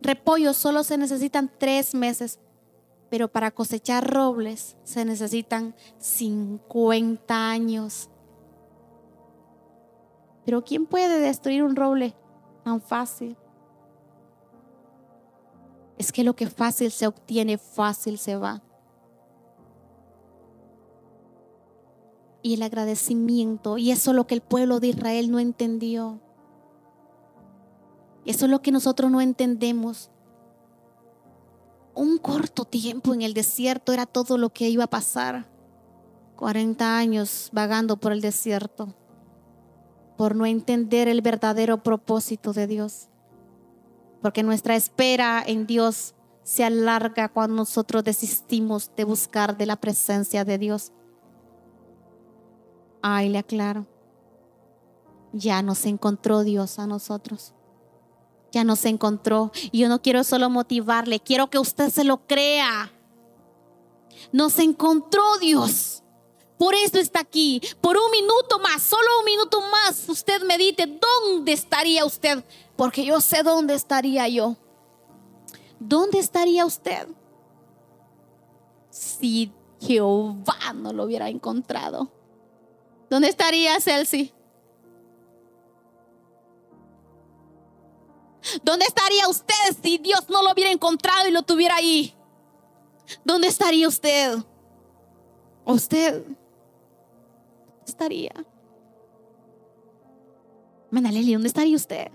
repollo 0.00 0.52
solo 0.52 0.84
se 0.84 0.98
necesitan 0.98 1.50
tres 1.58 1.94
meses, 1.94 2.38
pero 3.10 3.28
para 3.28 3.50
cosechar 3.50 4.08
robles 4.08 4.76
se 4.84 5.04
necesitan 5.04 5.74
50 5.98 7.50
años. 7.50 8.10
Pero 10.44 10.64
¿quién 10.64 10.86
puede 10.86 11.18
destruir 11.18 11.62
un 11.62 11.76
roble 11.76 12.14
tan 12.64 12.80
fácil? 12.80 13.36
Es 15.98 16.12
que 16.12 16.24
lo 16.24 16.36
que 16.36 16.46
fácil 16.46 16.90
se 16.90 17.06
obtiene, 17.06 17.58
fácil 17.58 18.18
se 18.18 18.36
va. 18.36 18.62
y 22.46 22.54
el 22.54 22.62
agradecimiento. 22.62 23.76
Y 23.76 23.90
eso 23.90 24.12
es 24.12 24.16
lo 24.16 24.28
que 24.28 24.36
el 24.36 24.40
pueblo 24.40 24.78
de 24.78 24.86
Israel 24.86 25.32
no 25.32 25.40
entendió. 25.40 26.20
Eso 28.26 28.44
es 28.44 28.50
lo 28.50 28.60
que 28.60 28.72
nosotros 28.72 29.10
no 29.10 29.20
entendemos. 29.20 30.10
Un 31.94 32.18
corto 32.18 32.64
tiempo 32.64 33.14
en 33.14 33.22
el 33.22 33.32
desierto 33.32 33.92
era 33.92 34.04
todo 34.04 34.36
lo 34.36 34.50
que 34.50 34.68
iba 34.68 34.84
a 34.84 34.90
pasar. 34.90 35.48
40 36.36 36.98
años 36.98 37.48
vagando 37.52 37.96
por 37.96 38.12
el 38.12 38.20
desierto 38.20 38.94
por 40.16 40.34
no 40.34 40.46
entender 40.46 41.08
el 41.08 41.20
verdadero 41.20 41.82
propósito 41.82 42.52
de 42.52 42.66
Dios. 42.66 43.08
Porque 44.22 44.42
nuestra 44.42 44.74
espera 44.74 45.42
en 45.46 45.66
Dios 45.66 46.14
se 46.42 46.64
alarga 46.64 47.28
cuando 47.28 47.56
nosotros 47.56 48.02
desistimos 48.04 48.90
de 48.96 49.04
buscar 49.04 49.56
de 49.56 49.66
la 49.66 49.76
presencia 49.76 50.44
de 50.44 50.58
Dios. 50.58 50.92
Ay, 53.02 53.28
le 53.28 53.38
aclaro. 53.38 53.86
Ya 55.32 55.60
nos 55.62 55.84
encontró 55.84 56.44
Dios 56.44 56.78
a 56.78 56.86
nosotros. 56.86 57.52
Ya 58.56 58.64
nos 58.64 58.86
encontró. 58.86 59.52
Y 59.70 59.80
yo 59.80 59.90
no 59.90 60.00
quiero 60.00 60.24
solo 60.24 60.48
motivarle, 60.48 61.20
quiero 61.20 61.50
que 61.50 61.58
usted 61.58 61.90
se 61.90 62.04
lo 62.04 62.26
crea. 62.26 62.90
Nos 64.32 64.58
encontró 64.58 65.36
Dios. 65.36 66.02
Por 66.58 66.74
eso 66.74 66.98
está 66.98 67.20
aquí. 67.20 67.60
Por 67.82 67.98
un 67.98 68.10
minuto 68.10 68.58
más, 68.60 68.80
solo 68.80 69.06
un 69.18 69.26
minuto 69.26 69.60
más, 69.60 70.08
usted 70.08 70.42
medite 70.44 70.86
dónde 70.86 71.52
estaría 71.52 72.06
usted. 72.06 72.42
Porque 72.76 73.04
yo 73.04 73.20
sé 73.20 73.42
dónde 73.42 73.74
estaría 73.74 74.26
yo. 74.26 74.56
¿Dónde 75.78 76.18
estaría 76.18 76.64
usted? 76.64 77.08
Si 78.88 79.52
Jehová 79.82 80.72
no 80.74 80.94
lo 80.94 81.04
hubiera 81.04 81.28
encontrado. 81.28 82.10
¿Dónde 83.10 83.28
estaría 83.28 83.78
Celsi? 83.82 84.32
¿Dónde 88.62 88.86
estaría 88.86 89.28
usted 89.28 89.54
si 89.82 89.98
Dios 89.98 90.28
no 90.28 90.42
lo 90.42 90.52
hubiera 90.52 90.70
encontrado 90.70 91.28
y 91.28 91.32
lo 91.32 91.42
tuviera 91.42 91.76
ahí? 91.76 92.14
¿Dónde 93.24 93.48
estaría 93.48 93.86
usted? 93.88 94.38
¿Usted 95.64 96.24
estaría? 97.86 98.32
Manaleli, 100.90 101.32
¿dónde 101.32 101.48
estaría 101.48 101.76
usted? 101.76 102.10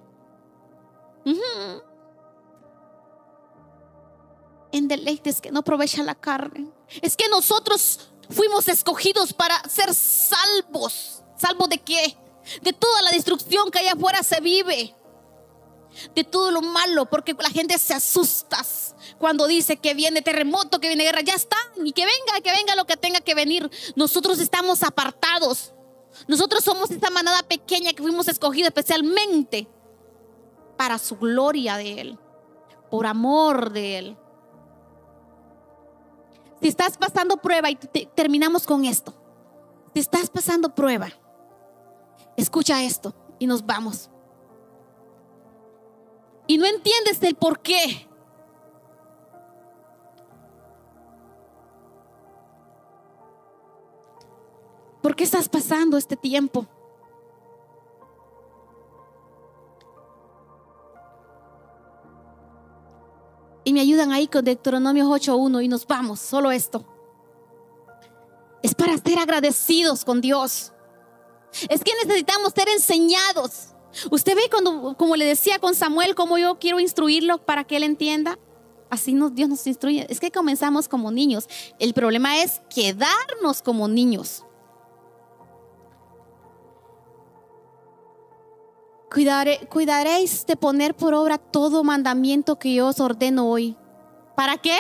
En 4.72 4.88
deleites 4.88 5.42
que 5.42 5.52
no 5.52 5.60
aprovecha 5.60 6.02
la 6.04 6.16
carne. 6.16 6.72
Es 7.02 7.18
que 7.18 7.28
nosotros 7.30 8.10
fuimos 8.30 8.68
escogidos 8.68 9.34
para 9.34 9.62
ser 9.70 9.94
salvos. 9.94 11.24
¿Salvos 11.38 11.70
de 11.70 11.78
qué? 11.78 12.18
De 12.62 12.74
toda 12.74 13.02
la 13.02 13.12
destrucción 13.12 13.70
que 13.70 13.80
allá 13.80 13.94
afuera 13.94 14.24
se 14.24 14.40
vive. 14.40 14.96
De 16.16 16.24
todo 16.24 16.52
lo 16.52 16.62
malo, 16.62 17.06
porque 17.06 17.34
la 17.34 17.50
gente 17.50 17.78
se 17.78 17.94
asusta 17.94 18.66
cuando 19.18 19.48
dice 19.48 19.78
que 19.78 19.94
viene 19.94 20.22
terremoto, 20.22 20.80
que 20.80 20.88
viene 20.88 21.04
guerra. 21.04 21.22
Ya 21.22 21.36
está, 21.36 21.58
y 21.84 21.92
que 21.92 22.06
venga, 22.06 22.42
que 22.42 22.52
venga 22.52 22.76
lo 22.76 22.86
que 22.86 22.98
tenga 22.98 23.20
que 23.20 23.36
venir. 23.36 23.70
Nosotros 23.96 24.40
estamos 24.40 24.84
apartados. 24.84 25.74
Nosotros 26.28 26.64
somos 26.64 26.92
esta 26.92 27.10
manada 27.10 27.44
pequeña 27.44 27.94
que 27.94 28.04
fuimos 28.04 28.28
escogidos 28.28 28.68
especialmente 28.68 29.68
para 30.78 30.98
su 30.98 31.18
gloria 31.18 31.78
de 31.78 32.02
Él, 32.02 32.20
por 32.90 33.06
amor 33.06 33.72
de 33.72 33.98
Él. 33.98 34.18
Si 36.62 36.68
estás 36.68 36.98
pasando 36.98 37.38
prueba 37.38 37.72
y 37.72 37.76
terminamos 37.76 38.66
con 38.66 38.86
esto, 38.86 39.14
si 39.94 40.00
estás 40.00 40.30
pasando 40.30 40.76
prueba, 40.76 41.10
escucha 42.38 42.84
esto 42.84 43.16
y 43.40 43.48
nos 43.48 43.66
vamos. 43.66 44.11
Y 46.48 46.58
no 46.58 46.66
entiendes 46.66 47.22
el 47.24 47.36
por 47.36 47.60
qué. 47.60 48.08
¿Por 55.02 55.16
qué 55.16 55.24
estás 55.24 55.50
pasando 55.50 55.98
este 55.98 56.16
tiempo? 56.16 56.68
Y 63.64 63.74
me 63.74 63.82
ayudan 63.82 64.12
ahí 64.12 64.28
con 64.28 64.44
Deuteronomio 64.44 65.06
8.1 65.06 65.64
y 65.64 65.68
nos 65.68 65.86
vamos, 65.86 66.20
solo 66.20 66.52
esto. 66.52 66.86
Es 68.62 68.76
para 68.76 68.98
ser 68.98 69.18
agradecidos 69.20 70.04
con 70.04 70.22
Dios. 70.22 70.72
Es 71.70 71.84
que 71.84 71.92
necesitamos 72.04 72.54
ser 72.54 72.70
enseñados. 72.70 73.71
Usted 74.10 74.36
ve 74.36 74.44
cuando, 74.50 74.96
como 74.98 75.16
le 75.16 75.26
decía 75.26 75.60
con 75.60 75.76
Samuel, 75.76 76.16
como 76.16 76.38
yo 76.38 76.60
quiero 76.60 76.80
instruirlo 76.80 77.40
para 77.40 77.64
que 77.64 77.78
él 77.78 77.84
entienda. 77.84 78.38
Así 78.90 79.14
nos, 79.14 79.34
Dios 79.34 79.50
nos 79.50 79.66
instruye. 79.68 80.06
Es 80.10 80.20
que 80.20 80.32
comenzamos 80.32 80.88
como 80.88 81.12
niños. 81.12 81.48
El 81.80 81.94
problema 81.94 82.42
es 82.42 82.62
quedarnos 82.70 83.62
como 83.62 83.88
niños. 83.88 84.44
cuidaréis 89.70 90.46
de 90.46 90.56
poner 90.56 90.96
por 90.96 91.14
obra 91.14 91.38
todo 91.38 91.84
mandamiento 91.84 92.58
que 92.58 92.74
yo 92.74 92.88
os 92.88 93.00
ordeno 93.00 93.50
hoy. 93.50 93.76
¿Para 94.36 94.58
qué? 94.58 94.78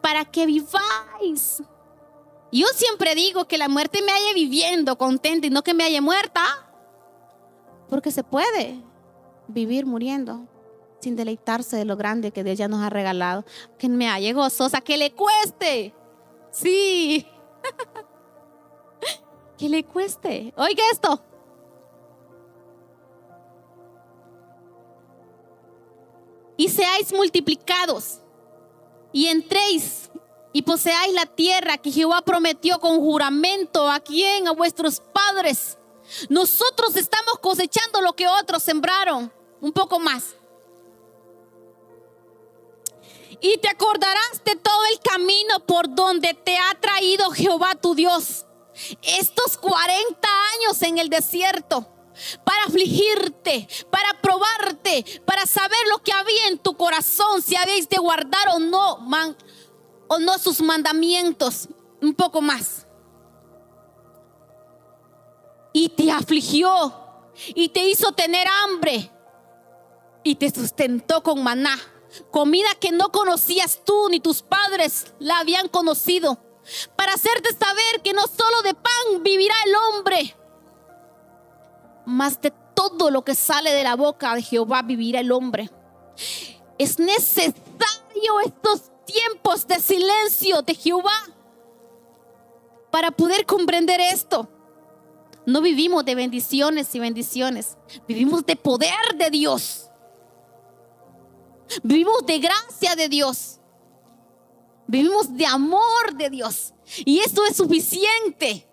Para 0.00 0.24
que 0.24 0.46
viváis. 0.46 1.62
Yo 2.50 2.66
siempre 2.74 3.14
digo 3.14 3.46
que 3.46 3.58
la 3.58 3.68
muerte 3.68 4.02
me 4.02 4.12
haya 4.12 4.32
viviendo 4.34 4.98
contenta 4.98 5.46
y 5.46 5.50
no 5.50 5.62
que 5.62 5.74
me 5.74 5.84
haya 5.84 6.00
muerta. 6.00 6.65
Porque 7.88 8.10
se 8.10 8.24
puede 8.24 8.82
vivir 9.48 9.86
muriendo 9.86 10.46
sin 11.00 11.14
deleitarse 11.14 11.76
de 11.76 11.84
lo 11.84 11.96
grande 11.96 12.32
que 12.32 12.42
Dios 12.42 12.58
ya 12.58 12.68
nos 12.68 12.82
ha 12.82 12.90
regalado. 12.90 13.44
Que 13.78 13.88
me 13.88 14.08
haya 14.08 14.32
gozosa, 14.32 14.80
que 14.80 14.96
le 14.96 15.12
cueste. 15.12 15.94
Sí. 16.50 17.26
que 19.58 19.68
le 19.68 19.84
cueste. 19.84 20.52
Oiga 20.56 20.82
esto. 20.92 21.20
y 26.56 26.68
seáis 26.68 27.12
multiplicados 27.12 28.20
y 29.12 29.26
entréis 29.26 30.10
y 30.52 30.62
poseáis 30.62 31.12
la 31.12 31.26
tierra 31.26 31.76
que 31.76 31.92
Jehová 31.92 32.22
prometió 32.22 32.78
con 32.78 32.98
juramento 32.98 33.90
a 33.90 34.00
quien, 34.00 34.48
a 34.48 34.52
vuestros 34.52 35.00
padres. 35.00 35.75
Nosotros 36.28 36.96
estamos 36.96 37.38
cosechando 37.40 38.00
lo 38.00 38.14
que 38.14 38.28
otros 38.28 38.62
sembraron, 38.62 39.32
un 39.60 39.72
poco 39.72 39.98
más. 39.98 40.36
Y 43.40 43.58
te 43.58 43.68
acordarás 43.68 44.42
de 44.44 44.56
todo 44.56 44.84
el 44.92 45.00
camino 45.00 45.60
por 45.66 45.94
donde 45.94 46.34
te 46.34 46.56
ha 46.56 46.74
traído 46.80 47.30
Jehová 47.30 47.74
tu 47.74 47.94
Dios. 47.94 48.46
Estos 49.02 49.58
40 49.58 50.28
años 50.54 50.82
en 50.82 50.98
el 50.98 51.08
desierto 51.08 51.86
para 52.44 52.64
afligirte, 52.64 53.68
para 53.90 54.20
probarte, 54.20 55.04
para 55.24 55.44
saber 55.46 55.78
lo 55.90 56.02
que 56.02 56.12
había 56.12 56.48
en 56.48 56.58
tu 56.58 56.76
corazón, 56.76 57.42
si 57.42 57.56
habéis 57.56 57.88
de 57.88 57.98
guardar 57.98 58.48
o 58.54 58.58
no, 58.58 58.98
o 60.08 60.18
no 60.18 60.38
sus 60.38 60.60
mandamientos, 60.60 61.68
un 62.00 62.14
poco 62.14 62.40
más. 62.40 62.85
Y 65.76 65.90
te 65.90 66.10
afligió 66.10 66.94
y 67.48 67.68
te 67.68 67.86
hizo 67.86 68.10
tener 68.12 68.48
hambre 68.48 69.12
y 70.22 70.36
te 70.36 70.48
sustentó 70.48 71.22
con 71.22 71.42
maná, 71.42 71.76
comida 72.30 72.68
que 72.80 72.92
no 72.92 73.10
conocías 73.10 73.82
tú 73.84 74.08
ni 74.08 74.18
tus 74.18 74.40
padres 74.40 75.12
la 75.18 75.38
habían 75.38 75.68
conocido, 75.68 76.38
para 76.96 77.12
hacerte 77.12 77.50
saber 77.52 78.00
que 78.02 78.14
no 78.14 78.22
solo 78.26 78.62
de 78.62 78.72
pan 78.72 79.22
vivirá 79.22 79.54
el 79.66 79.74
hombre, 79.74 80.36
más 82.06 82.40
de 82.40 82.54
todo 82.74 83.10
lo 83.10 83.22
que 83.22 83.34
sale 83.34 83.74
de 83.74 83.82
la 83.82 83.96
boca 83.96 84.34
de 84.34 84.40
Jehová 84.40 84.80
vivirá 84.80 85.20
el 85.20 85.30
hombre. 85.30 85.70
Es 86.78 86.98
necesario 86.98 88.40
estos 88.46 88.90
tiempos 89.04 89.66
de 89.66 89.78
silencio 89.80 90.62
de 90.62 90.74
Jehová 90.74 91.20
para 92.90 93.10
poder 93.10 93.44
comprender 93.44 94.00
esto. 94.00 94.48
No 95.46 95.60
vivimos 95.62 96.04
de 96.04 96.16
bendiciones 96.16 96.92
y 96.94 96.98
bendiciones, 96.98 97.78
vivimos 98.08 98.44
de 98.44 98.56
poder 98.56 99.16
de 99.16 99.30
Dios. 99.30 99.88
Vivimos 101.82 102.26
de 102.26 102.38
gracia 102.38 102.96
de 102.96 103.08
Dios. 103.08 103.60
Vivimos 104.88 105.36
de 105.36 105.46
amor 105.46 106.14
de 106.16 106.30
Dios. 106.30 106.74
Y 107.04 107.20
eso 107.20 107.44
es 107.44 107.56
suficiente. 107.56 108.68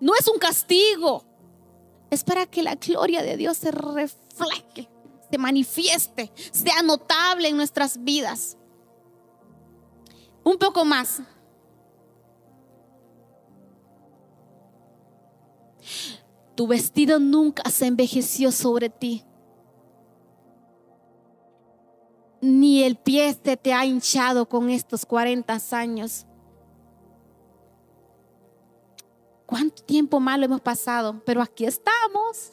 No 0.00 0.14
es 0.14 0.28
un 0.28 0.38
castigo. 0.38 1.24
Es 2.10 2.22
para 2.24 2.46
que 2.46 2.62
la 2.62 2.76
gloria 2.76 3.22
de 3.22 3.36
Dios 3.36 3.56
se 3.56 3.72
refleje, 3.72 4.88
se 5.28 5.38
manifieste, 5.38 6.32
sea 6.52 6.82
notable 6.82 7.48
en 7.48 7.56
nuestras 7.56 8.02
vidas. 8.04 8.56
Un 10.44 10.56
poco 10.56 10.84
más. 10.84 11.20
Tu 16.54 16.66
vestido 16.66 17.18
nunca 17.18 17.70
se 17.70 17.86
envejeció 17.86 18.50
sobre 18.50 18.88
ti. 18.88 19.24
Ni 22.40 22.82
el 22.82 22.96
pie 22.96 23.36
se 23.42 23.56
te 23.56 23.72
ha 23.72 23.84
hinchado 23.84 24.48
con 24.48 24.70
estos 24.70 25.04
40 25.04 25.58
años. 25.72 26.26
¿Cuánto 29.46 29.82
tiempo 29.84 30.18
malo 30.18 30.44
hemos 30.44 30.60
pasado? 30.60 31.22
Pero 31.24 31.40
aquí 31.40 31.64
estamos. 31.64 32.52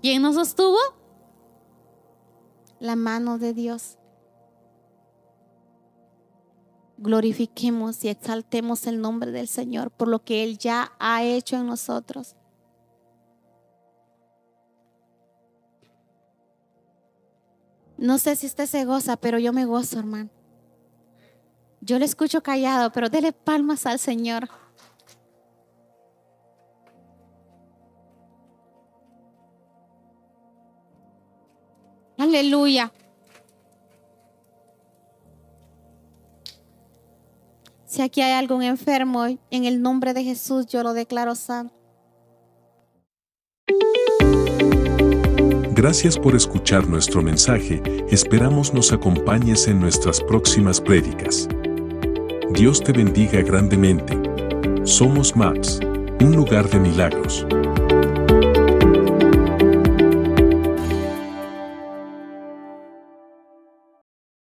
¿Quién 0.00 0.22
nos 0.22 0.34
sostuvo? 0.34 0.78
La 2.80 2.96
mano 2.96 3.38
de 3.38 3.52
Dios. 3.52 3.98
Glorifiquemos 6.96 8.04
y 8.04 8.08
exaltemos 8.08 8.86
el 8.86 9.00
nombre 9.00 9.32
del 9.32 9.48
Señor 9.48 9.90
por 9.90 10.08
lo 10.08 10.24
que 10.24 10.44
Él 10.44 10.58
ya 10.58 10.92
ha 10.98 11.22
hecho 11.24 11.56
en 11.56 11.66
nosotros. 11.66 12.36
No 17.96 18.18
sé 18.18 18.36
si 18.36 18.46
usted 18.46 18.66
se 18.66 18.84
goza, 18.84 19.16
pero 19.16 19.38
yo 19.38 19.52
me 19.52 19.64
gozo, 19.64 19.98
hermano. 19.98 20.30
Yo 21.80 21.98
le 21.98 22.04
escucho 22.04 22.42
callado, 22.42 22.90
pero 22.92 23.08
dele 23.08 23.32
palmas 23.32 23.86
al 23.86 23.98
Señor. 23.98 24.48
Aleluya. 32.16 32.92
Si 37.94 38.02
aquí 38.02 38.22
hay 38.22 38.32
algún 38.32 38.64
enfermo, 38.64 39.24
en 39.24 39.64
el 39.66 39.80
nombre 39.80 40.14
de 40.14 40.24
Jesús 40.24 40.66
yo 40.66 40.82
lo 40.82 40.94
declaro 40.94 41.36
santo. 41.36 41.72
Gracias 45.76 46.18
por 46.18 46.34
escuchar 46.34 46.88
nuestro 46.88 47.22
mensaje, 47.22 47.80
esperamos 48.10 48.74
nos 48.74 48.92
acompañes 48.92 49.68
en 49.68 49.78
nuestras 49.78 50.20
próximas 50.20 50.80
prédicas. 50.80 51.48
Dios 52.52 52.82
te 52.82 52.90
bendiga 52.90 53.40
grandemente. 53.42 54.18
Somos 54.82 55.36
MAPS, 55.36 55.78
un 56.20 56.34
lugar 56.34 56.68
de 56.70 56.80
milagros. 56.80 57.46